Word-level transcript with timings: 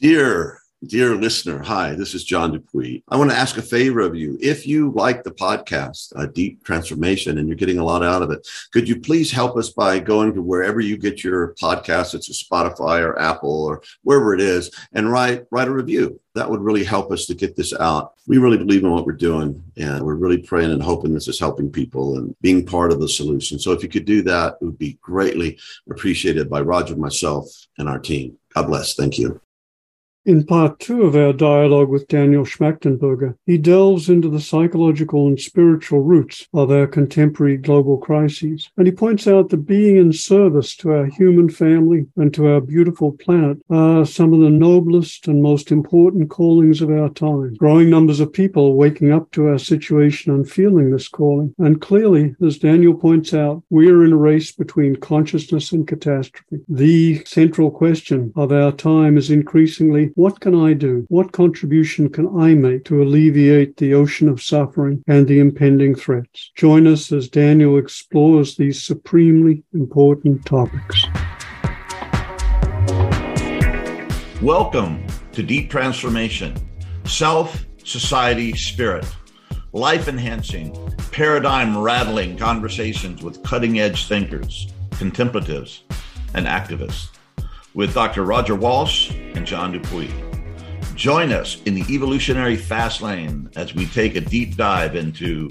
Dear 0.00 0.58
Dear 0.86 1.14
listener, 1.14 1.62
hi, 1.62 1.94
this 1.94 2.12
is 2.12 2.24
John 2.24 2.52
Dupuy. 2.52 3.02
I 3.08 3.16
want 3.16 3.30
to 3.30 3.36
ask 3.36 3.56
a 3.56 3.62
favor 3.62 4.00
of 4.00 4.14
you. 4.14 4.36
If 4.38 4.66
you 4.66 4.90
like 4.90 5.22
the 5.22 5.30
podcast, 5.30 6.12
a 6.14 6.26
Deep 6.26 6.62
Transformation, 6.62 7.38
and 7.38 7.48
you're 7.48 7.56
getting 7.56 7.78
a 7.78 7.84
lot 7.84 8.02
out 8.02 8.20
of 8.20 8.30
it, 8.30 8.46
could 8.70 8.86
you 8.86 9.00
please 9.00 9.30
help 9.30 9.56
us 9.56 9.70
by 9.70 9.98
going 9.98 10.34
to 10.34 10.42
wherever 10.42 10.80
you 10.80 10.98
get 10.98 11.24
your 11.24 11.54
podcast? 11.54 12.14
It's 12.14 12.28
a 12.28 12.44
Spotify 12.44 13.00
or 13.00 13.18
Apple 13.18 13.64
or 13.64 13.82
wherever 14.02 14.34
it 14.34 14.42
is, 14.42 14.70
and 14.92 15.10
write 15.10 15.46
write 15.50 15.68
a 15.68 15.72
review. 15.72 16.20
That 16.34 16.50
would 16.50 16.60
really 16.60 16.84
help 16.84 17.10
us 17.10 17.24
to 17.26 17.34
get 17.34 17.56
this 17.56 17.72
out. 17.72 18.12
We 18.26 18.36
really 18.36 18.58
believe 18.58 18.84
in 18.84 18.90
what 18.90 19.06
we're 19.06 19.12
doing, 19.12 19.64
and 19.78 20.04
we're 20.04 20.16
really 20.16 20.42
praying 20.42 20.72
and 20.72 20.82
hoping 20.82 21.14
this 21.14 21.28
is 21.28 21.40
helping 21.40 21.70
people 21.70 22.18
and 22.18 22.36
being 22.42 22.66
part 22.66 22.92
of 22.92 23.00
the 23.00 23.08
solution. 23.08 23.58
So 23.58 23.72
if 23.72 23.82
you 23.82 23.88
could 23.88 24.04
do 24.04 24.20
that, 24.22 24.58
it 24.60 24.64
would 24.64 24.78
be 24.78 24.98
greatly 25.00 25.58
appreciated 25.88 26.50
by 26.50 26.60
Roger, 26.60 26.96
myself, 26.96 27.46
and 27.78 27.88
our 27.88 28.00
team. 28.00 28.36
God 28.54 28.66
bless. 28.66 28.94
Thank 28.94 29.18
you. 29.18 29.40
In 30.26 30.46
part 30.46 30.80
two 30.80 31.02
of 31.02 31.14
our 31.14 31.34
dialogue 31.34 31.90
with 31.90 32.08
Daniel 32.08 32.44
Schmachtenberger, 32.44 33.36
he 33.44 33.58
delves 33.58 34.08
into 34.08 34.30
the 34.30 34.40
psychological 34.40 35.26
and 35.26 35.38
spiritual 35.38 36.00
roots 36.00 36.48
of 36.54 36.70
our 36.70 36.86
contemporary 36.86 37.58
global 37.58 37.98
crises. 37.98 38.70
And 38.78 38.86
he 38.86 38.92
points 38.92 39.26
out 39.26 39.50
that 39.50 39.66
being 39.66 39.98
in 39.98 40.14
service 40.14 40.76
to 40.76 40.92
our 40.92 41.04
human 41.04 41.50
family 41.50 42.06
and 42.16 42.32
to 42.32 42.46
our 42.46 42.62
beautiful 42.62 43.12
planet 43.12 43.58
are 43.68 44.06
some 44.06 44.32
of 44.32 44.40
the 44.40 44.48
noblest 44.48 45.28
and 45.28 45.42
most 45.42 45.70
important 45.70 46.30
callings 46.30 46.80
of 46.80 46.88
our 46.90 47.10
time. 47.10 47.52
Growing 47.56 47.90
numbers 47.90 48.20
of 48.20 48.32
people 48.32 48.68
are 48.68 48.74
waking 48.74 49.12
up 49.12 49.30
to 49.32 49.48
our 49.48 49.58
situation 49.58 50.32
and 50.32 50.48
feeling 50.48 50.90
this 50.90 51.06
calling. 51.06 51.54
And 51.58 51.82
clearly, 51.82 52.34
as 52.42 52.56
Daniel 52.56 52.94
points 52.94 53.34
out, 53.34 53.62
we 53.68 53.90
are 53.90 54.02
in 54.02 54.14
a 54.14 54.16
race 54.16 54.52
between 54.52 54.96
consciousness 54.96 55.70
and 55.72 55.86
catastrophe. 55.86 56.62
The 56.66 57.22
central 57.26 57.70
question 57.70 58.32
of 58.36 58.52
our 58.52 58.72
time 58.72 59.18
is 59.18 59.30
increasingly 59.30 60.12
what 60.16 60.38
can 60.38 60.54
I 60.54 60.74
do? 60.74 61.04
What 61.08 61.32
contribution 61.32 62.08
can 62.08 62.28
I 62.40 62.54
make 62.54 62.84
to 62.84 63.02
alleviate 63.02 63.78
the 63.78 63.94
ocean 63.94 64.28
of 64.28 64.40
suffering 64.40 65.02
and 65.08 65.26
the 65.26 65.40
impending 65.40 65.96
threats? 65.96 66.52
Join 66.54 66.86
us 66.86 67.10
as 67.10 67.28
Daniel 67.28 67.78
explores 67.78 68.56
these 68.56 68.80
supremely 68.80 69.64
important 69.72 70.46
topics. 70.46 71.04
Welcome 74.40 75.04
to 75.32 75.42
Deep 75.42 75.68
Transformation 75.68 76.54
Self, 77.04 77.66
Society, 77.82 78.54
Spirit. 78.54 79.06
Life 79.72 80.06
enhancing, 80.06 80.76
paradigm 81.10 81.76
rattling 81.76 82.36
conversations 82.36 83.20
with 83.24 83.42
cutting 83.42 83.80
edge 83.80 84.06
thinkers, 84.06 84.72
contemplatives, 84.92 85.82
and 86.34 86.46
activists 86.46 87.13
with 87.74 87.92
Dr. 87.92 88.24
Roger 88.24 88.54
Walsh 88.54 89.10
and 89.34 89.46
John 89.46 89.72
Dupuy. 89.72 90.10
Join 90.94 91.32
us 91.32 91.60
in 91.62 91.74
the 91.74 91.84
evolutionary 91.92 92.56
fast 92.56 93.02
lane 93.02 93.50
as 93.56 93.74
we 93.74 93.86
take 93.86 94.14
a 94.14 94.20
deep 94.20 94.56
dive 94.56 94.96
into 94.96 95.50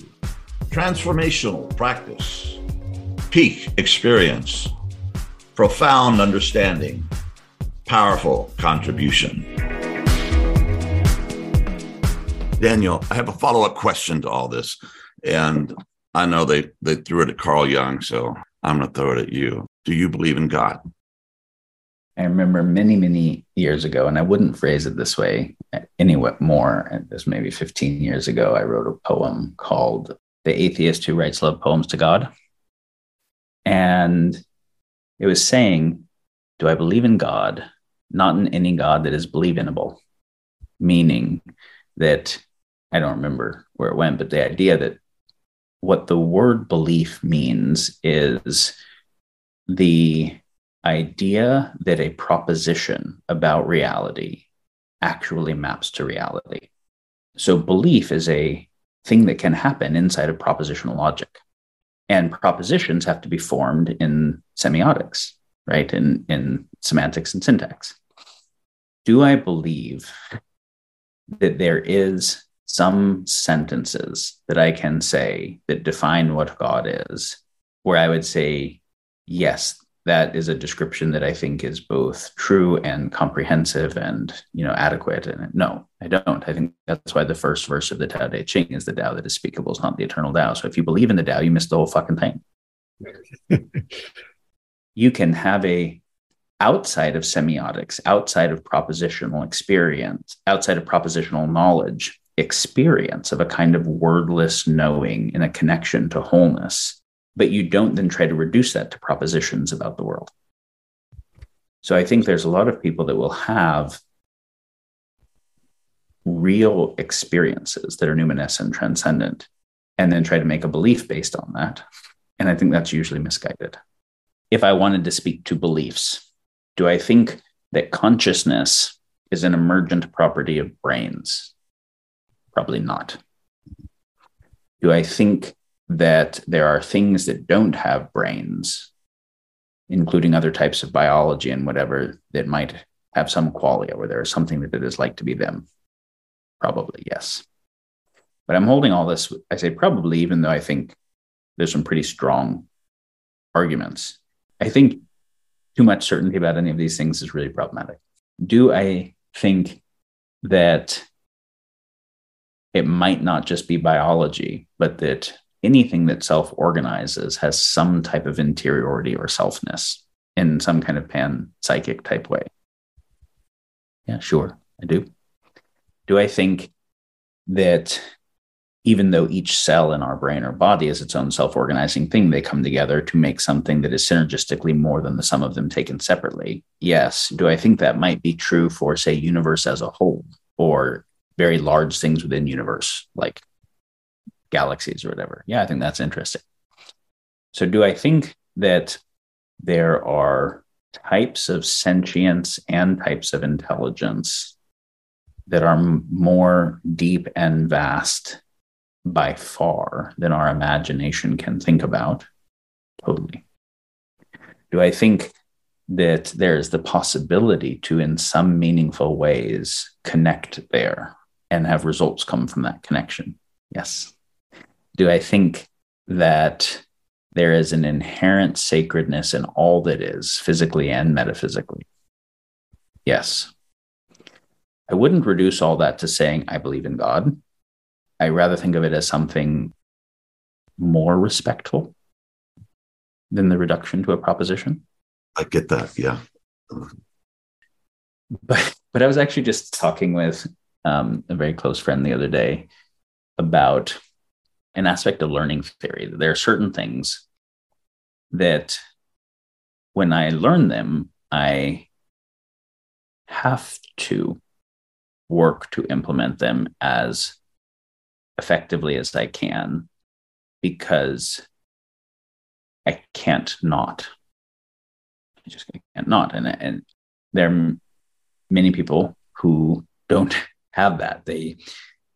transformational 0.69 1.75
practice, 1.75 2.57
peak 3.29 3.67
experience, 3.77 4.69
profound 5.53 6.21
understanding, 6.21 7.03
powerful 7.85 8.51
contribution. 8.57 9.45
Daniel, 12.59 13.03
I 13.11 13.15
have 13.15 13.27
a 13.27 13.33
follow 13.33 13.65
up 13.65 13.75
question 13.75 14.21
to 14.21 14.29
all 14.29 14.47
this. 14.47 14.77
And 15.25 15.75
I 16.13 16.25
know 16.25 16.45
they, 16.45 16.69
they 16.81 16.95
threw 16.95 17.21
it 17.21 17.29
at 17.29 17.37
Carl 17.37 17.67
Jung, 17.67 18.01
so 18.01 18.35
I'm 18.63 18.77
going 18.77 18.89
to 18.89 18.93
throw 18.93 19.11
it 19.11 19.19
at 19.19 19.33
you. 19.33 19.67
Do 19.83 19.93
you 19.93 20.07
believe 20.07 20.37
in 20.37 20.47
God? 20.47 20.79
I 22.17 22.23
remember 22.23 22.61
many, 22.61 22.95
many 22.95 23.45
years 23.55 23.85
ago, 23.85 24.07
and 24.07 24.19
I 24.19 24.21
wouldn't 24.21 24.57
phrase 24.57 24.85
it 24.85 24.95
this 24.95 25.17
way 25.17 25.55
anywhere 25.97 26.37
more. 26.39 27.05
Was 27.09 27.25
maybe 27.25 27.49
15 27.49 28.01
years 28.01 28.27
ago. 28.27 28.55
I 28.55 28.63
wrote 28.63 28.87
a 28.87 29.07
poem 29.07 29.55
called 29.57 30.15
The 30.45 30.53
Atheist 30.53 31.05
Who 31.05 31.15
Writes 31.15 31.41
Love 31.41 31.59
Poems 31.61 31.87
to 31.87 31.97
God. 31.97 32.31
And 33.65 34.37
it 35.19 35.25
was 35.25 35.43
saying, 35.43 36.07
Do 36.59 36.67
I 36.67 36.75
believe 36.75 37.05
in 37.05 37.17
God? 37.17 37.63
Not 38.11 38.37
in 38.37 38.53
any 38.53 38.75
God 38.75 39.05
that 39.05 39.13
is 39.13 39.25
believable, 39.25 39.99
meaning 40.79 41.41
that 41.97 42.43
I 42.91 42.99
don't 42.99 43.15
remember 43.15 43.65
where 43.73 43.89
it 43.89 43.95
went, 43.95 44.19
but 44.19 44.29
the 44.29 44.45
idea 44.45 44.77
that 44.77 44.99
what 45.81 46.05
the 46.05 46.17
word 46.17 46.67
belief 46.69 47.23
means 47.23 47.99
is 48.03 48.77
the 49.67 50.37
idea 50.85 51.73
that 51.79 51.99
a 51.99 52.09
proposition 52.09 53.21
about 53.29 53.67
reality 53.67 54.45
actually 55.01 55.53
maps 55.53 55.91
to 55.91 56.05
reality. 56.05 56.69
So, 57.37 57.57
belief 57.57 58.11
is 58.11 58.29
a 58.29 58.67
thing 59.05 59.25
that 59.25 59.37
can 59.37 59.53
happen 59.53 59.95
inside 59.95 60.29
of 60.29 60.37
propositional 60.37 60.95
logic. 60.95 61.39
And 62.09 62.31
propositions 62.31 63.05
have 63.05 63.21
to 63.21 63.29
be 63.29 63.37
formed 63.37 63.89
in 63.89 64.43
semiotics, 64.57 65.31
right? 65.65 65.91
In, 65.93 66.25
in 66.29 66.67
semantics 66.81 67.33
and 67.33 67.43
syntax. 67.43 67.95
Do 69.05 69.23
I 69.23 69.35
believe 69.35 70.11
that 71.39 71.57
there 71.57 71.79
is 71.79 72.43
some 72.65 73.25
sentences 73.25 74.39
that 74.47 74.57
I 74.57 74.71
can 74.71 75.01
say 75.01 75.59
that 75.67 75.83
define 75.83 76.33
what 76.33 76.57
God 76.57 76.87
is, 77.09 77.37
where 77.83 77.97
I 77.97 78.07
would 78.07 78.25
say, 78.25 78.81
yes, 79.25 79.82
that 80.05 80.35
is 80.35 80.49
a 80.49 80.55
description 80.55 81.11
that 81.11 81.23
I 81.23 81.33
think 81.33 81.63
is 81.63 81.79
both 81.79 82.35
true 82.35 82.77
and 82.77 83.11
comprehensive 83.11 83.97
and 83.97 84.33
you 84.53 84.65
know 84.65 84.73
adequate. 84.73 85.27
And 85.27 85.53
no, 85.55 85.87
I 86.01 86.07
don't. 86.07 86.43
I 86.47 86.53
think 86.53 86.73
that's 86.87 87.15
why 87.15 87.23
the 87.23 87.35
first 87.35 87.67
verse 87.67 87.91
of 87.91 87.99
the 87.99 88.07
Tao 88.07 88.27
Te 88.27 88.43
Ching 88.43 88.71
is 88.71 88.85
the 88.85 88.93
Tao 88.93 89.13
that 89.13 89.25
is 89.25 89.35
speakable 89.35 89.71
is 89.71 89.81
not 89.81 89.97
the 89.97 90.03
eternal 90.03 90.33
Tao. 90.33 90.53
So 90.53 90.67
if 90.67 90.75
you 90.75 90.83
believe 90.83 91.09
in 91.09 91.15
the 91.15 91.23
Tao, 91.23 91.39
you 91.39 91.51
miss 91.51 91.67
the 91.67 91.77
whole 91.77 91.87
fucking 91.87 92.17
thing. 92.17 92.41
you 94.95 95.11
can 95.11 95.33
have 95.33 95.63
a 95.65 96.01
outside 96.59 97.15
of 97.15 97.23
semiotics, 97.23 97.99
outside 98.05 98.51
of 98.51 98.63
propositional 98.63 99.43
experience, 99.45 100.37
outside 100.47 100.77
of 100.77 100.85
propositional 100.85 101.51
knowledge, 101.51 102.19
experience 102.37 103.31
of 103.31 103.39
a 103.39 103.45
kind 103.45 103.75
of 103.75 103.87
wordless 103.87 104.67
knowing 104.67 105.29
in 105.33 105.41
a 105.41 105.49
connection 105.49 106.09
to 106.09 106.21
wholeness 106.21 107.01
but 107.35 107.49
you 107.49 107.63
don't 107.63 107.95
then 107.95 108.09
try 108.09 108.27
to 108.27 108.35
reduce 108.35 108.73
that 108.73 108.91
to 108.91 108.99
propositions 108.99 109.71
about 109.71 109.97
the 109.97 110.03
world. 110.03 110.29
So 111.81 111.95
I 111.95 112.05
think 112.05 112.25
there's 112.25 112.45
a 112.45 112.49
lot 112.49 112.67
of 112.67 112.81
people 112.81 113.05
that 113.05 113.15
will 113.15 113.31
have 113.31 113.99
real 116.25 116.95
experiences 116.97 117.97
that 117.97 118.07
are 118.07 118.15
numinous 118.15 118.59
and 118.59 118.73
transcendent, 118.73 119.47
and 119.97 120.11
then 120.11 120.23
try 120.23 120.39
to 120.39 120.45
make 120.45 120.63
a 120.63 120.69
belief 120.69 121.07
based 121.07 121.35
on 121.35 121.51
that. 121.53 121.83
And 122.39 122.49
I 122.49 122.55
think 122.55 122.71
that's 122.71 122.93
usually 122.93 123.19
misguided. 123.19 123.77
If 124.49 124.63
I 124.63 124.73
wanted 124.73 125.03
to 125.03 125.11
speak 125.11 125.43
to 125.45 125.55
beliefs, 125.55 126.31
do 126.77 126.87
I 126.87 126.97
think 126.97 127.41
that 127.73 127.91
consciousness 127.91 128.97
is 129.31 129.43
an 129.43 129.53
emergent 129.53 130.11
property 130.11 130.59
of 130.59 130.81
brains? 130.81 131.53
Probably 132.53 132.79
not. 132.79 133.17
Do 134.81 134.91
I 134.91 135.03
think 135.03 135.53
that 135.89 136.39
there 136.47 136.67
are 136.67 136.81
things 136.81 137.25
that 137.25 137.47
don't 137.47 137.73
have 137.73 138.13
brains, 138.13 138.91
including 139.89 140.33
other 140.33 140.51
types 140.51 140.83
of 140.83 140.93
biology 140.93 141.51
and 141.51 141.65
whatever 141.65 142.21
that 142.31 142.47
might 142.47 142.73
have 143.13 143.29
some 143.29 143.51
qualia 143.51 143.95
where 143.95 144.07
there 144.07 144.21
is 144.21 144.31
something 144.31 144.61
that 144.61 144.73
it 144.73 144.83
is 144.83 144.97
like 144.97 145.17
to 145.17 145.23
be 145.23 145.33
them? 145.33 145.67
Probably, 146.59 147.03
yes. 147.09 147.45
But 148.47 148.55
I'm 148.55 148.67
holding 148.67 148.91
all 148.91 149.05
this, 149.05 149.31
I 149.51 149.55
say 149.55 149.69
probably, 149.69 150.19
even 150.19 150.41
though 150.41 150.49
I 150.49 150.59
think 150.59 150.95
there's 151.57 151.71
some 151.71 151.83
pretty 151.83 152.03
strong 152.03 152.67
arguments. 153.53 154.19
I 154.59 154.69
think 154.69 155.01
too 155.75 155.83
much 155.83 156.05
certainty 156.05 156.37
about 156.37 156.57
any 156.57 156.69
of 156.69 156.77
these 156.77 156.97
things 156.97 157.21
is 157.21 157.33
really 157.33 157.49
problematic. 157.49 157.97
Do 158.43 158.73
I 158.73 159.15
think 159.35 159.81
that 160.43 161.03
it 162.73 162.87
might 162.87 163.21
not 163.21 163.45
just 163.45 163.67
be 163.67 163.77
biology, 163.77 164.67
but 164.79 164.97
that 164.99 165.37
anything 165.63 166.07
that 166.07 166.23
self 166.23 166.53
organizes 166.57 167.37
has 167.37 167.59
some 167.59 168.01
type 168.01 168.25
of 168.25 168.39
interiority 168.39 169.15
or 169.15 169.25
selfness 169.25 169.99
in 170.35 170.59
some 170.59 170.81
kind 170.81 170.97
of 170.97 171.07
pan 171.07 171.51
psychic 171.61 172.03
type 172.03 172.29
way. 172.29 172.43
Yeah, 174.05 174.19
sure, 174.19 174.57
I 174.81 174.85
do. 174.85 175.05
Do 176.07 176.19
I 176.19 176.27
think 176.27 176.71
that 177.47 178.01
even 178.85 179.11
though 179.11 179.27
each 179.29 179.57
cell 179.57 179.93
in 179.93 180.03
our 180.03 180.17
brain 180.17 180.43
or 180.43 180.51
body 180.51 180.87
is 180.87 181.01
its 181.01 181.15
own 181.15 181.31
self 181.31 181.55
organizing 181.55 182.09
thing, 182.09 182.29
they 182.29 182.41
come 182.41 182.63
together 182.63 183.01
to 183.01 183.17
make 183.17 183.39
something 183.39 183.81
that 183.81 183.93
is 183.93 184.07
synergistically 184.07 184.77
more 184.77 185.01
than 185.01 185.15
the 185.15 185.23
sum 185.23 185.41
of 185.41 185.55
them 185.55 185.69
taken 185.69 185.99
separately? 185.99 186.63
Yes. 186.81 187.29
Do 187.29 187.47
I 187.47 187.55
think 187.55 187.79
that 187.79 187.97
might 187.97 188.21
be 188.21 188.33
true 188.33 188.69
for, 188.69 188.97
say, 188.97 189.13
universe 189.13 189.65
as 189.65 189.81
a 189.81 189.89
whole 189.89 190.25
or 190.57 191.05
very 191.37 191.57
large 191.57 191.97
things 191.99 192.23
within 192.23 192.45
universe, 192.45 193.07
like 193.15 193.41
galaxies 194.53 195.03
or 195.03 195.09
whatever. 195.09 195.43
Yeah, 195.47 195.61
I 195.61 195.65
think 195.65 195.81
that's 195.81 195.99
interesting. 195.99 196.41
So, 197.51 197.65
do 197.65 197.83
I 197.83 197.93
think 197.93 198.35
that 198.55 198.97
there 199.61 200.05
are 200.05 200.63
types 200.93 201.49
of 201.49 201.65
sentience 201.65 202.59
and 202.69 202.99
types 202.99 203.33
of 203.33 203.43
intelligence 203.43 204.57
that 205.47 205.63
are 205.63 205.81
more 206.09 206.79
deep 206.95 207.27
and 207.35 207.69
vast 207.69 208.41
by 209.05 209.33
far 209.33 210.13
than 210.17 210.31
our 210.31 210.49
imagination 210.49 211.37
can 211.37 211.59
think 211.59 211.83
about? 211.83 212.25
Totally. 213.05 213.45
Do 214.71 214.81
I 214.81 214.91
think 214.91 215.31
that 215.89 216.33
there's 216.35 216.69
the 216.69 216.79
possibility 216.79 217.77
to, 217.79 217.99
in 217.99 218.17
some 218.17 218.57
meaningful 218.57 219.17
ways, 219.17 219.91
connect 220.03 220.61
there 220.71 221.15
and 221.51 221.67
have 221.67 221.85
results 221.85 222.23
come 222.23 222.47
from 222.47 222.63
that 222.63 222.81
connection? 222.81 223.37
Yes. 223.75 224.13
Do 224.95 225.09
I 225.09 225.19
think 225.19 225.67
that 226.07 226.83
there 227.33 227.53
is 227.53 227.73
an 227.73 227.83
inherent 227.83 228.57
sacredness 228.57 229.33
in 229.33 229.45
all 229.45 229.81
that 229.83 230.01
is, 230.01 230.37
physically 230.37 230.89
and 230.89 231.15
metaphysically? 231.15 231.87
Yes. 233.05 233.53
I 234.89 234.95
wouldn't 234.95 235.25
reduce 235.25 235.61
all 235.61 235.77
that 235.77 235.99
to 235.99 236.07
saying, 236.07 236.45
I 236.47 236.57
believe 236.57 236.85
in 236.85 236.97
God. 236.97 237.41
I 238.19 238.29
rather 238.29 238.55
think 238.55 238.75
of 238.75 238.83
it 238.83 238.93
as 238.93 239.07
something 239.07 239.73
more 240.77 241.17
respectful 241.17 241.95
than 243.31 243.49
the 243.49 243.57
reduction 243.57 244.03
to 244.03 244.11
a 244.11 244.17
proposition. 244.17 244.85
I 245.35 245.43
get 245.43 245.69
that. 245.69 245.97
Yeah. 245.97 246.19
But 248.41 248.75
but 248.93 249.01
I 249.01 249.07
was 249.07 249.17
actually 249.17 249.43
just 249.43 249.73
talking 249.73 250.13
with 250.13 250.47
um, 250.85 251.23
a 251.29 251.35
very 251.35 251.53
close 251.53 251.79
friend 251.79 252.05
the 252.05 252.13
other 252.13 252.27
day 252.27 252.67
about 253.37 253.99
an 254.75 254.87
aspect 254.87 255.21
of 255.21 255.31
learning 255.31 255.63
theory. 255.63 256.11
There 256.11 256.31
are 256.31 256.35
certain 256.35 256.73
things 256.73 257.27
that 258.31 258.79
when 259.93 260.11
I 260.11 260.29
learn 260.29 260.67
them, 260.67 261.09
I 261.31 261.87
have 263.27 263.77
to 263.97 264.41
work 265.29 265.69
to 265.71 265.85
implement 265.89 266.39
them 266.39 266.75
as 266.81 267.35
effectively 268.37 268.95
as 268.95 269.15
I 269.15 269.27
can 269.27 269.89
because 270.61 271.47
I 272.85 273.01
can't 273.13 273.55
not. 273.61 274.07
I 275.45 275.49
just 275.49 275.69
can't 275.95 276.07
not. 276.07 276.33
And, 276.35 276.47
and 276.47 276.83
there 277.33 277.49
are 277.49 277.77
many 278.49 278.71
people 278.71 279.15
who 279.33 279.85
don't 280.09 280.35
have 280.71 280.99
that. 280.99 281.25
They 281.25 281.57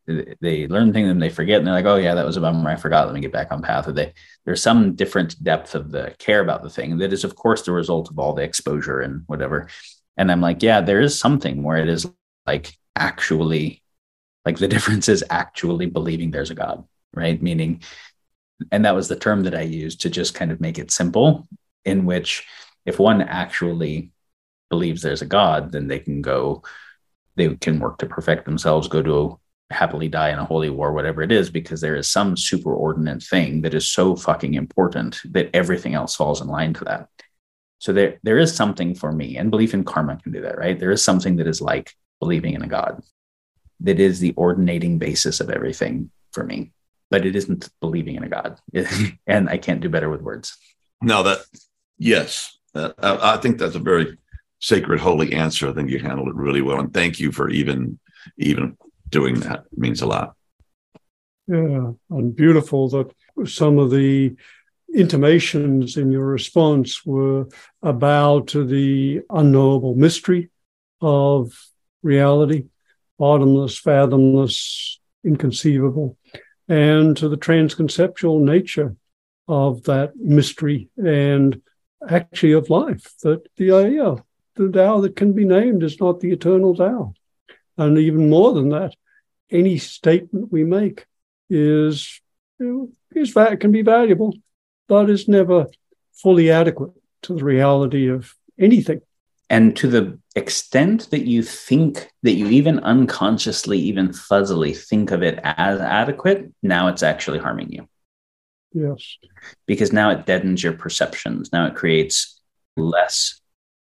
they 0.08 0.68
learn 0.68 0.94
things 0.94 1.10
and 1.10 1.22
they 1.22 1.30
forget 1.30 1.58
and 1.58 1.68
they're 1.68 1.74
like, 1.74 1.86
oh 1.86 1.98
yeah, 1.98 2.16
that 2.16 2.26
was 2.26 2.38
a 2.38 2.42
bummer. 2.42 2.70
I 2.70 2.78
forgot. 2.78 3.06
Let 3.06 3.14
me 3.14 3.22
get 3.22 3.34
back 3.34 3.52
on 3.52 3.62
path. 3.62 3.88
Or 3.88 3.92
they 3.92 4.14
there's 4.46 4.62
some 4.62 4.96
different 4.96 5.42
depth 5.44 5.76
of 5.76 5.92
the 5.92 6.16
care 6.18 6.40
about 6.40 6.64
the 6.64 6.70
thing 6.70 6.98
that 7.00 7.12
is, 7.12 7.24
of 7.24 7.36
course, 7.36 7.64
the 7.64 7.74
result 7.74 8.10
of 8.10 8.18
all 8.18 8.34
the 8.34 8.44
exposure 8.44 9.02
and 9.02 9.24
whatever. 9.28 9.68
And 10.16 10.32
I'm 10.32 10.42
like, 10.42 10.64
yeah, 10.64 10.82
there 10.82 11.02
is 11.02 11.20
something 11.20 11.62
where 11.62 11.78
it 11.78 11.90
is 11.90 12.10
like 12.46 12.78
actually 12.96 13.84
like 14.48 14.58
the 14.58 14.68
difference 14.76 15.10
is 15.10 15.24
actually 15.30 15.88
believing 15.88 16.32
there's 16.32 16.52
a 16.52 16.56
God, 16.56 16.86
right? 17.14 17.42
Meaning, 17.42 17.84
and 18.72 18.86
that 18.86 18.96
was 18.96 19.10
the 19.10 19.16
term 19.18 19.44
that 19.44 19.54
I 19.54 19.62
used 19.62 20.02
to 20.02 20.10
just 20.10 20.34
kind 20.34 20.52
of 20.52 20.62
make 20.62 20.80
it 20.80 20.90
simple, 20.90 21.48
in 21.84 22.06
which 22.06 22.48
if 22.86 22.98
one 22.98 23.22
actually 23.22 24.12
believes 24.70 25.02
there's 25.02 25.22
a 25.22 25.26
God, 25.26 25.74
then 25.74 25.88
they 25.88 26.00
can 26.00 26.22
go, 26.22 26.64
they 27.36 27.56
can 27.56 27.80
work 27.80 27.98
to 28.00 28.06
perfect 28.06 28.46
themselves, 28.46 28.88
go 28.88 29.04
to 29.04 29.40
happily 29.70 30.08
die 30.08 30.30
in 30.30 30.40
a 30.40 30.46
holy 30.46 30.70
war, 30.70 30.94
whatever 30.94 31.22
it 31.22 31.32
is, 31.32 31.50
because 31.50 31.82
there 31.82 31.96
is 31.96 32.08
some 32.08 32.36
superordinate 32.36 33.28
thing 33.28 33.62
that 33.62 33.74
is 33.74 33.88
so 33.88 34.16
fucking 34.16 34.54
important 34.54 35.22
that 35.26 35.50
everything 35.54 35.94
else 35.94 36.16
falls 36.16 36.42
in 36.42 36.48
line 36.48 36.74
to 36.74 36.86
that. 36.86 37.10
So 37.80 37.94
there, 37.94 38.18
there 38.24 38.38
is 38.38 38.56
something 38.56 38.96
for 38.96 39.12
me, 39.12 39.38
and 39.38 39.52
belief 39.52 39.74
in 39.74 39.84
karma 39.84 40.18
can 40.18 40.32
do 40.32 40.42
that, 40.42 40.58
right? 40.58 40.80
There 40.80 40.92
is 40.92 41.04
something 41.04 41.36
that 41.36 41.48
is 41.48 41.62
like 41.62 41.94
believing 42.20 42.54
in 42.54 42.64
a 42.64 42.68
God, 42.68 43.04
that 43.82 44.00
is 44.00 44.20
the 44.20 44.34
ordinating 44.36 44.98
basis 44.98 45.40
of 45.40 45.50
everything 45.50 46.12
for 46.32 46.44
me. 46.44 46.72
But 47.10 47.26
it 47.26 47.36
isn't 47.36 47.70
believing 47.80 48.16
in 48.16 48.24
a 48.24 48.30
God, 48.30 48.60
and 49.28 49.50
I 49.50 49.58
can't 49.58 49.82
do 49.82 49.90
better 49.90 50.10
with 50.10 50.22
words. 50.22 50.58
No, 51.02 51.24
that 51.24 51.40
yes, 51.98 52.58
I 52.76 53.38
think 53.38 53.58
that's 53.60 53.76
a 53.76 53.80
very 53.80 54.18
sacred, 54.60 55.00
holy 55.00 55.34
answer. 55.34 55.70
I 55.70 55.74
think 55.74 55.90
you 55.90 56.00
handled 56.00 56.30
it 56.30 56.36
really 56.36 56.62
well, 56.62 56.80
and 56.80 56.94
thank 56.94 57.20
you 57.20 57.32
for 57.32 57.50
even 57.50 58.00
even 58.38 58.78
doing 59.10 59.40
that. 59.42 59.66
Means 59.76 60.02
a 60.02 60.08
lot. 60.08 60.36
Yeah, 61.48 61.92
and 62.10 62.36
beautiful 62.36 62.90
that 62.90 63.12
some 63.46 63.78
of 63.78 63.92
the 63.92 64.36
intimations 64.94 65.98
in 65.98 66.12
your 66.12 66.26
response 66.26 67.06
were 67.06 67.48
about 67.82 68.48
the 68.48 69.22
unknowable 69.30 69.96
mystery 69.96 70.50
of 71.02 71.54
reality, 72.04 72.66
bottomless, 73.18 73.78
fathomless, 73.78 75.00
inconceivable, 75.24 76.18
and 76.68 77.16
to 77.18 77.30
the 77.30 77.38
transconceptual 77.38 78.42
nature 78.42 78.96
of 79.48 79.84
that 79.84 80.16
mystery 80.18 80.90
and 80.98 81.62
actually 82.10 82.52
of 82.54 82.70
life. 82.70 83.14
That 83.24 83.48
the 83.58 83.66
yeah, 83.66 84.16
the 84.56 84.72
Tao 84.72 85.02
that 85.02 85.16
can 85.16 85.34
be 85.34 85.46
named 85.46 85.84
is 85.84 86.00
not 86.00 86.20
the 86.20 86.32
eternal 86.32 86.76
Tao. 86.76 87.14
And 87.78 87.98
even 87.98 88.30
more 88.30 88.54
than 88.54 88.70
that, 88.70 88.96
any 89.52 89.78
statement 89.78 90.52
we 90.52 90.64
make 90.64 91.06
is, 91.50 92.22
is 92.60 93.34
that 93.34 93.60
can 93.60 93.72
be 93.72 93.82
valuable, 93.82 94.34
but 94.88 95.10
is 95.10 95.28
never 95.28 95.68
fully 96.14 96.50
adequate 96.52 96.92
to 97.24 97.36
the 97.36 97.44
reality 97.44 98.08
of 98.08 98.34
anything. 98.60 99.02
And 99.50 99.78
to 99.78 99.88
the 99.88 100.20
extent 100.36 101.10
that 101.12 101.26
you 101.26 101.42
think 101.42 102.12
that 102.24 102.34
you 102.34 102.48
even 102.48 102.80
unconsciously, 102.80 103.80
even 103.80 104.10
fuzzily 104.10 104.76
think 104.76 105.12
of 105.12 105.24
it 105.24 105.40
as 105.44 105.80
adequate, 105.80 106.52
now 106.62 106.90
it's 106.90 107.04
actually 107.04 107.40
harming 107.40 107.72
you. 107.72 107.88
Yes. 108.74 109.18
Because 109.66 109.94
now 109.94 110.10
it 110.10 110.26
deadens 110.26 110.62
your 110.62 110.74
perceptions. 110.74 111.54
Now 111.54 111.68
it 111.68 111.76
creates 111.76 112.42
less 112.76 113.40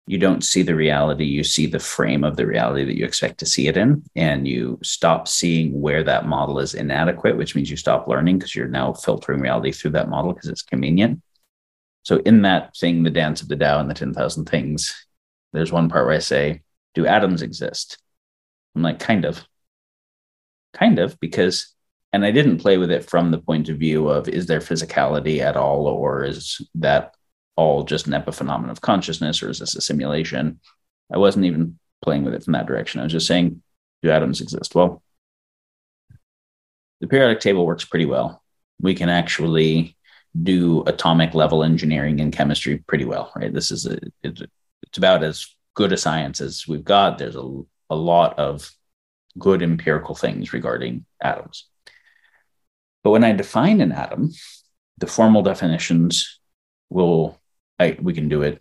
you 0.09 0.17
don't 0.17 0.43
see 0.43 0.63
the 0.63 0.75
reality, 0.75 1.27
you 1.27 1.45
see 1.45 1.67
the 1.67 1.79
frame 1.79 2.25
of 2.25 2.37
the 2.37 2.47
reality 2.47 2.83
that 2.87 2.97
you 2.97 3.05
expect 3.05 3.37
to 3.39 3.47
see 3.47 3.69
it 3.69 3.77
in, 3.77 4.03
and 4.17 4.49
you 4.49 4.79
stop 4.83 5.29
seeing 5.29 5.79
where 5.79 6.03
that 6.03 6.27
model 6.27 6.59
is 6.61 6.73
inadequate, 6.73 7.37
which 7.37 7.55
means 7.55 7.71
you 7.71 7.77
stop 7.77 8.09
learning 8.09 8.39
because 8.39 8.57
you're 8.57 8.69
now 8.69 8.95
filtering 8.95 9.41
reality 9.41 9.71
through 9.71 9.91
that 9.91 10.09
model 10.09 10.33
because 10.33 10.49
it's 10.49 10.63
convenient. 10.63 11.21
So, 12.05 12.17
in 12.25 12.41
that 12.43 12.75
thing, 12.75 13.03
the 13.03 13.11
dance 13.11 13.43
of 13.43 13.49
the 13.49 13.57
Tao 13.57 13.81
and 13.81 13.91
the 13.91 13.95
10,000 13.95 14.47
things, 14.47 15.07
there's 15.53 15.73
one 15.73 15.91
part 15.91 16.07
where 16.07 16.17
I 16.17 16.21
say, 16.21 16.63
Do 16.95 17.05
atoms 17.05 17.43
exist? 17.43 17.99
I'm 18.75 18.83
like, 18.83 18.99
kind 18.99 19.27
of. 19.27 19.47
Kind 20.73 20.99
of, 20.99 21.21
because, 21.21 21.75
and 22.15 22.25
I 22.25 22.31
didn't 22.31 22.59
play 22.59 22.79
with 22.79 22.91
it 22.91 23.05
from 23.05 23.31
the 23.31 23.39
point 23.39 23.69
of 23.69 23.77
view 23.77 24.09
of 24.09 24.27
is 24.27 24.47
there 24.47 24.61
physicality 24.61 25.41
at 25.41 25.57
all, 25.57 25.87
or 25.87 26.25
is 26.25 26.67
that 26.77 27.15
all 27.59 27.83
just 27.83 28.07
an 28.07 28.13
epiphenomenon 28.13 28.71
of 28.71 28.81
consciousness 28.81 29.43
or 29.43 29.51
is 29.51 29.59
this 29.59 29.75
a 29.75 29.81
simulation? 29.81 30.61
I 31.13 31.19
wasn't 31.19 31.45
even 31.45 31.77
playing 32.03 32.25
with 32.25 32.33
it 32.33 32.45
from 32.45 32.53
that 32.53 32.67
direction. 32.67 33.01
I 33.01 33.03
was 33.03 33.13
just 33.13 33.27
saying, 33.27 33.61
do 34.01 34.11
atoms 34.11 34.41
exist? 34.41 34.77
Well, 34.77 35.03
the 37.01 37.09
periodic 37.09 37.41
table 37.41 37.67
works 37.67 37.85
pretty 37.85 38.07
well. 38.07 38.45
We 38.81 38.95
can 38.95 39.09
actually 39.09 39.97
do 40.41 40.85
atomic 40.87 41.35
level 41.35 41.65
engineering 41.65 42.21
and 42.21 42.33
chemistry 42.33 42.79
pretty 42.79 43.05
well, 43.05 43.33
right? 43.35 43.53
This 43.53 43.73
is 43.73 43.87
a, 43.87 43.99
it's, 44.23 44.43
about 44.97 45.25
as 45.25 45.45
good 45.75 45.93
a 45.93 45.97
science 45.97 46.41
as 46.41 46.69
we've 46.69 46.85
got. 46.85 47.19
There's 47.19 47.35
a, 47.35 47.61
a 47.91 47.97
lot 47.97 48.39
of 48.39 48.71
good 49.37 49.63
empirical 49.63 50.15
things 50.15 50.53
regarding 50.53 51.07
atoms. 51.21 51.67
But 53.03 53.11
when 53.11 53.25
I 53.25 53.33
define 53.33 53.81
an 53.81 53.91
atom, 53.91 54.31
the 54.99 55.09
formal 55.09 55.43
definitions 55.43 56.39
will 56.89 57.39
I, 57.79 57.97
we 58.01 58.15
can 58.15 58.29
do 58.29 58.43
it 58.43 58.61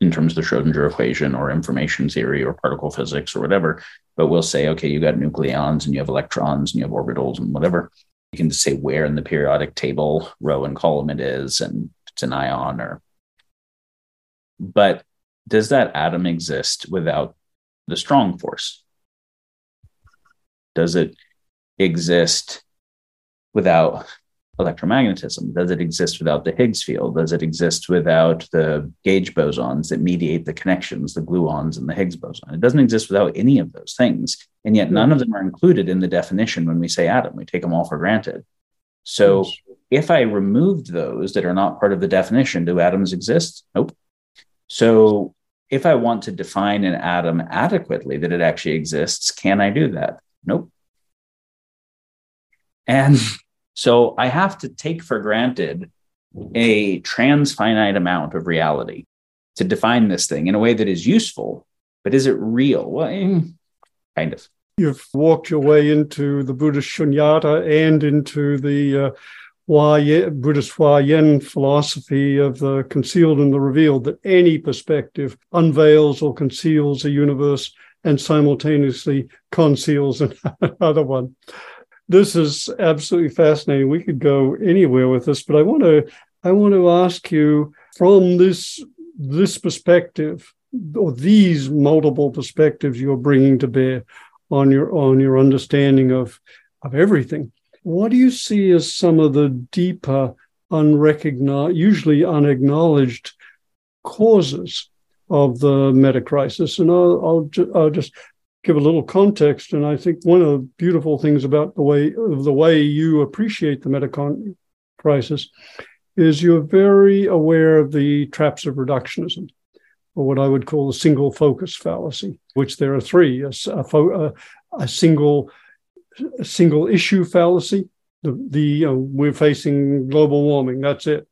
in 0.00 0.10
terms 0.10 0.32
of 0.32 0.36
the 0.36 0.42
Schrodinger 0.42 0.90
equation 0.90 1.34
or 1.34 1.50
information 1.50 2.08
theory 2.08 2.42
or 2.42 2.54
particle 2.54 2.90
physics 2.90 3.36
or 3.36 3.40
whatever. 3.40 3.82
But 4.16 4.28
we'll 4.28 4.42
say, 4.42 4.68
okay, 4.68 4.88
you 4.88 5.00
got 5.00 5.16
nucleons 5.16 5.84
and 5.84 5.92
you 5.92 6.00
have 6.00 6.08
electrons 6.08 6.72
and 6.72 6.80
you 6.80 6.84
have 6.84 6.92
orbitals 6.92 7.38
and 7.38 7.52
whatever. 7.52 7.90
You 8.32 8.36
can 8.36 8.48
just 8.48 8.62
say 8.62 8.74
where 8.74 9.04
in 9.04 9.16
the 9.16 9.22
periodic 9.22 9.74
table, 9.74 10.30
row 10.40 10.64
and 10.64 10.76
column 10.76 11.10
it 11.10 11.20
is, 11.20 11.60
and 11.60 11.90
it's 12.12 12.22
an 12.22 12.32
ion 12.32 12.80
or. 12.80 13.02
But 14.58 15.04
does 15.48 15.70
that 15.70 15.94
atom 15.96 16.26
exist 16.26 16.86
without 16.90 17.34
the 17.88 17.96
strong 17.96 18.38
force? 18.38 18.84
Does 20.74 20.94
it 20.94 21.16
exist 21.78 22.62
without 23.52 24.06
electromagnetism? 24.64 25.54
Does 25.54 25.70
it 25.70 25.80
exist 25.80 26.18
without 26.18 26.44
the 26.44 26.52
Higgs 26.52 26.82
field? 26.82 27.16
Does 27.16 27.32
it 27.32 27.42
exist 27.42 27.88
without 27.88 28.48
the 28.52 28.92
gauge 29.04 29.34
bosons 29.34 29.88
that 29.88 30.00
mediate 30.00 30.44
the 30.44 30.52
connections, 30.52 31.14
the 31.14 31.20
gluons 31.20 31.78
and 31.78 31.88
the 31.88 31.94
Higgs 31.94 32.16
boson? 32.16 32.54
It 32.54 32.60
doesn't 32.60 32.80
exist 32.80 33.08
without 33.08 33.32
any 33.34 33.58
of 33.58 33.72
those 33.72 33.94
things. 33.96 34.46
And 34.64 34.76
yet 34.76 34.90
none 34.90 35.12
of 35.12 35.18
them 35.18 35.34
are 35.34 35.40
included 35.40 35.88
in 35.88 36.00
the 36.00 36.08
definition 36.08 36.66
when 36.66 36.78
we 36.78 36.88
say 36.88 37.08
atom. 37.08 37.36
We 37.36 37.44
take 37.44 37.62
them 37.62 37.72
all 37.72 37.84
for 37.84 37.98
granted. 37.98 38.44
So 39.02 39.46
if 39.90 40.10
I 40.10 40.20
removed 40.20 40.92
those 40.92 41.32
that 41.32 41.44
are 41.44 41.54
not 41.54 41.80
part 41.80 41.92
of 41.92 42.00
the 42.00 42.08
definition, 42.08 42.64
do 42.64 42.80
atoms 42.80 43.12
exist? 43.12 43.64
Nope. 43.74 43.96
So 44.68 45.34
if 45.70 45.86
I 45.86 45.94
want 45.94 46.22
to 46.24 46.32
define 46.32 46.84
an 46.84 46.94
atom 46.94 47.40
adequately, 47.48 48.18
that 48.18 48.32
it 48.32 48.40
actually 48.40 48.74
exists, 48.74 49.30
can 49.30 49.60
I 49.60 49.70
do 49.70 49.92
that? 49.92 50.20
Nope. 50.44 50.70
And 52.86 53.18
so 53.74 54.14
I 54.18 54.26
have 54.26 54.58
to 54.58 54.68
take 54.68 55.02
for 55.02 55.20
granted 55.20 55.90
a 56.54 57.00
transfinite 57.00 57.96
amount 57.96 58.34
of 58.34 58.46
reality 58.46 59.06
to 59.56 59.64
define 59.64 60.08
this 60.08 60.26
thing 60.26 60.46
in 60.46 60.54
a 60.54 60.58
way 60.58 60.74
that 60.74 60.88
is 60.88 61.06
useful, 61.06 61.66
but 62.04 62.14
is 62.14 62.26
it 62.26 62.36
real? 62.38 62.90
Well, 62.90 63.08
eh, 63.08 63.40
kind 64.16 64.32
of. 64.32 64.48
You've 64.78 65.04
walked 65.12 65.50
your 65.50 65.60
way 65.60 65.90
into 65.90 66.42
the 66.42 66.54
Buddhist 66.54 66.88
shunyata 66.88 67.88
and 67.88 68.02
into 68.02 68.56
the 68.58 69.06
uh, 69.06 69.10
Buddhist 69.68 70.72
Huayan 70.72 71.42
philosophy 71.42 72.38
of 72.38 72.58
the 72.58 72.84
concealed 72.84 73.38
and 73.38 73.52
the 73.52 73.60
revealed, 73.60 74.04
that 74.04 74.18
any 74.24 74.58
perspective 74.58 75.36
unveils 75.52 76.22
or 76.22 76.34
conceals 76.34 77.04
a 77.04 77.10
universe 77.10 77.72
and 78.02 78.20
simultaneously 78.20 79.28
conceals 79.52 80.22
another 80.60 81.02
one. 81.02 81.36
This 82.10 82.36
is 82.36 82.68
absolutely 82.78 83.30
fascinating. 83.30 83.88
We 83.88 84.02
could 84.02 84.18
go 84.18 84.54
anywhere 84.54 85.08
with 85.08 85.24
this, 85.24 85.42
but 85.42 85.56
I 85.56 85.62
want 85.62 85.82
to 85.82 86.08
I 86.42 86.52
want 86.52 86.74
to 86.74 86.90
ask 86.90 87.30
you 87.30 87.72
from 87.96 88.36
this 88.36 88.84
this 89.18 89.58
perspective 89.58 90.52
or 90.96 91.12
these 91.12 91.70
multiple 91.70 92.30
perspectives 92.30 93.00
you're 93.00 93.16
bringing 93.16 93.58
to 93.60 93.68
bear 93.68 94.04
on 94.50 94.70
your 94.70 94.94
on 94.94 95.20
your 95.20 95.38
understanding 95.38 96.10
of 96.10 96.40
of 96.82 96.94
everything 96.94 97.52
what 97.82 98.10
do 98.10 98.16
you 98.16 98.30
see 98.30 98.70
as 98.72 98.94
some 98.94 99.18
of 99.20 99.32
the 99.32 99.48
deeper, 99.48 100.34
unrecognized, 100.70 101.76
usually 101.76 102.24
unacknowledged 102.24 103.32
causes 104.02 104.90
of 105.30 105.60
the 105.60 105.92
meta 105.92 106.20
crisis? 106.20 106.78
And 106.78 106.90
I'll, 106.90 107.24
I'll, 107.24 107.44
ju- 107.44 107.72
I'll, 107.74 107.90
just 107.90 108.12
give 108.62 108.76
a 108.76 108.80
little 108.80 109.02
context. 109.02 109.72
And 109.72 109.86
I 109.86 109.96
think 109.96 110.24
one 110.24 110.42
of 110.42 110.48
the 110.48 110.68
beautiful 110.76 111.18
things 111.18 111.44
about 111.44 111.74
the 111.74 111.82
way 111.82 112.12
of 112.16 112.44
the 112.44 112.52
way 112.52 112.80
you 112.82 113.22
appreciate 113.22 113.82
the 113.82 113.88
meta 113.88 114.08
crisis 114.98 115.48
is 116.16 116.42
you're 116.42 116.60
very 116.60 117.26
aware 117.26 117.78
of 117.78 117.92
the 117.92 118.26
traps 118.26 118.66
of 118.66 118.74
reductionism 118.74 119.48
or 120.14 120.26
what 120.26 120.38
I 120.38 120.46
would 120.46 120.66
call 120.66 120.86
the 120.86 120.98
single 120.98 121.32
focus 121.32 121.74
fallacy, 121.74 122.38
which 122.54 122.76
there 122.76 122.94
are 122.94 123.00
three: 123.00 123.42
a, 123.42 123.52
a, 123.68 124.32
a 124.78 124.88
single 124.88 125.50
a 126.38 126.44
single 126.44 126.88
issue 126.88 127.24
fallacy. 127.24 127.88
The, 128.22 128.38
the 128.50 128.60
you 128.60 128.86
know, 128.86 128.96
we're 128.96 129.32
facing 129.32 130.08
global 130.08 130.42
warming. 130.42 130.80
That's 130.80 131.06
it. 131.06 131.26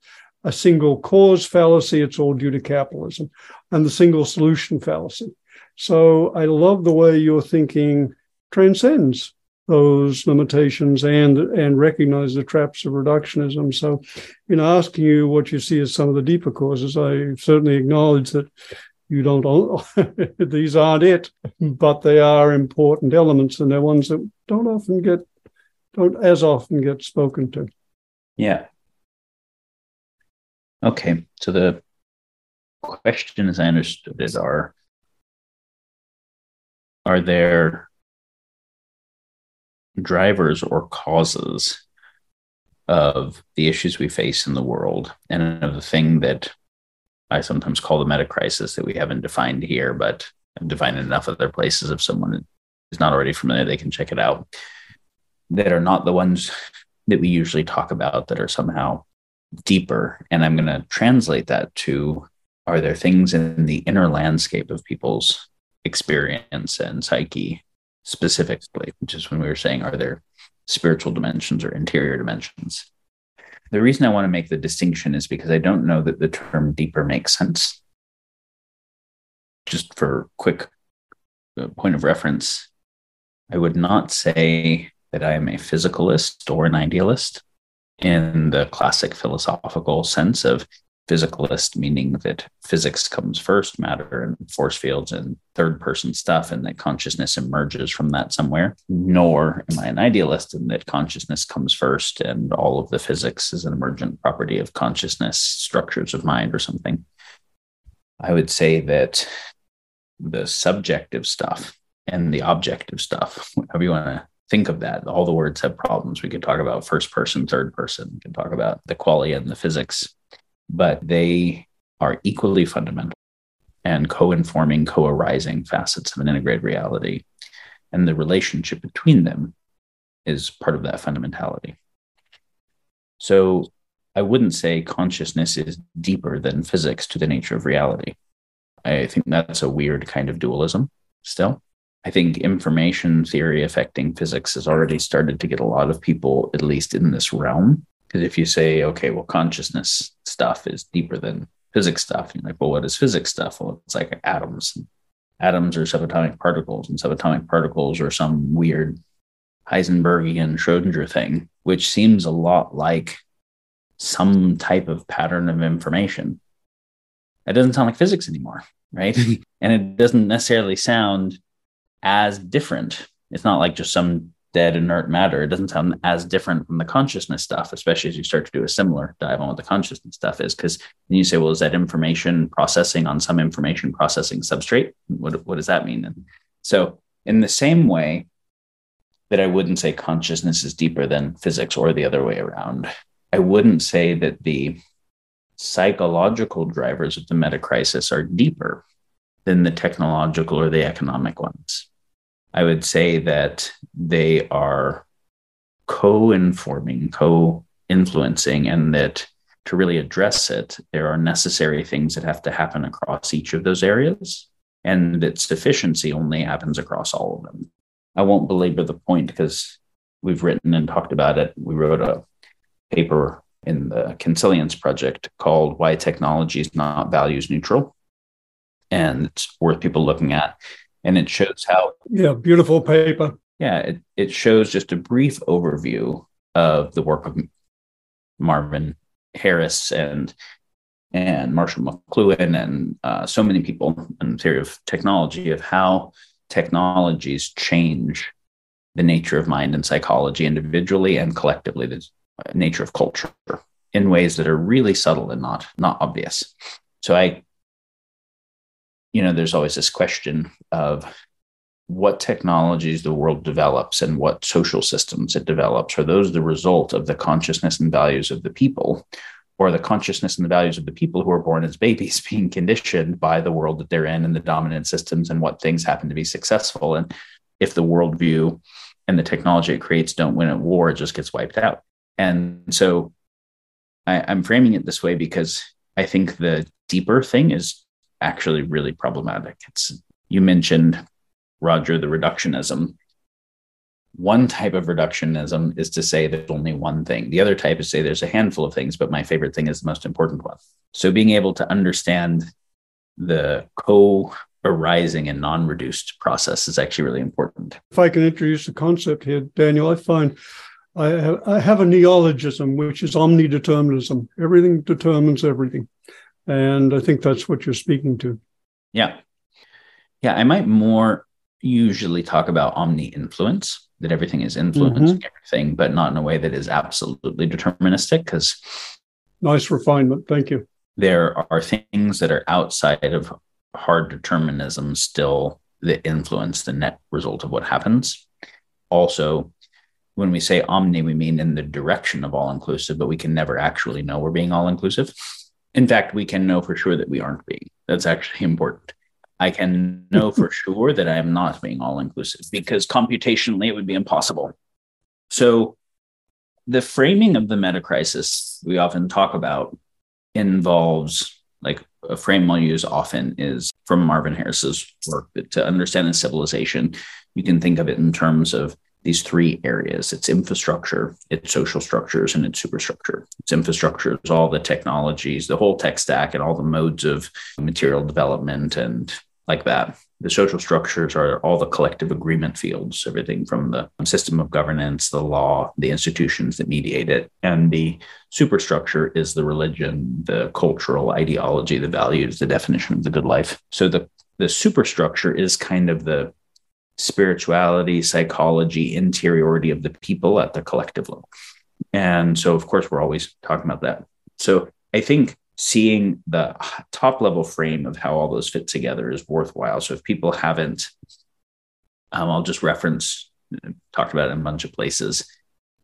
A 0.44 0.52
single 0.52 1.00
cause 1.00 1.44
fallacy. 1.44 2.00
It's 2.00 2.18
all 2.18 2.35
due 2.35 2.50
to 2.50 2.61
capitalism, 2.61 3.30
and 3.70 3.85
the 3.85 3.90
single 3.90 4.25
solution 4.25 4.80
fallacy. 4.80 5.35
So 5.78 6.30
I 6.35 6.47
love 6.47 6.82
the 6.82 6.92
way 6.92 7.18
your 7.18 7.40
thinking 7.40 8.12
transcends 8.50 9.32
those 9.68 10.26
limitations 10.26 11.04
and 11.04 11.38
and 11.38 11.78
recognize 11.78 12.35
the 12.35 12.42
traps 12.42 12.85
of 12.85 12.94
reductionism. 12.94 13.73
So, 13.73 14.02
know, 14.56 14.76
asking 14.76 15.04
you 15.04 15.28
what 15.28 15.52
you 15.52 15.61
see 15.61 15.78
as 15.78 15.94
some 15.94 16.08
of 16.08 16.16
the 16.16 16.23
deeper 16.23 16.50
causes, 16.50 16.97
I 16.97 17.35
certainly 17.37 17.76
acknowledge 17.76 18.32
that 18.32 18.50
you 19.08 19.23
don't 19.23 19.47
these 20.38 20.75
aren't 20.75 21.04
it 21.04 21.30
but 21.61 22.02
they 22.02 22.18
are 22.18 22.52
important 22.52 23.14
elements 23.14 23.61
and 23.61 23.70
they're 23.70 23.80
ones 23.80 24.08
that 24.08 24.28
don't 24.47 24.66
often 24.66 25.00
get 25.00 25.20
don't 25.94 26.23
as 26.23 26.42
often 26.42 26.82
get 26.82 27.02
spoken 27.02 27.50
to 27.50 27.66
yeah 28.37 28.66
okay 30.82 31.25
so 31.40 31.52
the 31.52 31.82
question 32.82 33.49
as 33.49 33.58
i 33.58 33.64
understood 33.64 34.20
it 34.20 34.37
are 34.37 34.75
are 37.09 37.23
there 37.23 37.88
drivers 40.00 40.62
or 40.62 40.88
causes 40.88 41.87
of 42.87 43.43
the 43.57 43.67
issues 43.67 43.99
we 43.99 44.11
face 44.11 44.47
in 44.47 44.53
the 44.53 44.62
world 44.62 45.15
and 45.31 45.65
of 45.65 45.75
the 45.75 45.81
thing 45.81 46.21
that 46.21 46.53
I 47.31 47.41
sometimes 47.41 47.81
call 47.81 47.99
the 47.99 48.05
meta 48.05 48.27
crisis 48.27 48.75
that 48.75 48.85
we 48.85 48.93
haven't 48.93 49.23
defined 49.23 49.62
here, 49.62 49.95
but 49.95 50.31
I've 50.61 50.69
defined 50.69 50.99
enough 50.99 51.29
other 51.29 51.49
places. 51.49 51.91
If 51.91 52.03
someone 52.03 52.47
is 52.93 53.00
not 53.00 53.15
already 53.15 53.33
familiar, 53.33 53.65
they 53.65 53.79
can 53.79 53.91
check 53.91 54.12
it 54.12 54.19
out. 54.19 54.47
That 55.49 55.73
are 55.73 55.81
not 55.81 56.05
the 56.05 56.12
ones 56.12 56.50
that 57.07 57.21
we 57.21 57.29
usually 57.29 57.65
talk 57.65 57.91
about 57.91 58.29
that 58.29 58.38
are 58.38 58.49
somehow 58.49 59.05
deeper. 59.65 60.27
And 60.31 60.45
I'm 60.45 60.57
going 60.57 60.67
to 60.67 60.85
translate 60.91 61.47
that 61.47 61.75
to 61.77 62.29
are 62.67 62.83
there 62.83 62.95
things 62.95 63.33
in 63.33 63.65
the 63.65 63.79
inner 63.79 64.09
landscape 64.09 64.71
of 64.71 64.85
people's 64.85 65.48
experience 65.85 66.80
and 66.80 67.04
psyche 67.04 67.62
specifically, 68.02 68.92
which 69.00 69.14
is 69.14 69.30
when 69.30 69.40
we 69.40 69.49
were 69.49 69.54
saying, 69.54 69.82
are 69.82 69.97
there 69.97 70.23
spiritual 70.66 71.12
dimensions 71.12 71.64
or 71.64 71.70
interior 71.70 72.16
dimensions? 72.16 72.90
The 73.70 73.82
reason 73.82 74.06
I 74.06 74.11
want 74.11 74.25
to 74.25 74.28
make 74.28 74.49
the 74.49 74.56
distinction 74.56 75.14
is 75.14 75.26
because 75.26 75.50
I 75.50 75.58
don't 75.58 75.87
know 75.87 76.00
that 76.02 76.18
the 76.18 76.28
term 76.28 76.73
deeper 76.73 77.04
makes 77.04 77.37
sense. 77.37 77.82
Just 79.66 79.99
for 79.99 80.30
quick 80.38 80.68
uh, 81.61 81.68
point 81.68 81.94
of 81.94 82.04
reference, 82.04 82.68
I 83.52 83.58
would 83.58 83.76
not 83.76 84.11
say 84.11 84.90
that 85.12 85.23
I 85.23 85.32
am 85.32 85.49
a 85.49 85.54
physicalist 85.54 86.50
or 86.50 86.64
an 86.66 86.75
idealist 86.75 87.42
in 87.99 88.50
the 88.50 88.66
classic 88.66 89.14
philosophical 89.14 90.04
sense 90.04 90.44
of 90.44 90.66
physicalist, 91.09 91.77
meaning 91.77 92.12
that 92.12 92.47
physics 92.62 93.09
comes 93.09 93.38
first, 93.38 93.79
matter 93.79 94.23
and 94.23 94.50
force 94.50 94.77
fields 94.77 95.11
and 95.11 95.37
third 95.55 95.81
person 95.81 96.15
stuff, 96.15 96.53
and 96.53 96.65
that 96.65 96.79
consciousness 96.79 97.37
emerges 97.37 97.91
from 97.91 98.11
that 98.11 98.33
somewhere. 98.33 98.77
Nor 98.88 99.65
am 99.71 99.79
I 99.79 99.87
an 99.88 99.99
idealist 99.99 100.55
in 100.55 100.69
that 100.69 100.87
consciousness 100.87 101.45
comes 101.45 101.73
first 101.73 102.21
and 102.21 102.53
all 102.53 102.79
of 102.79 102.91
the 102.91 102.99
physics 102.99 103.53
is 103.53 103.65
an 103.65 103.73
emergent 103.73 104.21
property 104.21 104.59
of 104.59 104.75
consciousness, 104.75 105.38
structures 105.38 106.15
of 106.15 106.25
mind, 106.25 106.55
or 106.55 106.59
something. 106.59 107.05
I 108.21 108.33
would 108.33 108.50
say 108.50 108.81
that 108.81 109.29
the 110.21 110.47
subjective 110.47 111.27
stuff 111.27 111.77
and 112.07 112.35
the 112.35 112.41
objective 112.41 113.00
stuff, 113.00 113.53
however 113.71 113.85
you 113.85 113.91
want 113.91 114.07
to 114.07 114.27
think 114.50 114.69
of 114.69 114.81
that, 114.81 115.07
all 115.07 115.25
the 115.25 115.33
words 115.33 115.61
have 115.61 115.77
problems. 115.77 116.23
We 116.23 116.29
could 116.29 116.43
talk 116.43 116.61
about 116.61 116.87
first 116.87 117.11
person, 117.12 117.47
third 117.47 117.73
person, 117.73 118.11
we 118.15 118.21
can 118.21 118.33
talk 118.33 118.53
about 118.53 118.81
the 118.87 118.95
qualia 118.95 119.37
and 119.37 119.49
the 119.49 119.57
physics 119.57 120.15
but 120.69 121.07
they 121.07 121.67
are 122.01 122.21
equally 122.25 122.65
fundamental 122.65 123.15
and 123.85 124.09
co 124.09 124.33
informing, 124.33 124.85
co 124.85 125.07
arising 125.07 125.65
facets 125.65 126.15
of 126.15 126.21
an 126.21 126.29
integrated 126.29 126.63
reality. 126.63 127.23
And 127.93 128.07
the 128.07 128.15
relationship 128.15 128.83
between 128.83 129.25
them 129.25 129.55
is 130.27 130.51
part 130.51 130.77
of 130.77 130.83
that 130.83 130.97
fundamentality. 130.97 131.77
So 133.19 133.73
I 134.15 134.23
wouldn't 134.23 134.55
say 134.55 134.83
consciousness 134.83 135.57
is 135.57 135.79
deeper 136.01 136.39
than 136.39 136.63
physics 136.63 137.07
to 137.09 137.19
the 137.19 137.27
nature 137.27 137.57
of 137.57 137.65
reality. 137.65 138.15
I 138.85 139.07
think 139.07 139.27
that's 139.27 139.63
a 139.63 139.69
weird 139.69 140.07
kind 140.07 140.29
of 140.29 140.39
dualism 140.39 140.91
still. 141.23 141.63
I 142.05 142.11
think 142.11 142.39
information 142.39 143.25
theory 143.25 143.65
affecting 143.65 144.15
physics 144.15 144.55
has 144.55 144.69
already 144.69 144.99
started 144.99 145.41
to 145.41 145.47
get 145.47 145.61
a 145.61 145.67
lot 145.67 145.91
of 145.91 146.01
people, 146.01 146.51
at 146.55 146.63
least 146.63 146.95
in 146.95 147.11
this 147.11 147.33
realm, 147.33 147.87
because 148.07 148.23
if 148.23 148.39
you 148.39 148.47
say, 148.47 148.83
okay, 148.85 149.11
well, 149.11 149.25
consciousness 149.25 150.13
stuff 150.38 150.68
is 150.68 150.85
deeper 150.85 151.18
than 151.18 151.49
physics 151.75 152.02
stuff, 152.02 152.30
you're 152.33 152.42
like, 152.45 152.54
well, 152.61 152.71
what 152.71 152.85
is 152.85 152.95
physics 152.95 153.30
stuff? 153.30 153.61
Well, 153.61 153.83
it's 153.87 153.97
like 153.97 154.21
atoms. 154.23 154.78
Atoms 155.40 155.76
are 155.76 155.83
subatomic 155.83 156.38
particles, 156.38 156.88
and 156.88 156.97
subatomic 156.97 157.49
particles 157.49 158.00
are 158.00 158.12
some 158.12 158.54
weird 158.54 159.02
Heisenbergian 159.68 160.57
Schrodinger 160.57 161.11
thing, 161.11 161.49
which 161.64 161.90
seems 161.90 162.25
a 162.25 162.30
lot 162.30 162.76
like 162.76 163.18
some 163.97 164.57
type 164.59 164.87
of 164.87 165.09
pattern 165.09 165.49
of 165.49 165.61
information. 165.61 166.38
It 167.47 167.54
doesn't 167.54 167.73
sound 167.73 167.87
like 167.87 167.97
physics 167.97 168.28
anymore, 168.28 168.62
right? 168.92 169.16
and 169.61 169.73
it 169.73 169.97
doesn't 169.97 170.28
necessarily 170.28 170.76
sound 170.76 171.38
as 172.00 172.38
different. 172.38 173.09
It's 173.33 173.45
not 173.45 173.59
like 173.59 173.75
just 173.75 173.92
some 173.92 174.35
dead 174.55 174.76
inert 174.76 175.11
matter, 175.11 175.43
it 175.43 175.49
doesn't 175.49 175.69
sound 175.69 175.97
as 176.05 176.25
different 176.25 176.67
from 176.67 176.78
the 176.78 176.85
consciousness 176.85 177.43
stuff, 177.43 177.73
especially 177.73 178.09
as 178.09 178.17
you 178.17 178.25
start 178.25 178.47
to 178.47 178.52
do 178.52 178.64
a 178.64 178.69
similar 178.69 179.14
dive 179.21 179.40
on 179.40 179.49
what 179.49 179.57
the 179.57 179.62
consciousness 179.62 180.14
stuff 180.14 180.40
is. 180.40 180.55
Because 180.55 180.78
then 180.78 181.19
you 181.19 181.25
say, 181.25 181.37
well, 181.37 181.50
is 181.50 181.59
that 181.59 181.75
information 181.75 182.49
processing 182.49 183.07
on 183.07 183.21
some 183.21 183.38
information 183.38 183.93
processing 183.93 184.40
substrate? 184.40 184.93
What, 185.09 185.47
what 185.47 185.57
does 185.57 185.67
that 185.67 185.85
mean? 185.85 186.05
And 186.05 186.25
so, 186.62 187.00
in 187.26 187.40
the 187.40 187.49
same 187.49 187.88
way 187.88 188.26
that 189.31 189.40
I 189.40 189.47
wouldn't 189.47 189.78
say 189.78 189.93
consciousness 189.93 190.64
is 190.64 190.73
deeper 190.73 191.07
than 191.07 191.37
physics 191.37 191.76
or 191.76 191.93
the 191.93 192.05
other 192.05 192.25
way 192.25 192.38
around, 192.38 192.88
I 193.33 193.38
wouldn't 193.38 193.83
say 193.83 194.14
that 194.14 194.43
the 194.43 194.81
psychological 195.57 196.64
drivers 196.64 197.17
of 197.17 197.26
the 197.26 197.35
meta 197.35 197.59
crisis 197.59 198.11
are 198.12 198.23
deeper 198.23 198.85
than 199.45 199.62
the 199.62 199.71
technological 199.71 200.59
or 200.59 200.71
the 200.71 200.85
economic 200.85 201.40
ones. 201.40 201.88
I 202.55 202.64
would 202.64 202.85
say 202.85 203.19
that 203.19 203.73
they 203.95 204.49
are 204.49 205.07
co 205.87 206.33
informing, 206.33 207.11
co 207.11 207.64
influencing, 207.88 208.69
and 208.69 208.95
that 208.95 209.26
to 209.67 209.76
really 209.76 209.99
address 209.99 210.50
it, 210.50 210.78
there 210.93 211.09
are 211.09 211.19
necessary 211.19 211.85
things 211.85 212.14
that 212.14 212.25
have 212.25 212.40
to 212.43 212.50
happen 212.50 212.85
across 212.85 213.35
each 213.35 213.52
of 213.52 213.64
those 213.64 213.83
areas. 213.83 214.49
And 214.85 215.21
that 215.23 215.38
sufficiency 215.38 216.12
only 216.12 216.43
happens 216.43 216.78
across 216.78 217.12
all 217.12 217.37
of 217.37 217.43
them. 217.43 217.71
I 218.17 218.23
won't 218.23 218.49
belabor 218.49 218.85
the 218.85 218.95
point 218.95 219.26
because 219.26 219.78
we've 220.23 220.43
written 220.43 220.73
and 220.73 220.88
talked 220.88 221.12
about 221.12 221.38
it. 221.38 221.52
We 221.57 221.75
wrote 221.75 222.00
a 222.00 222.25
paper 222.90 223.43
in 223.67 223.90
the 223.90 224.17
Consilience 224.19 224.75
project 224.75 225.28
called 225.38 225.78
Why 225.78 225.97
Technology 225.97 226.61
is 226.61 226.75
Not 226.75 227.11
Values 227.11 227.50
Neutral. 227.50 227.95
And 228.90 229.26
it's 229.26 229.55
worth 229.61 229.81
people 229.81 230.07
looking 230.07 230.33
at. 230.33 230.59
And 231.05 231.17
it 231.17 231.28
shows 231.28 231.64
how. 231.69 231.93
Yeah, 232.11 232.35
beautiful 232.35 232.81
paper. 232.81 233.38
Yeah, 233.59 233.78
it, 233.78 234.00
it 234.17 234.33
shows 234.33 234.71
just 234.71 234.93
a 234.93 234.97
brief 234.97 235.40
overview 235.40 236.25
of 236.55 236.95
the 236.95 237.02
work 237.02 237.26
of 237.26 237.38
Marvin 238.38 238.97
Harris 239.35 239.93
and 239.93 240.35
and 241.12 241.55
Marshall 241.55 241.85
McLuhan 241.85 242.62
and 242.62 242.99
uh, 243.02 243.25
so 243.25 243.43
many 243.43 243.62
people 243.62 244.09
in 244.21 244.33
the 244.33 244.38
theory 244.38 244.61
of 244.61 244.78
technology 244.85 245.50
of 245.50 245.61
how 245.61 246.12
technologies 246.50 247.49
change 247.49 248.31
the 248.95 249.02
nature 249.02 249.38
of 249.38 249.49
mind 249.49 249.75
and 249.75 249.87
psychology 249.87 250.45
individually 250.45 251.17
and 251.17 251.35
collectively, 251.35 251.87
the 251.87 252.02
nature 252.52 252.83
of 252.83 252.93
culture 252.93 253.33
in 253.93 254.11
ways 254.11 254.37
that 254.37 254.47
are 254.49 254.57
really 254.57 254.95
subtle 254.95 255.31
and 255.31 255.40
not 255.40 255.67
not 255.78 255.99
obvious. 256.00 256.55
So 257.02 257.17
I, 257.17 257.43
you 259.12 259.23
know, 259.23 259.33
there's 259.33 259.55
always 259.55 259.75
this 259.75 259.91
question 259.91 260.50
of 260.73 261.05
what 261.87 262.21
technologies 262.21 263.03
the 263.03 263.15
world 263.15 263.43
develops 263.43 264.03
and 264.03 264.19
what 264.19 264.45
social 264.45 264.83
systems 264.83 265.35
it 265.35 265.47
develops. 265.47 265.99
Are 265.99 266.05
those 266.05 266.33
the 266.33 266.43
result 266.43 266.93
of 266.93 267.07
the 267.07 267.15
consciousness 267.15 267.81
and 267.81 267.91
values 267.91 268.31
of 268.31 268.43
the 268.43 268.50
people 268.50 269.07
or 269.59 269.71
the 269.71 269.79
consciousness 269.79 270.37
and 270.37 270.45
the 270.45 270.50
values 270.50 270.79
of 270.79 270.85
the 270.87 270.93
people 270.93 271.23
who 271.23 271.31
are 271.31 271.38
born 271.38 271.65
as 271.65 271.77
babies 271.77 272.21
being 272.31 272.50
conditioned 272.50 273.19
by 273.19 273.41
the 273.41 273.53
world 273.53 273.79
that 273.79 273.88
they're 273.88 274.05
in 274.05 274.25
and 274.25 274.37
the 274.37 274.41
dominant 274.41 274.87
systems 274.87 275.31
and 275.31 275.41
what 275.41 275.61
things 275.61 275.83
happen 275.83 276.09
to 276.09 276.15
be 276.15 276.25
successful? 276.25 276.95
And 276.95 277.12
if 277.59 277.75
the 277.75 277.83
worldview 277.83 278.61
and 279.09 279.19
the 279.19 279.23
technology 279.23 279.73
it 279.73 279.81
creates 279.81 280.12
don't 280.12 280.37
win 280.37 280.49
at 280.49 280.59
war 280.59 280.91
it 280.91 280.95
just 280.95 281.15
gets 281.15 281.33
wiped 281.33 281.57
out. 281.57 281.83
And 282.19 282.62
so 282.75 283.12
I, 284.09 284.25
i'm 284.27 284.43
framing 284.43 284.75
it 284.75 284.87
this 284.87 285.03
way 285.03 285.15
because 285.15 285.62
i 285.97 286.07
think 286.07 286.37
the 286.38 286.67
deeper 286.88 287.23
thing 287.23 287.50
is 287.50 287.85
actually 288.21 288.63
really 288.63 288.93
problematic 288.93 289.57
it's 289.69 290.03
you 290.29 290.41
mentioned 290.41 291.07
Roger, 291.61 291.99
the 291.99 292.07
reductionism. 292.07 292.97
One 294.15 294.49
type 294.49 294.75
of 294.75 294.87
reductionism 294.87 295.79
is 295.79 295.91
to 295.91 296.03
say 296.03 296.27
there's 296.27 296.51
only 296.51 296.73
one 296.73 297.05
thing. 297.05 297.31
The 297.31 297.41
other 297.41 297.55
type 297.55 297.81
is 297.81 297.91
say 297.91 298.03
there's 298.03 298.23
a 298.23 298.29
handful 298.29 298.65
of 298.65 298.75
things, 298.75 298.97
but 298.97 299.11
my 299.11 299.23
favorite 299.23 299.55
thing 299.55 299.69
is 299.69 299.81
the 299.81 299.87
most 299.89 300.05
important 300.05 300.45
one. 300.45 300.57
So 300.93 301.13
being 301.13 301.31
able 301.31 301.55
to 301.55 301.71
understand 301.71 302.45
the 303.17 303.67
co 303.77 304.35
arising 304.65 305.29
and 305.29 305.41
non 305.41 305.67
reduced 305.67 306.19
process 306.21 306.69
is 306.69 306.79
actually 306.79 307.05
really 307.05 307.21
important. 307.21 307.79
If 307.91 307.99
I 307.99 308.09
can 308.09 308.25
introduce 308.25 308.67
a 308.69 308.73
concept 308.73 309.25
here, 309.25 309.41
Daniel, 309.41 309.91
I 309.91 309.95
find 309.95 310.37
I 310.97 311.09
have, 311.09 311.43
I 311.47 311.61
have 311.61 311.81
a 311.81 311.85
neologism, 311.85 312.77
which 312.77 313.03
is 313.03 313.15
omnideterminism. 313.15 314.27
Everything 314.41 314.81
determines 314.81 315.45
everything. 315.45 315.89
And 316.49 316.95
I 316.95 316.99
think 316.99 317.23
that's 317.23 317.49
what 317.49 317.67
you're 317.67 317.75
speaking 317.75 318.19
to. 318.19 318.40
Yeah. 318.93 319.19
Yeah. 320.23 320.35
I 320.35 320.45
might 320.45 320.67
more 320.67 321.26
usually 321.61 322.23
talk 322.23 322.49
about 322.49 322.75
omni 322.75 323.07
influence, 323.07 323.88
that 324.00 324.12
everything 324.12 324.40
is 324.40 324.57
influencing 324.57 325.19
mm-hmm. 325.19 325.26
everything, 325.26 325.75
but 325.75 325.93
not 325.93 326.11
in 326.11 326.17
a 326.17 326.23
way 326.23 326.38
that 326.38 326.55
is 326.55 326.69
absolutely 326.69 327.49
deterministic. 327.49 328.25
Because 328.25 328.61
nice 329.40 329.71
refinement. 329.71 330.26
Thank 330.26 330.50
you. 330.50 330.67
There 330.97 331.37
are 331.52 331.61
things 331.61 332.19
that 332.19 332.33
are 332.33 332.45
outside 332.49 333.12
of 333.12 333.33
hard 333.76 334.11
determinism 334.11 334.95
still 334.95 335.61
that 335.83 336.07
influence 336.07 336.62
the 336.62 336.73
net 336.73 336.99
result 337.12 337.45
of 337.45 337.50
what 337.50 337.64
happens. 337.64 338.26
Also, 338.90 339.52
when 340.14 340.31
we 340.33 340.40
say 340.40 340.62
omni, 340.62 341.02
we 341.02 341.15
mean 341.15 341.39
in 341.39 341.54
the 341.54 341.63
direction 341.63 342.25
of 342.25 342.34
all 342.34 342.50
inclusive, 342.50 342.99
but 342.99 343.06
we 343.06 343.17
can 343.17 343.34
never 343.34 343.58
actually 343.58 344.02
know 344.02 344.19
we're 344.19 344.30
being 344.30 344.50
all 344.50 344.67
inclusive. 344.67 345.13
In 345.75 345.87
fact, 345.87 346.15
we 346.15 346.25
can 346.25 346.47
know 346.47 346.61
for 346.61 346.76
sure 346.76 346.97
that 346.97 347.09
we 347.09 347.21
aren't 347.21 347.47
being. 347.47 347.71
That's 347.87 348.07
actually 348.07 348.45
important. 348.45 348.93
I 349.41 349.50
can 349.50 350.07
know 350.11 350.31
for 350.33 350.50
sure 350.50 350.93
that 350.93 351.09
I 351.09 351.17
am 351.17 351.33
not 351.33 351.61
being 351.63 351.81
all 351.81 351.99
inclusive 351.99 352.47
because 352.50 352.87
computationally 352.87 353.69
it 353.69 353.75
would 353.75 353.87
be 353.87 353.95
impossible. 353.95 354.57
So, 355.31 355.76
the 356.67 356.83
framing 356.83 357.35
of 357.35 357.49
the 357.49 357.57
meta 357.57 357.81
crisis 357.81 358.63
we 358.67 358.76
often 358.76 359.09
talk 359.09 359.33
about 359.33 359.78
involves 360.35 361.35
like 361.63 361.83
a 362.09 362.17
frame 362.17 362.50
I'll 362.50 362.59
use 362.59 362.85
often 362.85 363.35
is 363.39 363.73
from 363.87 364.04
Marvin 364.04 364.35
Harris's 364.35 364.95
work 365.07 365.28
that 365.35 365.50
to 365.52 365.65
understand 365.65 366.09
a 366.09 366.15
civilization, 366.15 366.95
you 367.35 367.43
can 367.43 367.61
think 367.61 367.78
of 367.78 367.89
it 367.89 367.99
in 367.99 368.13
terms 368.13 368.54
of 368.54 368.76
these 369.02 369.23
three 369.23 369.61
areas 369.65 370.13
its 370.13 370.28
infrastructure, 370.28 371.17
its 371.30 371.52
social 371.52 371.80
structures, 371.80 372.34
and 372.34 372.45
its 372.45 372.61
superstructure. 372.61 373.26
Its 373.41 373.52
infrastructure 373.52 374.19
is 374.23 374.30
all 374.30 374.49
the 374.49 374.58
technologies, 374.58 375.47
the 375.47 375.56
whole 375.56 375.76
tech 375.76 375.99
stack, 375.99 376.34
and 376.34 376.43
all 376.43 376.54
the 376.54 376.63
modes 376.63 377.04
of 377.04 377.30
material 377.58 378.04
development 378.04 378.76
and 378.76 379.15
like 379.49 379.65
that. 379.65 379.99
The 380.21 380.30
social 380.30 380.58
structures 380.58 381.17
are 381.17 381.39
all 381.39 381.58
the 381.58 381.67
collective 381.67 382.11
agreement 382.11 382.58
fields, 382.58 383.06
everything 383.06 383.47
from 383.47 383.71
the 383.71 383.89
system 384.04 384.41
of 384.41 384.50
governance, 384.50 385.11
the 385.11 385.23
law, 385.23 385.73
the 385.78 385.91
institutions 385.91 386.56
that 386.56 386.69
mediate 386.69 387.08
it. 387.08 387.30
And 387.43 387.71
the 387.71 387.99
superstructure 388.30 389.08
is 389.08 389.32
the 389.32 389.45
religion, 389.45 390.25
the 390.25 390.50
cultural 390.50 391.11
ideology, 391.11 391.78
the 391.78 391.89
values, 391.89 392.39
the 392.39 392.47
definition 392.47 392.97
of 392.97 393.04
the 393.04 393.11
good 393.11 393.25
life. 393.25 393.63
So 393.73 393.89
the, 393.89 394.08
the 394.39 394.49
superstructure 394.49 395.32
is 395.32 395.56
kind 395.56 395.89
of 395.89 396.04
the 396.04 396.32
spirituality, 396.99 398.02
psychology, 398.02 398.95
interiority 398.95 399.71
of 399.71 399.82
the 399.82 399.91
people 399.91 400.41
at 400.41 400.52
the 400.52 400.63
collective 400.63 401.08
level. 401.08 401.28
And 401.93 402.39
so, 402.39 402.54
of 402.54 402.67
course, 402.67 402.91
we're 402.91 403.00
always 403.00 403.34
talking 403.43 403.65
about 403.65 403.82
that. 403.82 404.04
So 404.39 404.69
I 404.93 405.00
think 405.00 405.37
seeing 405.56 406.23
the 406.26 406.56
top 406.93 407.21
level 407.21 407.45
frame 407.45 407.87
of 407.87 407.97
how 407.97 408.15
all 408.15 408.28
those 408.28 408.49
fit 408.49 408.69
together 408.69 409.11
is 409.11 409.28
worthwhile. 409.28 409.80
So 409.80 409.95
if 409.95 410.02
people 410.02 410.32
haven't, 410.32 410.89
um, 412.13 412.30
I'll 412.30 412.43
just 412.43 412.63
reference, 412.63 413.30
talked 413.93 414.13
about 414.13 414.28
it 414.28 414.32
in 414.32 414.41
a 414.41 414.45
bunch 414.45 414.65
of 414.65 414.73
places. 414.73 415.26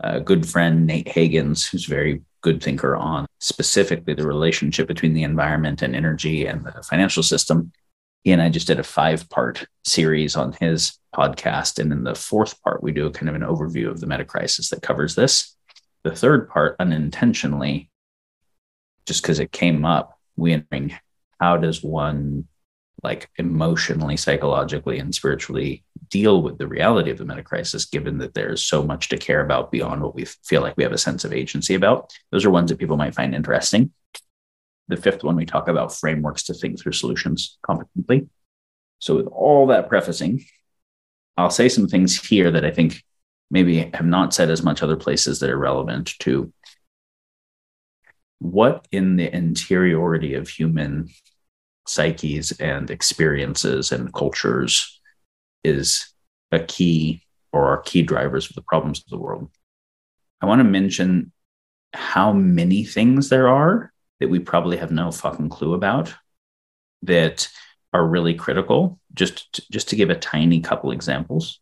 A 0.00 0.20
good 0.20 0.46
friend, 0.46 0.86
Nate 0.86 1.06
Hagens, 1.06 1.70
who's 1.70 1.86
a 1.86 1.90
very 1.90 2.22
good 2.40 2.62
thinker 2.62 2.94
on 2.94 3.26
specifically 3.40 4.14
the 4.14 4.26
relationship 4.26 4.86
between 4.86 5.14
the 5.14 5.22
environment 5.22 5.82
and 5.82 5.96
energy 5.96 6.46
and 6.46 6.64
the 6.64 6.82
financial 6.82 7.22
system. 7.22 7.72
He 8.22 8.32
and 8.32 8.42
I 8.42 8.48
just 8.48 8.66
did 8.66 8.78
a 8.78 8.84
five 8.84 9.28
part 9.28 9.66
series 9.84 10.36
on 10.36 10.54
his 10.60 10.98
podcast. 11.14 11.78
And 11.78 11.92
in 11.92 12.04
the 12.04 12.14
fourth 12.14 12.60
part, 12.62 12.82
we 12.82 12.92
do 12.92 13.06
a 13.06 13.10
kind 13.10 13.28
of 13.28 13.34
an 13.34 13.42
overview 13.42 13.88
of 13.88 14.00
the 14.00 14.06
meta 14.06 14.24
crisis 14.24 14.70
that 14.70 14.82
covers 14.82 15.14
this. 15.14 15.56
The 16.02 16.14
third 16.14 16.48
part, 16.48 16.76
unintentionally, 16.78 17.90
just 19.06 19.22
because 19.22 19.38
it 19.38 19.52
came 19.52 19.84
up, 19.84 20.18
we 20.36 20.62
how 21.40 21.56
does 21.56 21.82
one 21.82 22.46
like 23.02 23.28
emotionally, 23.36 24.16
psychologically, 24.16 24.98
and 24.98 25.14
spiritually 25.14 25.84
deal 26.10 26.42
with 26.42 26.58
the 26.58 26.66
reality 26.66 27.10
of 27.10 27.18
the 27.18 27.24
meta 27.24 27.42
crisis, 27.42 27.84
given 27.84 28.18
that 28.18 28.34
there's 28.34 28.62
so 28.62 28.82
much 28.82 29.10
to 29.10 29.18
care 29.18 29.44
about 29.44 29.70
beyond 29.70 30.02
what 30.02 30.14
we 30.14 30.24
feel 30.24 30.62
like 30.62 30.76
we 30.76 30.82
have 30.82 30.92
a 30.92 30.98
sense 30.98 31.24
of 31.24 31.32
agency 31.32 31.74
about. 31.74 32.12
Those 32.32 32.44
are 32.44 32.50
ones 32.50 32.70
that 32.70 32.78
people 32.78 32.96
might 32.96 33.14
find 33.14 33.34
interesting. 33.34 33.92
The 34.88 34.96
fifth 34.96 35.22
one, 35.22 35.36
we 35.36 35.44
talk 35.44 35.68
about 35.68 35.94
frameworks 35.94 36.44
to 36.44 36.54
think 36.54 36.80
through 36.80 36.92
solutions 36.92 37.58
competently. 37.62 38.28
So, 39.00 39.16
with 39.16 39.26
all 39.26 39.66
that 39.66 39.88
prefacing, 39.88 40.44
I'll 41.36 41.50
say 41.50 41.68
some 41.68 41.88
things 41.88 42.20
here 42.26 42.50
that 42.50 42.64
I 42.64 42.70
think 42.70 43.02
maybe 43.50 43.90
have 43.94 44.06
not 44.06 44.34
said 44.34 44.50
as 44.50 44.62
much 44.62 44.82
other 44.82 44.96
places 44.96 45.40
that 45.40 45.50
are 45.50 45.58
relevant 45.58 46.18
to 46.20 46.52
what 48.38 48.86
in 48.92 49.16
the 49.16 49.34
interiority 49.34 50.34
of 50.34 50.48
human 50.48 51.08
psyches 51.86 52.52
and 52.52 52.90
experiences 52.90 53.92
and 53.92 54.12
cultures 54.12 55.00
is 55.62 56.12
a 56.52 56.60
key 56.60 57.22
or 57.52 57.68
are 57.68 57.82
key 57.82 58.02
drivers 58.02 58.48
of 58.48 58.54
the 58.54 58.62
problems 58.62 59.00
of 59.00 59.10
the 59.10 59.18
world. 59.18 59.50
I 60.40 60.46
want 60.46 60.60
to 60.60 60.64
mention 60.64 61.32
how 61.92 62.32
many 62.32 62.84
things 62.84 63.28
there 63.28 63.48
are 63.48 63.92
that 64.20 64.28
we 64.28 64.40
probably 64.40 64.76
have 64.76 64.90
no 64.90 65.10
fucking 65.10 65.48
clue 65.48 65.74
about 65.74 66.14
that 67.02 67.48
are 67.94 68.06
really 68.06 68.34
critical. 68.34 68.98
Just 69.14 69.50
to, 69.54 69.62
just 69.70 69.88
to 69.88 69.96
give 69.96 70.10
a 70.10 70.16
tiny 70.16 70.60
couple 70.60 70.90
examples 70.90 71.60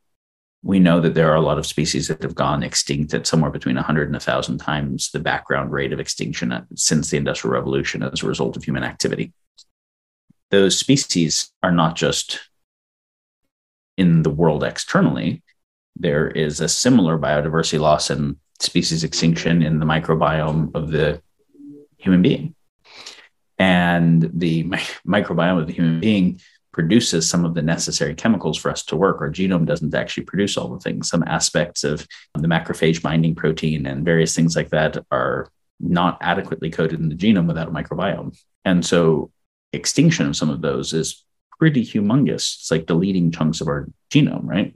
we 0.62 0.78
know 0.78 1.00
that 1.00 1.14
there 1.14 1.30
are 1.30 1.36
a 1.36 1.40
lot 1.40 1.58
of 1.58 1.66
species 1.66 2.08
that 2.08 2.22
have 2.22 2.36
gone 2.36 2.62
extinct 2.62 3.12
at 3.14 3.26
somewhere 3.26 3.50
between 3.50 3.74
100 3.74 4.04
and 4.04 4.14
1,000 4.14 4.58
times 4.58 5.10
the 5.10 5.18
background 5.18 5.72
rate 5.72 5.92
of 5.92 5.98
extinction 5.98 6.66
since 6.76 7.10
the 7.10 7.16
Industrial 7.16 7.52
Revolution 7.52 8.02
as 8.02 8.22
a 8.22 8.28
result 8.28 8.56
of 8.56 8.62
human 8.62 8.84
activity. 8.84 9.32
Those 10.50 10.78
species 10.78 11.50
are 11.62 11.72
not 11.72 11.96
just 11.96 12.38
in 13.96 14.22
the 14.22 14.30
world 14.30 14.62
externally, 14.62 15.42
there 15.96 16.28
is 16.28 16.60
a 16.60 16.68
similar 16.68 17.18
biodiversity 17.18 17.78
loss 17.78 18.08
and 18.08 18.36
species 18.60 19.04
extinction 19.04 19.62
in 19.62 19.80
the 19.80 19.86
microbiome 19.86 20.74
of 20.74 20.90
the 20.90 21.20
human 21.98 22.22
being. 22.22 22.54
And 23.58 24.30
the 24.32 24.64
mi- 24.64 24.78
microbiome 25.06 25.60
of 25.60 25.66
the 25.66 25.72
human 25.72 26.00
being 26.00 26.40
produces 26.72 27.28
some 27.28 27.44
of 27.44 27.54
the 27.54 27.62
necessary 27.62 28.14
chemicals 28.14 28.56
for 28.56 28.70
us 28.70 28.82
to 28.86 28.96
work. 28.96 29.20
Our 29.20 29.30
genome 29.30 29.66
doesn't 29.66 29.94
actually 29.94 30.24
produce 30.24 30.56
all 30.56 30.68
the 30.68 30.80
things. 30.80 31.08
Some 31.08 31.22
aspects 31.26 31.84
of 31.84 32.06
the 32.34 32.48
macrophage 32.48 33.02
binding 33.02 33.34
protein 33.34 33.86
and 33.86 34.04
various 34.04 34.34
things 34.34 34.56
like 34.56 34.70
that 34.70 35.04
are 35.10 35.48
not 35.78 36.16
adequately 36.22 36.70
coded 36.70 36.98
in 36.98 37.08
the 37.08 37.14
genome 37.14 37.46
without 37.46 37.68
a 37.68 37.70
microbiome. 37.70 38.36
And 38.64 38.84
so 38.84 39.30
extinction 39.72 40.26
of 40.26 40.36
some 40.36 40.48
of 40.48 40.62
those 40.62 40.92
is 40.92 41.24
pretty 41.58 41.84
humongous. 41.84 42.56
It's 42.56 42.70
like 42.70 42.86
deleting 42.86 43.30
chunks 43.30 43.60
of 43.60 43.68
our 43.68 43.88
genome, 44.10 44.44
right? 44.44 44.74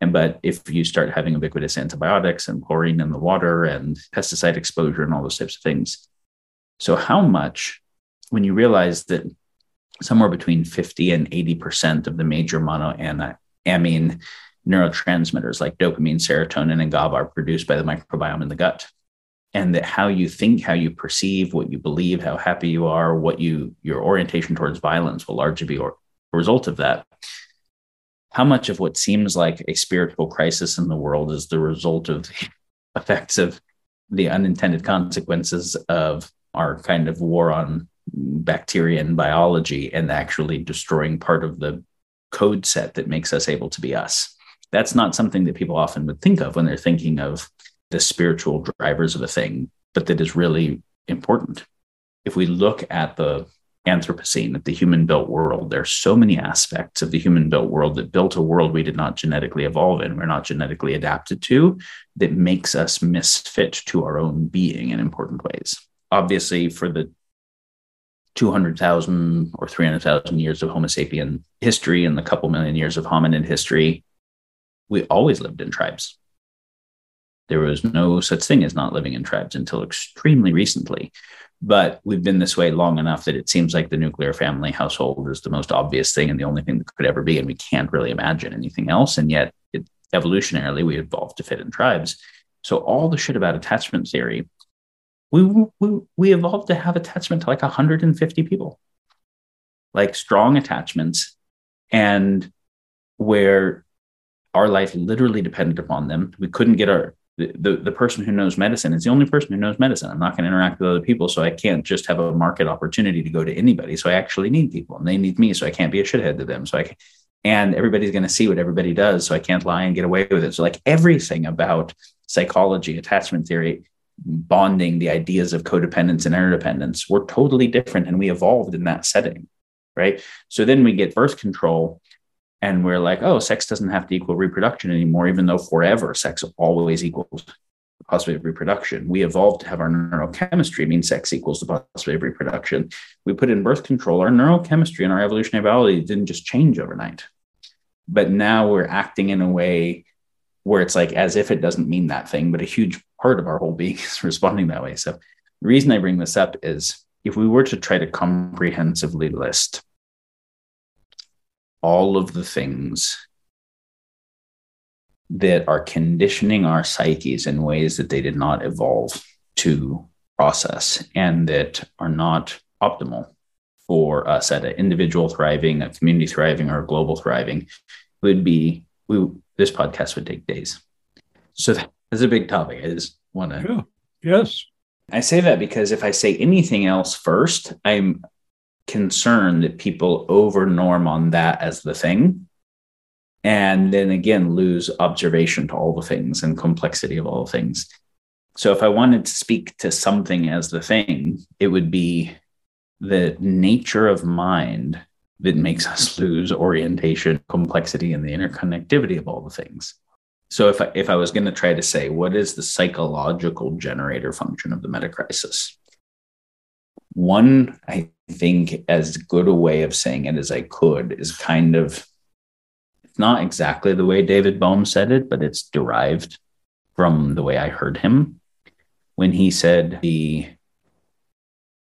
And 0.00 0.12
but 0.12 0.38
if 0.42 0.68
you 0.70 0.84
start 0.84 1.10
having 1.10 1.34
ubiquitous 1.34 1.76
antibiotics 1.76 2.48
and 2.48 2.64
chlorine 2.64 3.00
in 3.00 3.10
the 3.10 3.18
water 3.18 3.64
and 3.64 3.96
pesticide 4.14 4.56
exposure 4.56 5.02
and 5.02 5.12
all 5.12 5.22
those 5.22 5.38
types 5.38 5.56
of 5.56 5.62
things. 5.62 6.08
So 6.80 6.96
how 6.96 7.20
much 7.20 7.81
when 8.32 8.44
you 8.44 8.54
realize 8.54 9.04
that 9.04 9.30
somewhere 10.00 10.30
between 10.30 10.64
50 10.64 11.12
and 11.12 11.30
80% 11.30 12.06
of 12.06 12.16
the 12.16 12.24
major 12.24 12.58
monoamine 12.60 13.36
neurotransmitters 14.66 15.60
like 15.60 15.76
dopamine, 15.76 16.16
serotonin, 16.16 16.80
and 16.80 16.90
GABA 16.90 17.14
are 17.14 17.26
produced 17.26 17.66
by 17.66 17.76
the 17.76 17.84
microbiome 17.84 18.40
in 18.40 18.48
the 18.48 18.56
gut. 18.56 18.86
And 19.52 19.74
that 19.74 19.84
how 19.84 20.08
you 20.08 20.30
think 20.30 20.62
how 20.62 20.72
you 20.72 20.92
perceive 20.92 21.52
what 21.52 21.70
you 21.70 21.78
believe 21.78 22.22
how 22.22 22.38
happy 22.38 22.70
you 22.70 22.86
are 22.86 23.14
what 23.14 23.38
you 23.38 23.76
your 23.82 24.02
orientation 24.02 24.56
towards 24.56 24.78
violence 24.78 25.28
will 25.28 25.36
largely 25.36 25.66
be 25.66 25.76
a 25.76 25.90
result 26.32 26.68
of 26.68 26.78
that. 26.78 27.06
How 28.32 28.44
much 28.44 28.70
of 28.70 28.80
what 28.80 28.96
seems 28.96 29.36
like 29.36 29.62
a 29.68 29.74
spiritual 29.74 30.28
crisis 30.28 30.78
in 30.78 30.88
the 30.88 30.96
world 30.96 31.32
is 31.32 31.48
the 31.48 31.58
result 31.58 32.08
of 32.08 32.22
the 32.22 32.48
effects 32.96 33.36
of 33.36 33.60
the 34.08 34.30
unintended 34.30 34.84
consequences 34.84 35.76
of 35.86 36.32
our 36.54 36.80
kind 36.80 37.08
of 37.08 37.20
war 37.20 37.52
on 37.52 37.88
bacteria 38.14 39.00
and 39.00 39.16
biology 39.16 39.92
and 39.92 40.10
actually 40.10 40.58
destroying 40.58 41.18
part 41.18 41.44
of 41.44 41.58
the 41.58 41.82
code 42.30 42.64
set 42.64 42.94
that 42.94 43.08
makes 43.08 43.32
us 43.32 43.48
able 43.48 43.68
to 43.70 43.80
be 43.80 43.94
us 43.94 44.34
that's 44.72 44.94
not 44.94 45.14
something 45.14 45.44
that 45.44 45.54
people 45.54 45.76
often 45.76 46.06
would 46.06 46.20
think 46.20 46.40
of 46.40 46.56
when 46.56 46.64
they're 46.64 46.76
thinking 46.76 47.20
of 47.20 47.48
the 47.90 48.00
spiritual 48.00 48.66
drivers 48.80 49.14
of 49.14 49.22
a 49.22 49.28
thing, 49.28 49.70
but 49.94 50.06
that 50.06 50.20
is 50.20 50.34
really 50.34 50.82
important. 51.06 51.64
If 52.24 52.34
we 52.34 52.46
look 52.46 52.84
at 52.90 53.16
the 53.16 53.46
Anthropocene, 53.86 54.54
at 54.54 54.64
the 54.64 54.72
human 54.72 55.06
built 55.06 55.28
world, 55.28 55.70
there 55.70 55.80
are 55.80 55.84
so 55.84 56.16
many 56.16 56.38
aspects 56.38 57.02
of 57.02 57.10
the 57.10 57.18
human 57.18 57.50
built 57.50 57.68
world 57.68 57.96
that 57.96 58.12
built 58.12 58.36
a 58.36 58.42
world 58.42 58.72
we 58.72 58.82
did 58.82 58.96
not 58.96 59.16
genetically 59.16 59.64
evolve 59.64 60.00
in, 60.00 60.16
we're 60.16 60.24
not 60.24 60.44
genetically 60.44 60.94
adapted 60.94 61.42
to, 61.42 61.78
that 62.16 62.32
makes 62.32 62.74
us 62.74 63.02
misfit 63.02 63.72
to 63.86 64.04
our 64.04 64.18
own 64.18 64.46
being 64.46 64.90
in 64.90 65.00
important 65.00 65.42
ways. 65.44 65.76
Obviously, 66.10 66.70
for 66.70 66.88
the 66.88 67.10
200,000 68.34 69.52
or 69.54 69.68
300,000 69.68 70.38
years 70.38 70.62
of 70.62 70.70
Homo 70.70 70.86
sapien 70.86 71.42
history 71.60 72.04
and 72.04 72.16
the 72.16 72.22
couple 72.22 72.48
million 72.48 72.76
years 72.76 72.96
of 72.96 73.04
hominid 73.04 73.44
history, 73.44 74.04
we 74.88 75.04
always 75.04 75.40
lived 75.40 75.60
in 75.60 75.70
tribes. 75.70 76.18
There 77.48 77.60
was 77.60 77.84
no 77.84 78.20
such 78.20 78.44
thing 78.44 78.64
as 78.64 78.74
not 78.74 78.92
living 78.92 79.12
in 79.12 79.22
tribes 79.22 79.54
until 79.54 79.82
extremely 79.82 80.52
recently. 80.52 81.12
But 81.64 82.00
we've 82.02 82.22
been 82.22 82.40
this 82.40 82.56
way 82.56 82.72
long 82.72 82.98
enough 82.98 83.24
that 83.24 83.36
it 83.36 83.48
seems 83.48 83.72
like 83.72 83.88
the 83.88 83.96
nuclear 83.96 84.32
family 84.32 84.72
household 84.72 85.30
is 85.30 85.42
the 85.42 85.50
most 85.50 85.70
obvious 85.70 86.12
thing 86.12 86.28
and 86.28 86.38
the 86.38 86.44
only 86.44 86.62
thing 86.62 86.78
that 86.78 86.92
could 86.96 87.06
ever 87.06 87.22
be. 87.22 87.38
And 87.38 87.46
we 87.46 87.54
can't 87.54 87.92
really 87.92 88.10
imagine 88.10 88.52
anything 88.52 88.90
else. 88.90 89.16
And 89.16 89.30
yet, 89.30 89.54
it, 89.72 89.86
evolutionarily, 90.12 90.84
we 90.84 90.98
evolved 90.98 91.36
to 91.36 91.44
fit 91.44 91.60
in 91.60 91.70
tribes. 91.70 92.20
So, 92.64 92.78
all 92.78 93.08
the 93.08 93.16
shit 93.16 93.36
about 93.36 93.54
attachment 93.54 94.08
theory, 94.08 94.48
we, 95.32 95.66
we, 95.80 96.00
we 96.16 96.32
evolved 96.32 96.68
to 96.68 96.74
have 96.74 96.94
attachment 96.94 97.42
to 97.42 97.48
like 97.48 97.62
150 97.62 98.42
people, 98.44 98.78
like 99.94 100.14
strong 100.14 100.56
attachments, 100.56 101.36
and 101.90 102.52
where 103.16 103.84
our 104.54 104.68
life 104.68 104.94
literally 104.94 105.42
depended 105.42 105.78
upon 105.78 106.08
them. 106.08 106.34
We 106.38 106.48
couldn't 106.48 106.76
get 106.76 106.88
our 106.88 107.14
the, 107.38 107.80
the, 107.82 107.92
person 107.92 108.24
who 108.24 108.30
knows 108.30 108.58
medicine 108.58 108.92
is 108.92 109.04
the 109.04 109.10
only 109.10 109.24
person 109.24 109.52
who 109.52 109.58
knows 109.58 109.78
medicine. 109.78 110.10
I'm 110.10 110.18
not 110.18 110.36
going 110.36 110.44
to 110.44 110.48
interact 110.48 110.78
with 110.78 110.90
other 110.90 111.00
people. 111.00 111.28
So 111.28 111.42
I 111.42 111.50
can't 111.50 111.82
just 111.82 112.06
have 112.06 112.18
a 112.18 112.30
market 112.30 112.68
opportunity 112.68 113.22
to 113.22 113.30
go 113.30 113.42
to 113.42 113.52
anybody. 113.52 113.96
So 113.96 114.10
I 114.10 114.12
actually 114.12 114.50
need 114.50 114.70
people 114.70 114.98
and 114.98 115.08
they 115.08 115.16
need 115.16 115.38
me. 115.38 115.54
So 115.54 115.66
I 115.66 115.70
can't 115.70 115.90
be 115.90 116.00
a 116.00 116.04
shithead 116.04 116.38
to 116.38 116.44
them. 116.44 116.66
So 116.66 116.76
I 116.76 116.82
can, 116.84 116.96
and 117.42 117.74
everybody's 117.74 118.10
going 118.10 118.22
to 118.22 118.28
see 118.28 118.48
what 118.48 118.58
everybody 118.58 118.92
does. 118.92 119.26
So 119.26 119.34
I 119.34 119.38
can't 119.38 119.64
lie 119.64 119.84
and 119.84 119.94
get 119.94 120.04
away 120.04 120.28
with 120.30 120.44
it. 120.44 120.52
So 120.52 120.62
like 120.62 120.80
everything 120.84 121.46
about 121.46 121.94
psychology, 122.26 122.98
attachment 122.98 123.48
theory, 123.48 123.84
bonding, 124.18 124.98
the 124.98 125.10
ideas 125.10 125.52
of 125.52 125.64
codependence 125.64 126.26
and 126.26 126.34
interdependence 126.34 127.08
were 127.08 127.24
totally 127.26 127.66
different. 127.66 128.08
And 128.08 128.18
we 128.18 128.30
evolved 128.30 128.74
in 128.74 128.84
that 128.84 129.06
setting. 129.06 129.48
Right. 129.94 130.22
So 130.48 130.64
then 130.64 130.84
we 130.84 130.94
get 130.94 131.14
birth 131.14 131.38
control 131.38 132.00
and 132.62 132.84
we're 132.84 133.00
like, 133.00 133.22
oh, 133.22 133.40
sex 133.40 133.66
doesn't 133.66 133.90
have 133.90 134.06
to 134.06 134.14
equal 134.14 134.36
reproduction 134.36 134.90
anymore, 134.90 135.28
even 135.28 135.46
though 135.46 135.58
forever 135.58 136.14
sex 136.14 136.44
always 136.56 137.04
equals 137.04 137.44
the 137.44 138.04
possibility 138.08 138.38
of 138.38 138.44
reproduction. 138.44 139.08
We 139.08 139.24
evolved 139.24 139.62
to 139.62 139.68
have 139.68 139.80
our 139.80 139.90
neurochemistry 139.90 140.86
mean 140.88 141.02
sex 141.02 141.32
equals 141.32 141.60
the 141.60 141.66
possibility 141.66 142.16
of 142.16 142.22
reproduction. 142.22 142.90
We 143.26 143.34
put 143.34 143.50
in 143.50 143.62
birth 143.62 143.82
control. 143.82 144.20
Our 144.20 144.30
neurochemistry 144.30 145.04
and 145.04 145.12
our 145.12 145.22
evolutionary 145.22 145.64
biology 145.64 146.00
didn't 146.00 146.26
just 146.26 146.46
change 146.46 146.78
overnight. 146.78 147.24
But 148.08 148.30
now 148.30 148.68
we're 148.68 148.86
acting 148.86 149.30
in 149.30 149.42
a 149.42 149.50
way 149.50 150.04
where 150.64 150.82
it's 150.82 150.94
like 150.94 151.12
as 151.12 151.36
if 151.36 151.50
it 151.50 151.60
doesn't 151.60 151.88
mean 151.88 152.08
that 152.08 152.28
thing, 152.28 152.52
but 152.52 152.62
a 152.62 152.66
huge 152.66 153.02
part 153.20 153.40
of 153.40 153.46
our 153.46 153.58
whole 153.58 153.72
being 153.72 153.96
is 153.98 154.22
responding 154.22 154.68
that 154.68 154.82
way. 154.82 154.96
So 154.96 155.12
the 155.12 155.68
reason 155.68 155.90
I 155.92 155.98
bring 155.98 156.18
this 156.18 156.36
up 156.36 156.56
is 156.62 157.04
if 157.24 157.36
we 157.36 157.46
were 157.46 157.64
to 157.64 157.76
try 157.76 157.98
to 157.98 158.06
comprehensively 158.06 159.28
list 159.28 159.82
all 161.82 162.16
of 162.16 162.32
the 162.32 162.44
things 162.44 163.26
that 165.30 165.66
are 165.66 165.80
conditioning 165.80 166.64
our 166.64 166.84
psyches 166.84 167.46
in 167.46 167.62
ways 167.62 167.96
that 167.96 168.10
they 168.10 168.20
did 168.20 168.36
not 168.36 168.64
evolve 168.64 169.24
to 169.56 170.06
process 170.36 171.04
and 171.14 171.48
that 171.48 171.88
are 171.98 172.08
not 172.08 172.60
optimal 172.82 173.28
for 173.86 174.28
us 174.28 174.52
at 174.52 174.64
an 174.64 174.72
individual 174.72 175.28
thriving, 175.28 175.82
a 175.82 175.90
community 175.90 176.26
thriving, 176.26 176.70
or 176.70 176.80
a 176.80 176.86
global 176.86 177.16
thriving 177.16 177.66
would 178.22 178.44
be 178.44 178.84
we 179.08 179.26
this 179.56 179.70
podcast 179.70 180.14
would 180.14 180.26
take 180.26 180.46
days. 180.46 180.82
So 181.54 181.74
that's 182.10 182.22
a 182.22 182.28
big 182.28 182.48
topic. 182.48 182.84
I 182.84 182.88
just 182.88 183.18
want 183.32 183.52
to 183.52 183.86
yeah. 184.22 184.38
yes. 184.38 184.64
I 185.10 185.20
say 185.20 185.40
that 185.40 185.58
because 185.58 185.92
if 185.92 186.04
I 186.04 186.10
say 186.10 186.36
anything 186.36 186.86
else 186.86 187.14
first, 187.14 187.74
I'm 187.84 188.24
concerned 188.86 189.62
that 189.64 189.78
people 189.78 190.26
over 190.28 190.66
norm 190.66 191.06
on 191.06 191.30
that 191.30 191.60
as 191.60 191.82
the 191.82 191.94
thing 191.94 192.48
and 193.44 193.92
then 193.92 194.10
again 194.10 194.54
lose 194.54 194.90
observation 195.00 195.68
to 195.68 195.74
all 195.74 195.94
the 195.94 196.06
things 196.06 196.42
and 196.42 196.58
complexity 196.58 197.16
of 197.16 197.26
all 197.26 197.46
things 197.46 197.88
so 198.56 198.72
if 198.72 198.82
i 198.82 198.88
wanted 198.88 199.24
to 199.24 199.32
speak 199.32 199.76
to 199.78 199.90
something 199.90 200.48
as 200.48 200.70
the 200.70 200.82
thing 200.82 201.38
it 201.58 201.68
would 201.68 201.90
be 201.90 202.32
the 203.00 203.36
nature 203.40 204.08
of 204.08 204.24
mind 204.24 205.00
that 205.42 205.56
makes 205.56 205.86
us 205.86 206.18
lose 206.18 206.50
orientation 206.52 207.40
complexity 207.48 208.12
and 208.12 208.24
the 208.24 208.32
interconnectivity 208.32 209.18
of 209.18 209.28
all 209.28 209.40
the 209.40 209.50
things. 209.50 209.94
So 210.50 210.68
if 210.68 210.80
I, 210.80 210.90
if 210.94 211.08
I 211.08 211.16
was 211.16 211.30
going 211.30 211.46
to 211.46 211.52
try 211.52 211.74
to 211.74 211.82
say 211.82 212.08
what 212.08 212.34
is 212.34 212.54
the 212.54 212.62
psychological 212.62 213.72
generator 213.72 214.32
function 214.32 214.72
of 214.72 214.82
the 214.82 214.88
meta 214.88 215.08
crisis 215.08 215.78
one, 217.14 217.78
I 217.86 218.10
think, 218.30 218.84
as 218.88 219.16
good 219.16 219.48
a 219.48 219.54
way 219.54 219.82
of 219.82 219.94
saying 219.94 220.24
it 220.24 220.36
as 220.36 220.50
I 220.50 220.62
could 220.62 221.12
is 221.18 221.36
kind 221.36 221.76
of 221.76 222.06
it's 223.04 223.18
not 223.18 223.42
exactly 223.42 223.92
the 223.92 224.06
way 224.06 224.22
David 224.22 224.58
Bohm 224.58 224.86
said 224.86 225.12
it, 225.12 225.28
but 225.28 225.42
it's 225.42 225.62
derived 225.68 226.38
from 226.96 227.34
the 227.34 227.42
way 227.42 227.58
I 227.58 227.68
heard 227.68 227.98
him 227.98 228.40
when 229.16 229.32
he 229.32 229.50
said 229.50 229.98
the 230.02 230.48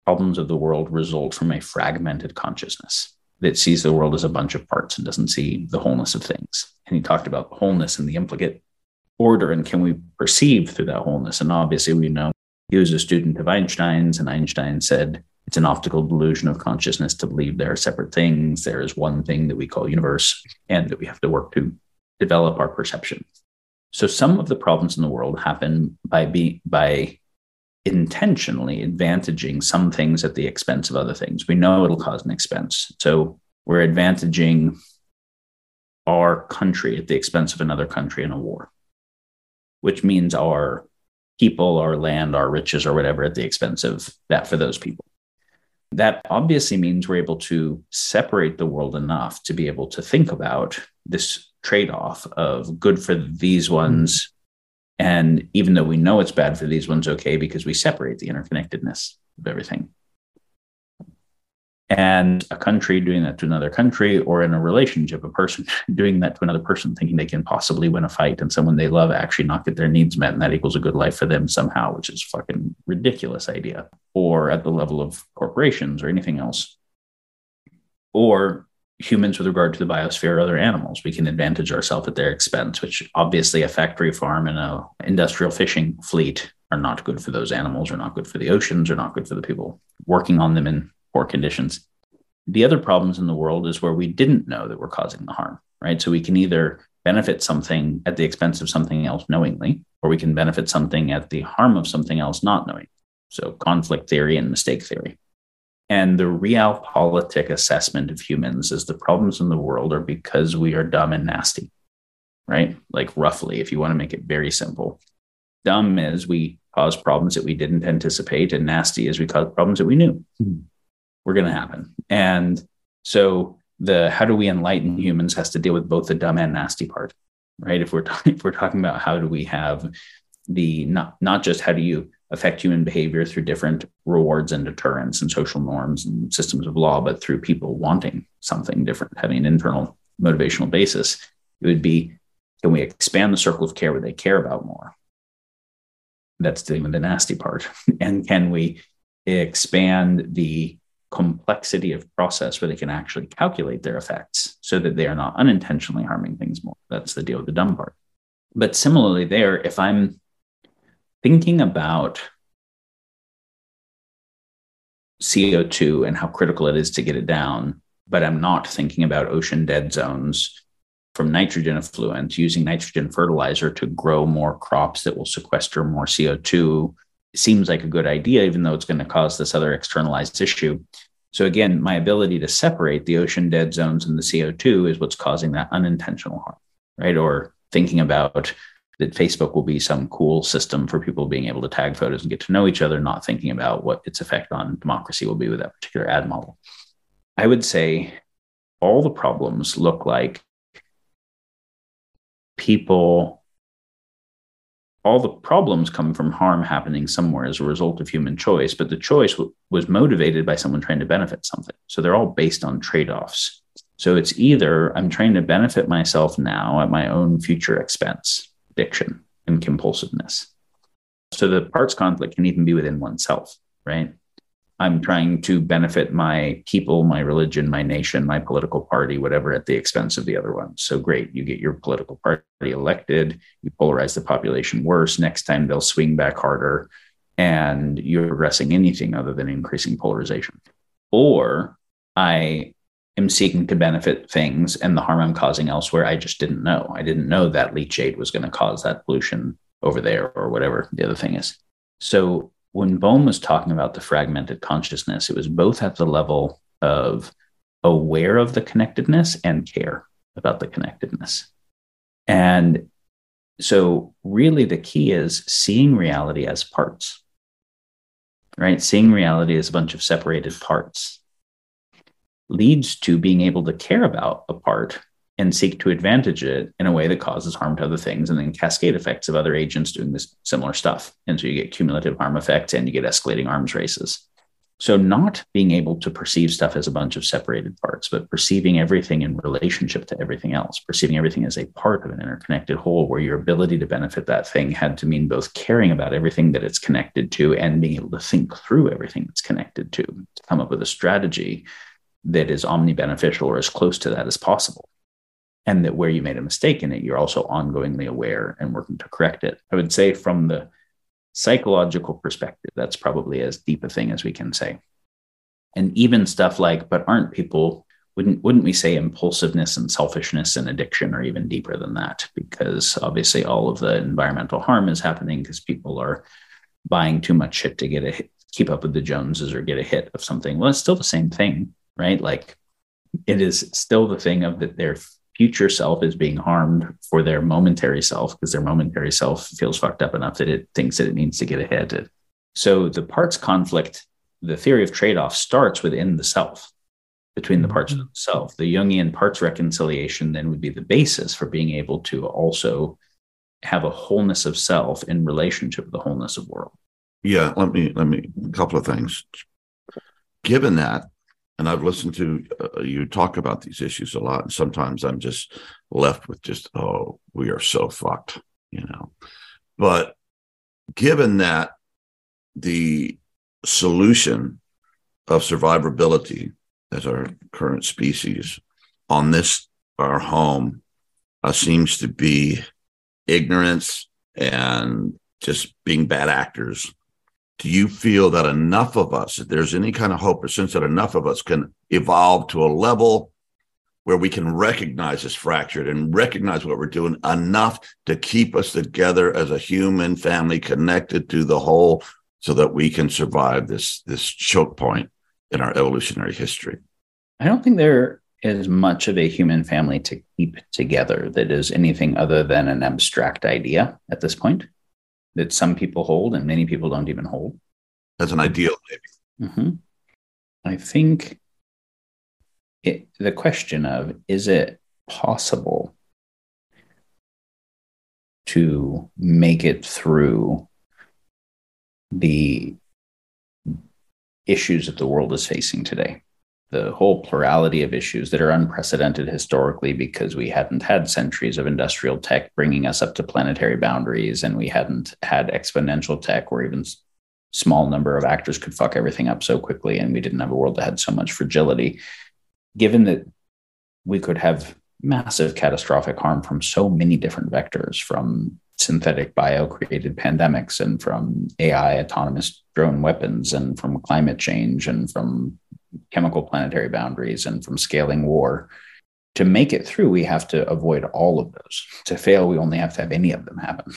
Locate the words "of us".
388.97-389.39, 391.15-391.41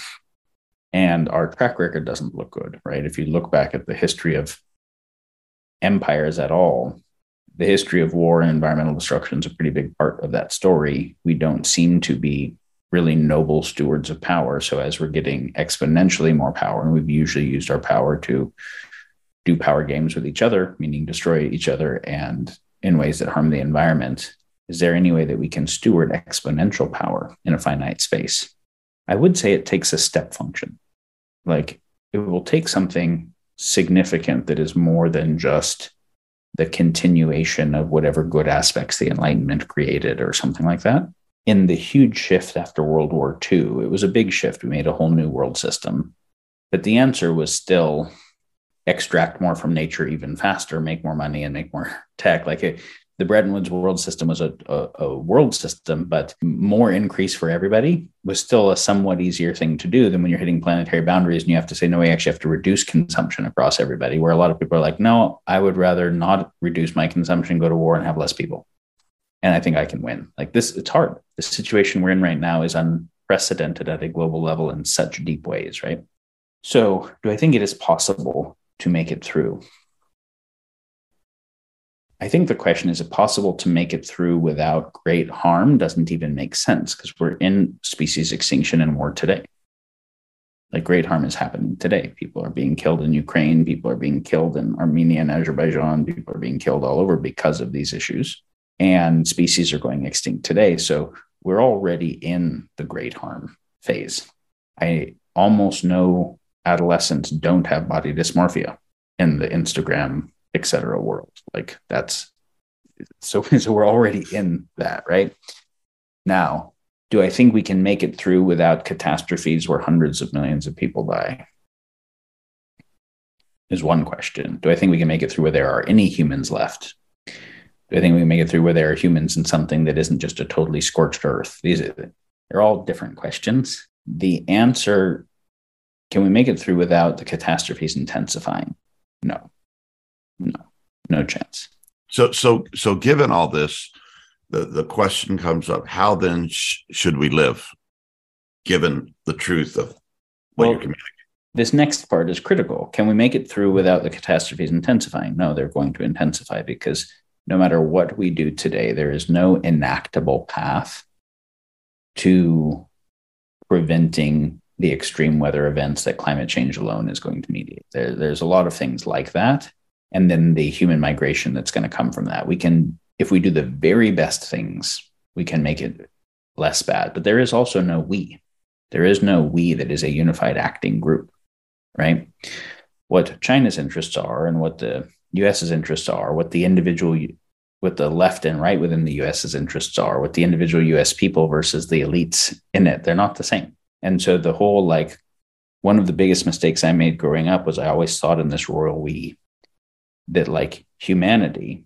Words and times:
And 0.92 1.28
our 1.28 1.48
track 1.48 1.78
record 1.78 2.06
doesn't 2.06 2.34
look 2.34 2.50
good, 2.52 2.80
right? 2.84 3.04
If 3.04 3.18
you 3.18 3.26
look 3.26 3.50
back 3.50 3.74
at 3.74 3.86
the 3.86 3.94
history 3.94 4.34
of 4.34 4.58
empires 5.82 6.38
at 6.38 6.50
all, 6.50 7.00
the 7.56 7.66
history 7.66 8.00
of 8.00 8.14
war 8.14 8.40
and 8.40 8.50
environmental 8.50 8.94
destruction 8.94 9.38
is 9.40 9.46
a 9.46 9.54
pretty 9.54 9.70
big 9.70 9.96
part 9.98 10.22
of 10.22 10.32
that 10.32 10.52
story. 10.52 11.16
We 11.24 11.34
don't 11.34 11.66
seem 11.66 12.00
to 12.02 12.16
be 12.16 12.54
really 12.92 13.14
noble 13.14 13.62
stewards 13.62 14.10
of 14.10 14.20
power. 14.20 14.60
So 14.60 14.78
as 14.78 15.00
we're 15.00 15.08
getting 15.08 15.52
exponentially 15.54 16.34
more 16.34 16.52
power, 16.52 16.82
and 16.82 16.92
we've 16.92 17.10
usually 17.10 17.46
used 17.46 17.70
our 17.70 17.78
power 17.78 18.16
to 18.20 18.52
do 19.46 19.56
power 19.56 19.82
games 19.84 20.14
with 20.14 20.26
each 20.26 20.42
other, 20.42 20.76
meaning 20.78 21.06
destroy 21.06 21.40
each 21.40 21.68
other 21.68 21.96
and 22.04 22.58
in 22.82 22.98
ways 22.98 23.20
that 23.20 23.28
harm 23.28 23.50
the 23.50 23.60
environment, 23.60 24.34
is 24.68 24.80
there 24.80 24.94
any 24.94 25.12
way 25.12 25.24
that 25.24 25.38
we 25.38 25.48
can 25.48 25.66
steward 25.66 26.10
exponential 26.10 26.92
power 26.92 27.34
in 27.44 27.54
a 27.54 27.58
finite 27.58 28.00
space? 28.00 28.54
I 29.08 29.14
would 29.14 29.38
say 29.38 29.52
it 29.52 29.64
takes 29.64 29.92
a 29.92 29.98
step 29.98 30.34
function. 30.34 30.78
Like 31.44 31.80
it 32.12 32.18
will 32.18 32.42
take 32.42 32.68
something 32.68 33.32
significant 33.56 34.48
that 34.48 34.58
is 34.58 34.76
more 34.76 35.08
than 35.08 35.38
just 35.38 35.90
the 36.54 36.66
continuation 36.66 37.74
of 37.74 37.90
whatever 37.90 38.24
good 38.24 38.48
aspects 38.48 38.98
the 38.98 39.08
Enlightenment 39.08 39.68
created 39.68 40.20
or 40.20 40.32
something 40.32 40.66
like 40.66 40.82
that. 40.82 41.08
In 41.44 41.66
the 41.66 41.76
huge 41.76 42.18
shift 42.18 42.56
after 42.56 42.82
World 42.82 43.12
War 43.12 43.38
II, 43.50 43.84
it 43.84 43.90
was 43.90 44.02
a 44.02 44.08
big 44.08 44.32
shift. 44.32 44.64
We 44.64 44.68
made 44.68 44.88
a 44.88 44.92
whole 44.92 45.10
new 45.10 45.28
world 45.28 45.56
system. 45.56 46.14
But 46.72 46.82
the 46.82 46.98
answer 46.98 47.32
was 47.32 47.54
still 47.54 48.10
extract 48.86 49.40
more 49.40 49.54
from 49.54 49.74
nature 49.74 50.06
even 50.06 50.36
faster, 50.36 50.80
make 50.80 51.02
more 51.02 51.14
money, 51.14 51.42
and 51.42 51.52
make 51.52 51.72
more 51.72 51.90
tech. 52.18 52.46
Like 52.46 52.62
it, 52.62 52.80
the 53.18 53.24
Bretton 53.24 53.52
Woods 53.52 53.70
world 53.70 53.98
system 53.98 54.28
was 54.28 54.42
a, 54.42 54.52
a, 54.66 54.88
a, 54.96 55.18
world 55.18 55.54
system, 55.54 56.04
but 56.04 56.34
more 56.42 56.92
increase 56.92 57.34
for 57.34 57.48
everybody 57.48 58.08
was 58.24 58.40
still 58.40 58.70
a 58.70 58.76
somewhat 58.76 59.22
easier 59.22 59.54
thing 59.54 59.78
to 59.78 59.88
do 59.88 60.10
than 60.10 60.20
when 60.20 60.30
you're 60.30 60.38
hitting 60.38 60.60
planetary 60.60 61.02
boundaries 61.02 61.42
and 61.42 61.50
you 61.50 61.56
have 61.56 61.66
to 61.68 61.74
say, 61.74 61.88
no, 61.88 61.98
we 61.98 62.10
actually 62.10 62.32
have 62.32 62.40
to 62.40 62.48
reduce 62.48 62.84
consumption 62.84 63.46
across 63.46 63.80
everybody. 63.80 64.18
Where 64.18 64.32
a 64.32 64.36
lot 64.36 64.50
of 64.50 64.60
people 64.60 64.76
are 64.76 64.82
like, 64.82 65.00
no, 65.00 65.40
I 65.46 65.58
would 65.58 65.78
rather 65.78 66.10
not 66.10 66.52
reduce 66.60 66.94
my 66.94 67.06
consumption, 67.06 67.58
go 67.58 67.70
to 67.70 67.76
war, 67.76 67.96
and 67.96 68.04
have 68.04 68.18
less 68.18 68.34
people. 68.34 68.66
And 69.42 69.54
I 69.54 69.60
think 69.60 69.76
I 69.76 69.86
can 69.86 70.02
win. 70.02 70.28
Like 70.36 70.52
this, 70.52 70.76
it's 70.76 70.90
hard. 70.90 71.16
The 71.36 71.42
situation 71.42 72.02
we're 72.02 72.10
in 72.10 72.22
right 72.22 72.38
now 72.38 72.62
is 72.62 72.74
unprecedented 72.74 73.88
at 73.88 74.02
a 74.02 74.08
global 74.08 74.42
level 74.42 74.70
in 74.70 74.84
such 74.84 75.24
deep 75.24 75.46
ways, 75.46 75.82
right? 75.82 76.02
So, 76.62 77.10
do 77.22 77.30
I 77.30 77.36
think 77.36 77.54
it 77.54 77.62
is 77.62 77.74
possible 77.74 78.55
to 78.80 78.88
make 78.88 79.10
it 79.10 79.24
through? 79.24 79.62
I 82.20 82.28
think 82.28 82.48
the 82.48 82.54
question 82.54 82.88
is 82.88 83.00
it 83.00 83.10
possible 83.10 83.54
to 83.54 83.68
make 83.68 83.92
it 83.92 84.06
through 84.06 84.38
without 84.38 84.92
great 84.92 85.28
harm 85.28 85.76
doesn't 85.76 86.10
even 86.10 86.34
make 86.34 86.54
sense 86.54 86.94
because 86.94 87.12
we're 87.20 87.36
in 87.36 87.78
species 87.82 88.32
extinction 88.32 88.80
and 88.80 88.96
war 88.96 89.12
today. 89.12 89.44
Like 90.72 90.84
great 90.84 91.06
harm 91.06 91.24
is 91.24 91.34
happening 91.34 91.76
today. 91.76 92.14
People 92.16 92.44
are 92.44 92.50
being 92.50 92.74
killed 92.74 93.02
in 93.02 93.12
Ukraine, 93.12 93.64
people 93.64 93.90
are 93.90 93.96
being 93.96 94.22
killed 94.22 94.56
in 94.56 94.74
Armenia 94.76 95.20
and 95.20 95.30
Azerbaijan, 95.30 96.06
people 96.06 96.34
are 96.34 96.38
being 96.38 96.58
killed 96.58 96.84
all 96.84 96.98
over 96.98 97.16
because 97.16 97.60
of 97.60 97.72
these 97.72 97.92
issues. 97.92 98.42
And 98.78 99.26
species 99.28 99.72
are 99.72 99.78
going 99.78 100.06
extinct 100.06 100.44
today. 100.44 100.76
So 100.76 101.14
we're 101.42 101.62
already 101.62 102.10
in 102.10 102.68
the 102.76 102.84
great 102.84 103.14
harm 103.14 103.56
phase. 103.82 104.26
I 104.80 105.14
almost 105.34 105.84
know 105.84 106.38
adolescents 106.66 107.30
don't 107.30 107.66
have 107.66 107.88
body 107.88 108.12
dysmorphia 108.12 108.76
in 109.18 109.38
the 109.38 109.48
Instagram, 109.48 110.30
etc. 110.52 111.00
world. 111.00 111.32
Like 111.54 111.78
that's 111.88 112.30
so, 113.20 113.42
so 113.58 113.72
we're 113.72 113.88
already 113.88 114.24
in 114.32 114.68
that, 114.76 115.04
right? 115.08 115.34
Now, 116.24 116.72
do 117.10 117.22
I 117.22 117.30
think 117.30 117.54
we 117.54 117.62
can 117.62 117.82
make 117.82 118.02
it 118.02 118.18
through 118.18 118.42
without 118.42 118.84
catastrophes 118.84 119.68
where 119.68 119.78
hundreds 119.78 120.20
of 120.20 120.32
millions 120.32 120.66
of 120.66 120.76
people 120.76 121.04
die? 121.04 121.46
Is 123.68 123.82
one 123.82 124.04
question. 124.04 124.58
Do 124.62 124.70
I 124.70 124.76
think 124.76 124.90
we 124.90 124.98
can 124.98 125.08
make 125.08 125.22
it 125.22 125.30
through 125.30 125.44
where 125.44 125.52
there 125.52 125.70
are 125.70 125.84
any 125.88 126.08
humans 126.08 126.50
left? 126.50 126.94
Do 127.26 127.96
I 127.96 128.00
think 128.00 128.14
we 128.14 128.20
can 128.20 128.28
make 128.28 128.40
it 128.40 128.48
through 128.48 128.62
where 128.62 128.72
there 128.72 128.90
are 128.90 128.94
humans 128.94 129.36
in 129.36 129.44
something 129.44 129.84
that 129.84 129.98
isn't 129.98 130.20
just 130.20 130.40
a 130.40 130.44
totally 130.44 130.80
scorched 130.80 131.24
earth? 131.24 131.58
These 131.62 131.80
are 131.80 132.12
they're 132.50 132.60
all 132.60 132.84
different 132.84 133.16
questions. 133.16 133.88
The 134.06 134.48
answer 134.48 135.26
can 136.10 136.22
we 136.22 136.28
make 136.28 136.48
it 136.48 136.58
through 136.58 136.76
without 136.76 137.18
the 137.18 137.24
catastrophes 137.24 137.96
intensifying? 137.96 138.74
No, 139.22 139.50
no, 140.38 140.60
no 141.08 141.24
chance. 141.24 141.68
So, 142.08 142.32
so, 142.32 142.64
so, 142.74 142.94
given 142.94 143.30
all 143.30 143.48
this, 143.48 143.90
the 144.50 144.64
the 144.64 144.84
question 144.84 145.38
comes 145.38 145.68
up: 145.68 145.88
How 145.88 146.14
then 146.14 146.48
sh- 146.48 146.84
should 146.92 147.16
we 147.16 147.28
live, 147.28 147.68
given 148.64 149.14
the 149.24 149.32
truth 149.32 149.76
of 149.76 149.88
what 149.88 149.96
well, 150.56 150.70
you're 150.70 150.80
communicating? 150.80 151.12
This 151.54 151.72
next 151.72 152.04
part 152.06 152.30
is 152.30 152.38
critical. 152.38 152.86
Can 152.92 153.06
we 153.06 153.14
make 153.14 153.34
it 153.34 153.50
through 153.50 153.72
without 153.72 154.02
the 154.02 154.10
catastrophes 154.10 154.70
intensifying? 154.70 155.36
No, 155.36 155.54
they're 155.54 155.68
going 155.68 155.94
to 155.94 156.02
intensify 156.02 156.62
because 156.62 157.10
no 157.46 157.56
matter 157.56 157.80
what 157.80 158.18
we 158.18 158.30
do 158.30 158.50
today, 158.50 158.92
there 158.92 159.10
is 159.10 159.30
no 159.30 159.56
enactable 159.62 160.46
path 160.48 161.04
to 162.16 162.86
preventing 163.68 164.60
the 164.78 164.92
extreme 164.92 165.38
weather 165.38 165.66
events 165.66 166.04
that 166.04 166.18
climate 166.18 166.48
change 166.48 166.76
alone 166.76 167.08
is 167.08 167.20
going 167.20 167.42
to 167.42 167.52
mediate. 167.52 167.86
There, 167.92 168.14
there's 168.14 168.42
a 168.42 168.46
lot 168.46 168.66
of 168.66 168.74
things 168.74 169.06
like 169.06 169.32
that. 169.32 169.70
And 170.12 170.30
then 170.30 170.54
the 170.54 170.68
human 170.68 171.00
migration 171.00 171.54
that's 171.54 171.70
going 171.70 171.88
to 171.88 171.96
come 171.96 172.12
from 172.12 172.26
that. 172.26 172.46
We 172.46 172.56
can, 172.56 172.98
if 173.18 173.30
we 173.30 173.40
do 173.40 173.50
the 173.50 173.62
very 173.62 174.10
best 174.10 174.48
things, 174.48 175.02
we 175.34 175.44
can 175.44 175.62
make 175.62 175.80
it 175.80 176.10
less 176.56 176.82
bad. 176.82 177.14
But 177.14 177.24
there 177.24 177.38
is 177.38 177.52
also 177.52 177.80
no 177.80 178.00
we. 178.00 178.40
There 178.90 179.04
is 179.04 179.22
no 179.22 179.42
we 179.42 179.74
that 179.74 179.90
is 179.90 180.04
a 180.04 180.10
unified 180.10 180.56
acting 180.56 181.00
group, 181.00 181.30
right? 181.98 182.28
What 183.08 183.40
China's 183.40 183.78
interests 183.78 184.16
are 184.16 184.46
and 184.46 184.60
what 184.60 184.78
the 184.78 185.08
US's 185.32 185.70
interests 185.70 186.08
are, 186.08 186.34
what 186.34 186.50
the 186.50 186.64
individual, 186.64 187.18
what 187.80 187.96
the 187.96 188.08
left 188.08 188.44
and 188.44 188.60
right 188.60 188.80
within 188.80 189.04
the 189.04 189.14
US's 189.14 189.54
interests 189.54 189.98
are, 189.98 190.20
what 190.20 190.34
the 190.34 190.44
individual 190.44 190.84
US 190.98 191.12
people 191.12 191.48
versus 191.48 191.88
the 191.88 192.02
elites 192.02 192.58
in 192.72 192.86
it, 192.86 193.04
they're 193.04 193.14
not 193.14 193.34
the 193.34 193.42
same. 193.42 193.76
And 194.02 194.20
so 194.20 194.38
the 194.38 194.52
whole 194.52 194.86
like 194.86 195.18
one 195.82 195.98
of 195.98 196.06
the 196.06 196.12
biggest 196.12 196.46
mistakes 196.46 196.84
I 196.84 196.92
made 196.92 197.18
growing 197.18 197.48
up 197.48 197.66
was 197.66 197.78
I 197.78 197.88
always 197.88 198.18
thought 198.18 198.40
in 198.40 198.48
this 198.48 198.68
royal 198.68 199.00
we 199.00 199.36
that 200.28 200.48
like 200.48 200.84
humanity 200.98 201.84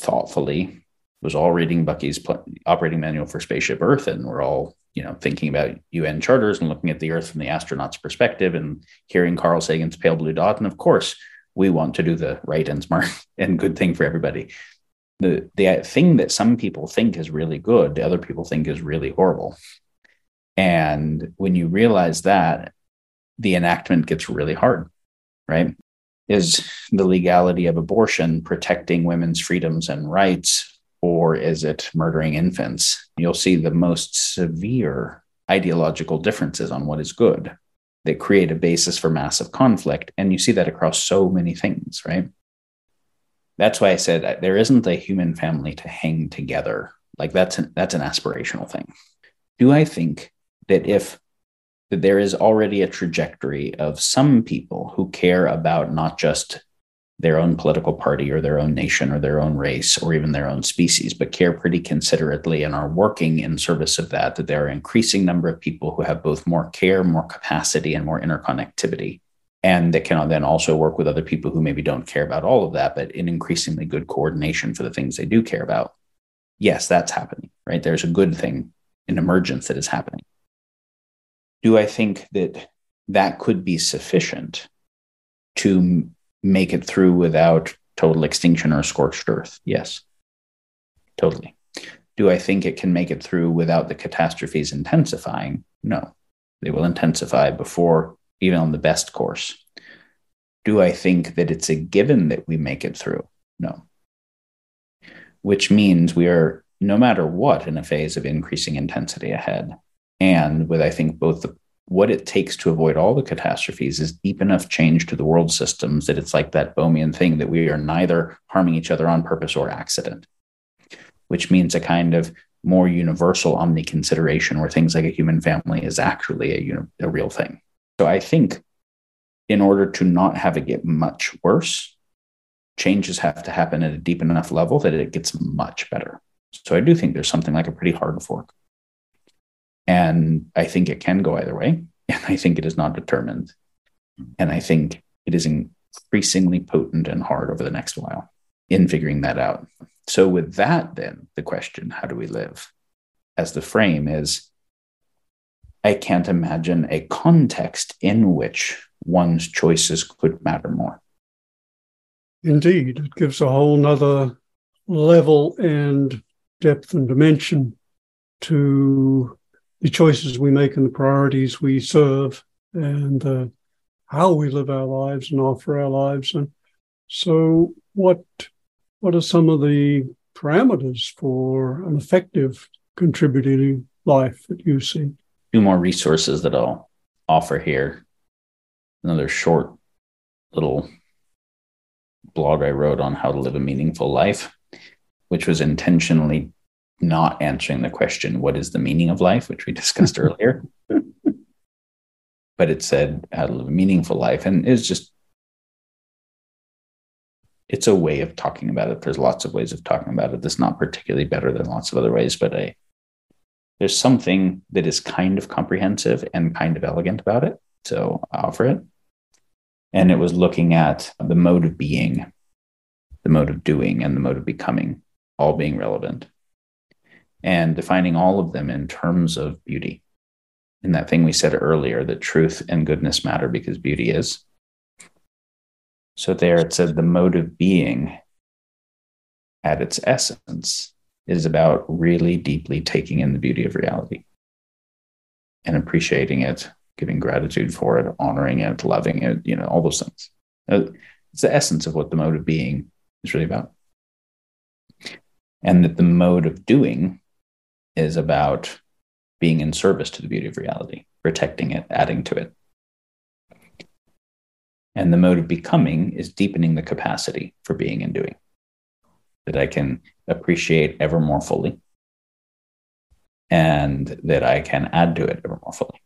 thoughtfully 0.00 0.84
was 1.20 1.34
all 1.34 1.52
reading 1.52 1.84
Bucky's 1.84 2.24
operating 2.66 3.00
manual 3.00 3.26
for 3.26 3.40
Spaceship 3.40 3.78
Earth, 3.80 4.06
and 4.08 4.24
we're 4.24 4.42
all 4.42 4.76
you 4.94 5.02
know 5.02 5.16
thinking 5.20 5.48
about 5.48 5.78
UN 5.92 6.20
charters 6.20 6.60
and 6.60 6.68
looking 6.68 6.90
at 6.90 7.00
the 7.00 7.12
Earth 7.12 7.30
from 7.30 7.40
the 7.40 7.48
astronaut's 7.48 7.96
perspective, 7.96 8.54
and 8.54 8.84
hearing 9.06 9.36
Carl 9.36 9.60
Sagan's 9.60 9.96
pale 9.96 10.16
blue 10.16 10.32
dot, 10.32 10.58
and 10.58 10.66
of 10.66 10.76
course 10.76 11.16
we 11.54 11.70
want 11.70 11.94
to 11.96 12.02
do 12.02 12.16
the 12.16 12.40
right 12.44 12.68
and 12.68 12.82
smart 12.82 13.06
and 13.38 13.58
good 13.58 13.76
thing 13.76 13.94
for 13.94 14.04
everybody. 14.04 14.50
The 15.20 15.50
the 15.54 15.82
thing 15.84 16.16
that 16.16 16.32
some 16.32 16.56
people 16.56 16.88
think 16.88 17.16
is 17.16 17.30
really 17.30 17.58
good, 17.58 17.94
the 17.94 18.04
other 18.04 18.18
people 18.18 18.44
think 18.44 18.66
is 18.66 18.82
really 18.82 19.10
horrible. 19.10 19.56
And 20.56 21.32
when 21.36 21.54
you 21.54 21.68
realize 21.68 22.22
that, 22.22 22.72
the 23.38 23.54
enactment 23.54 24.06
gets 24.06 24.28
really 24.28 24.54
hard, 24.54 24.90
right? 25.48 25.74
Is 26.28 26.68
the 26.90 27.06
legality 27.06 27.66
of 27.66 27.76
abortion 27.76 28.42
protecting 28.42 29.04
women's 29.04 29.40
freedoms 29.40 29.88
and 29.88 30.10
rights, 30.10 30.78
or 31.00 31.34
is 31.34 31.64
it 31.64 31.90
murdering 31.94 32.34
infants? 32.34 33.08
You'll 33.16 33.34
see 33.34 33.56
the 33.56 33.70
most 33.70 34.34
severe 34.34 35.22
ideological 35.50 36.18
differences 36.18 36.70
on 36.70 36.86
what 36.86 37.00
is 37.00 37.12
good 37.12 37.56
that 38.04 38.18
create 38.18 38.50
a 38.50 38.56
basis 38.56 38.98
for 38.98 39.10
massive 39.10 39.52
conflict. 39.52 40.12
And 40.18 40.32
you 40.32 40.38
see 40.38 40.52
that 40.52 40.68
across 40.68 41.02
so 41.02 41.28
many 41.28 41.54
things, 41.54 42.02
right? 42.06 42.28
That's 43.58 43.80
why 43.80 43.90
I 43.90 43.96
said 43.96 44.24
uh, 44.24 44.36
there 44.40 44.56
isn't 44.56 44.86
a 44.86 44.94
human 44.94 45.34
family 45.34 45.74
to 45.74 45.88
hang 45.88 46.30
together. 46.30 46.90
Like 47.18 47.32
that's 47.32 47.58
an, 47.58 47.72
that's 47.76 47.94
an 47.94 48.00
aspirational 48.00 48.68
thing. 48.68 48.92
Do 49.58 49.70
I 49.70 49.84
think 49.84 50.32
that 50.68 50.86
if 50.86 51.18
that 51.92 52.00
there 52.00 52.18
is 52.18 52.34
already 52.34 52.80
a 52.80 52.88
trajectory 52.88 53.74
of 53.74 54.00
some 54.00 54.42
people 54.42 54.94
who 54.96 55.10
care 55.10 55.46
about 55.46 55.92
not 55.92 56.18
just 56.18 56.64
their 57.18 57.38
own 57.38 57.54
political 57.54 57.92
party 57.92 58.30
or 58.30 58.40
their 58.40 58.58
own 58.58 58.72
nation 58.72 59.12
or 59.12 59.20
their 59.20 59.38
own 59.38 59.58
race 59.58 59.98
or 59.98 60.14
even 60.14 60.32
their 60.32 60.48
own 60.48 60.62
species, 60.62 61.12
but 61.12 61.32
care 61.32 61.52
pretty 61.52 61.78
considerately 61.78 62.62
and 62.62 62.74
are 62.74 62.88
working 62.88 63.40
in 63.40 63.58
service 63.58 63.98
of 63.98 64.08
that, 64.08 64.36
that 64.36 64.46
there 64.46 64.64
are 64.64 64.70
increasing 64.70 65.26
number 65.26 65.50
of 65.50 65.60
people 65.60 65.94
who 65.94 66.00
have 66.00 66.22
both 66.22 66.46
more 66.46 66.70
care, 66.70 67.04
more 67.04 67.26
capacity, 67.26 67.94
and 67.94 68.06
more 68.06 68.18
interconnectivity. 68.20 69.20
And 69.62 69.92
that 69.92 70.04
can 70.04 70.26
then 70.30 70.44
also 70.44 70.74
work 70.74 70.96
with 70.96 71.06
other 71.06 71.22
people 71.22 71.50
who 71.50 71.60
maybe 71.60 71.82
don't 71.82 72.06
care 72.06 72.24
about 72.24 72.42
all 72.42 72.66
of 72.66 72.72
that, 72.72 72.94
but 72.96 73.12
in 73.12 73.28
increasingly 73.28 73.84
good 73.84 74.06
coordination 74.06 74.72
for 74.74 74.82
the 74.82 74.90
things 74.90 75.18
they 75.18 75.26
do 75.26 75.42
care 75.42 75.62
about. 75.62 75.92
Yes, 76.58 76.88
that's 76.88 77.12
happening, 77.12 77.50
right? 77.66 77.82
There's 77.82 78.02
a 78.02 78.08
good 78.08 78.34
thing, 78.34 78.72
an 79.08 79.18
emergence 79.18 79.68
that 79.68 79.76
is 79.76 79.88
happening 79.88 80.24
do 81.62 81.78
I 81.78 81.86
think 81.86 82.26
that 82.32 82.68
that 83.08 83.38
could 83.38 83.64
be 83.64 83.78
sufficient 83.78 84.68
to 85.56 86.10
make 86.42 86.72
it 86.72 86.84
through 86.84 87.12
without 87.12 87.76
total 87.96 88.24
extinction 88.24 88.72
or 88.72 88.82
scorched 88.82 89.28
earth? 89.28 89.60
Yes, 89.64 90.00
totally. 91.16 91.56
Do 92.16 92.30
I 92.30 92.38
think 92.38 92.64
it 92.64 92.76
can 92.76 92.92
make 92.92 93.10
it 93.10 93.22
through 93.22 93.50
without 93.50 93.88
the 93.88 93.94
catastrophes 93.94 94.72
intensifying? 94.72 95.64
No, 95.82 96.14
they 96.60 96.70
will 96.70 96.84
intensify 96.84 97.50
before 97.50 98.16
even 98.40 98.58
on 98.58 98.72
the 98.72 98.78
best 98.78 99.12
course. 99.12 99.56
Do 100.64 100.80
I 100.80 100.92
think 100.92 101.36
that 101.36 101.50
it's 101.50 101.70
a 101.70 101.74
given 101.74 102.28
that 102.28 102.46
we 102.46 102.56
make 102.56 102.84
it 102.84 102.96
through? 102.96 103.26
No. 103.58 103.84
Which 105.42 105.70
means 105.70 106.14
we 106.14 106.26
are, 106.26 106.64
no 106.80 106.96
matter 106.98 107.26
what, 107.26 107.66
in 107.66 107.78
a 107.78 107.82
phase 107.82 108.16
of 108.16 108.26
increasing 108.26 108.76
intensity 108.76 109.30
ahead 109.30 109.76
and 110.22 110.68
with 110.68 110.80
I 110.80 110.90
think 110.90 111.18
both 111.18 111.42
the 111.42 111.56
what 111.86 112.10
it 112.10 112.24
takes 112.26 112.56
to 112.56 112.70
avoid 112.70 112.96
all 112.96 113.12
the 113.12 113.24
catastrophes 113.24 113.98
is 113.98 114.12
deep 114.12 114.40
enough 114.40 114.68
change 114.68 115.06
to 115.06 115.16
the 115.16 115.24
world 115.24 115.52
systems 115.52 116.06
that 116.06 116.16
it's 116.16 116.32
like 116.32 116.52
that 116.52 116.76
Bohmian 116.76 117.14
thing 117.14 117.38
that 117.38 117.50
we 117.50 117.68
are 117.68 117.76
neither 117.76 118.38
harming 118.46 118.76
each 118.76 118.92
other 118.92 119.08
on 119.08 119.24
purpose 119.24 119.56
or 119.56 119.68
accident, 119.68 120.26
which 121.26 121.50
means 121.50 121.74
a 121.74 121.80
kind 121.80 122.14
of 122.14 122.32
more 122.62 122.86
universal 122.86 123.56
omni 123.56 123.82
consideration 123.82 124.60
where 124.60 124.70
things 124.70 124.94
like 124.94 125.04
a 125.04 125.10
human 125.10 125.40
family 125.40 125.84
is 125.84 125.98
actually 125.98 126.70
a, 126.70 126.78
a 127.00 127.08
real 127.08 127.28
thing. 127.28 127.60
So 127.98 128.06
I 128.06 128.20
think 128.20 128.62
in 129.48 129.60
order 129.60 129.90
to 129.90 130.04
not 130.04 130.36
have 130.36 130.56
it 130.56 130.66
get 130.66 130.84
much 130.84 131.36
worse, 131.42 131.96
changes 132.78 133.18
have 133.18 133.42
to 133.42 133.50
happen 133.50 133.82
at 133.82 133.92
a 133.92 133.98
deep 133.98 134.22
enough 134.22 134.52
level 134.52 134.78
that 134.78 134.94
it 134.94 135.12
gets 135.12 135.38
much 135.40 135.90
better. 135.90 136.22
So 136.52 136.76
I 136.76 136.80
do 136.80 136.94
think 136.94 137.12
there's 137.12 137.28
something 137.28 137.54
like 137.54 137.66
a 137.66 137.72
pretty 137.72 137.92
hard 137.92 138.22
fork. 138.22 138.54
And 139.86 140.50
I 140.54 140.64
think 140.64 140.88
it 140.88 141.00
can 141.00 141.22
go 141.22 141.36
either 141.36 141.54
way. 141.54 141.84
And 142.08 142.20
I 142.28 142.36
think 142.36 142.58
it 142.58 142.66
is 142.66 142.76
not 142.76 142.94
determined. 142.94 143.54
And 144.38 144.52
I 144.52 144.60
think 144.60 145.02
it 145.24 145.34
is 145.34 145.46
increasingly 145.46 146.60
potent 146.60 147.08
and 147.08 147.22
hard 147.22 147.50
over 147.50 147.62
the 147.64 147.70
next 147.70 147.96
while 147.96 148.28
in 148.68 148.88
figuring 148.88 149.22
that 149.22 149.38
out. 149.38 149.66
So, 150.08 150.28
with 150.28 150.54
that, 150.54 150.96
then 150.96 151.28
the 151.36 151.42
question, 151.42 151.90
how 151.90 152.08
do 152.08 152.14
we 152.14 152.26
live? 152.26 152.70
As 153.36 153.52
the 153.52 153.62
frame 153.62 154.08
is, 154.08 154.50
I 155.84 155.94
can't 155.94 156.28
imagine 156.28 156.86
a 156.90 157.00
context 157.00 157.94
in 158.00 158.34
which 158.34 158.86
one's 159.04 159.48
choices 159.48 160.04
could 160.04 160.44
matter 160.44 160.68
more. 160.68 161.00
Indeed, 162.42 162.98
it 162.98 163.14
gives 163.14 163.40
a 163.40 163.48
whole 163.48 163.76
nother 163.76 164.38
level 164.86 165.56
and 165.58 166.22
depth 166.60 166.94
and 166.94 167.08
dimension 167.08 167.76
to 168.42 169.38
the 169.82 169.90
choices 169.90 170.38
we 170.38 170.50
make 170.50 170.76
and 170.76 170.86
the 170.86 170.90
priorities 170.90 171.60
we 171.60 171.80
serve 171.80 172.44
and 172.72 173.26
uh, 173.26 173.46
how 174.06 174.32
we 174.32 174.48
live 174.48 174.70
our 174.70 174.84
lives 174.84 175.32
and 175.32 175.40
offer 175.40 175.78
our 175.80 175.88
lives. 175.88 176.34
And 176.34 176.52
so, 177.08 177.74
what 177.94 178.24
what 179.00 179.16
are 179.16 179.20
some 179.20 179.48
of 179.48 179.60
the 179.60 180.08
parameters 180.34 181.12
for 181.16 181.82
an 181.82 181.96
effective 181.96 182.68
contributing 182.96 183.88
life 184.04 184.46
that 184.48 184.64
you 184.64 184.78
see? 184.78 185.12
Two 185.52 185.60
more 185.60 185.78
resources 185.78 186.42
that 186.42 186.54
I'll 186.54 186.88
offer 187.28 187.58
here. 187.58 188.06
Another 189.02 189.28
short 189.28 189.74
little 190.52 190.88
blog 192.34 192.62
I 192.62 192.70
wrote 192.70 193.00
on 193.00 193.14
how 193.14 193.32
to 193.32 193.40
live 193.40 193.56
a 193.56 193.60
meaningful 193.60 194.12
life, 194.12 194.56
which 195.28 195.48
was 195.48 195.60
intentionally 195.60 196.52
not 197.02 197.42
answering 197.42 197.82
the 197.82 197.90
question, 197.90 198.40
what 198.40 198.56
is 198.56 198.70
the 198.70 198.78
meaning 198.78 199.10
of 199.10 199.20
life, 199.20 199.48
which 199.48 199.66
we 199.66 199.72
discussed 199.72 200.18
earlier. 200.18 200.62
but 202.56 202.70
it 202.70 202.82
said 202.82 203.26
how 203.32 203.46
to 203.46 203.52
live 203.52 203.68
a 203.68 203.70
meaningful 203.70 204.16
life. 204.16 204.46
And 204.46 204.66
it's 204.66 204.86
just, 204.86 205.12
it's 207.68 207.86
a 207.86 207.94
way 207.94 208.20
of 208.20 208.36
talking 208.36 208.70
about 208.70 208.90
it. 208.90 209.00
There's 209.00 209.18
lots 209.18 209.44
of 209.44 209.54
ways 209.54 209.72
of 209.72 209.82
talking 209.82 210.12
about 210.12 210.32
it. 210.32 210.42
That's 210.42 210.58
not 210.58 210.78
particularly 210.78 211.24
better 211.24 211.52
than 211.52 211.66
lots 211.66 211.90
of 211.90 211.98
other 211.98 212.12
ways, 212.12 212.36
but 212.36 212.54
I, 212.54 212.76
there's 213.78 213.98
something 213.98 214.62
that 214.70 214.86
is 214.86 215.00
kind 215.00 215.38
of 215.38 215.48
comprehensive 215.48 216.24
and 216.32 216.54
kind 216.54 216.76
of 216.76 216.84
elegant 216.84 217.20
about 217.20 217.44
it. 217.44 217.58
So 217.84 218.22
I 218.30 218.42
offer 218.42 218.66
it. 218.66 218.80
And 219.92 220.10
it 220.10 220.18
was 220.18 220.32
looking 220.32 220.72
at 220.72 221.12
the 221.18 221.34
mode 221.34 221.64
of 221.64 221.76
being, 221.76 222.32
the 223.24 223.28
mode 223.28 223.50
of 223.50 223.64
doing, 223.64 224.02
and 224.02 224.16
the 224.16 224.20
mode 224.20 224.36
of 224.36 224.44
becoming 224.44 225.02
all 225.38 225.54
being 225.54 225.76
relevant 225.76 226.26
and 227.42 227.74
defining 227.74 228.16
all 228.16 228.38
of 228.38 228.52
them 228.52 228.70
in 228.70 228.88
terms 228.88 229.36
of 229.36 229.64
beauty. 229.64 230.02
In 230.82 230.92
that 230.92 231.08
thing 231.08 231.24
we 231.24 231.32
said 231.32 231.54
earlier, 231.60 232.04
that 232.04 232.20
truth 232.20 232.62
and 232.68 232.86
goodness 232.86 233.24
matter 233.24 233.48
because 233.48 233.78
beauty 233.78 234.10
is. 234.10 234.44
So 236.16 236.34
there 236.34 236.58
it 236.58 236.72
said 236.72 236.94
the 236.94 237.02
mode 237.02 237.36
of 237.36 237.56
being 237.56 238.18
at 239.64 239.80
its 239.80 240.00
essence 240.04 240.92
is 241.26 241.46
about 241.46 241.84
really 241.88 242.36
deeply 242.36 242.80
taking 242.80 243.20
in 243.20 243.32
the 243.32 243.38
beauty 243.38 243.64
of 243.64 243.76
reality 243.76 244.24
and 245.64 245.76
appreciating 245.76 246.42
it, 246.42 246.68
giving 246.98 247.20
gratitude 247.20 247.72
for 247.72 247.98
it, 247.98 248.14
honoring 248.18 248.60
it, 248.60 248.84
loving 248.84 249.22
it, 249.22 249.38
you 249.44 249.54
know, 249.54 249.64
all 249.64 249.82
those 249.82 250.00
things. 250.00 250.30
Uh, 250.70 250.92
it's 251.32 251.42
the 251.42 251.54
essence 251.54 251.86
of 251.86 251.94
what 251.94 252.10
the 252.10 252.16
mode 252.16 252.36
of 252.36 252.44
being 252.44 252.90
is 253.24 253.32
really 253.32 253.46
about. 253.46 253.72
And 255.62 255.84
that 255.84 255.96
the 255.96 256.02
mode 256.02 256.46
of 256.46 256.66
doing 256.66 257.20
is 257.96 258.16
about 258.16 258.80
being 259.40 259.60
in 259.60 259.72
service 259.72 260.10
to 260.10 260.22
the 260.22 260.28
beauty 260.28 260.46
of 260.46 260.56
reality, 260.56 261.04
protecting 261.22 261.72
it, 261.72 261.84
adding 261.90 262.22
to 262.24 262.34
it. 262.34 262.52
And 264.94 265.12
the 265.12 265.16
mode 265.16 265.38
of 265.38 265.48
becoming 265.48 266.12
is 266.12 266.32
deepening 266.32 266.74
the 266.74 266.82
capacity 266.82 267.54
for 267.64 267.74
being 267.74 268.02
and 268.02 268.12
doing, 268.12 268.34
that 269.46 269.56
I 269.56 269.66
can 269.66 270.02
appreciate 270.28 270.96
ever 271.00 271.18
more 271.18 271.40
fully 271.40 271.80
and 273.50 274.20
that 274.24 274.42
I 274.42 274.60
can 274.60 274.88
add 274.92 275.16
to 275.16 275.24
it 275.24 275.40
ever 275.44 275.58
more 275.62 275.72
fully. 275.72 276.00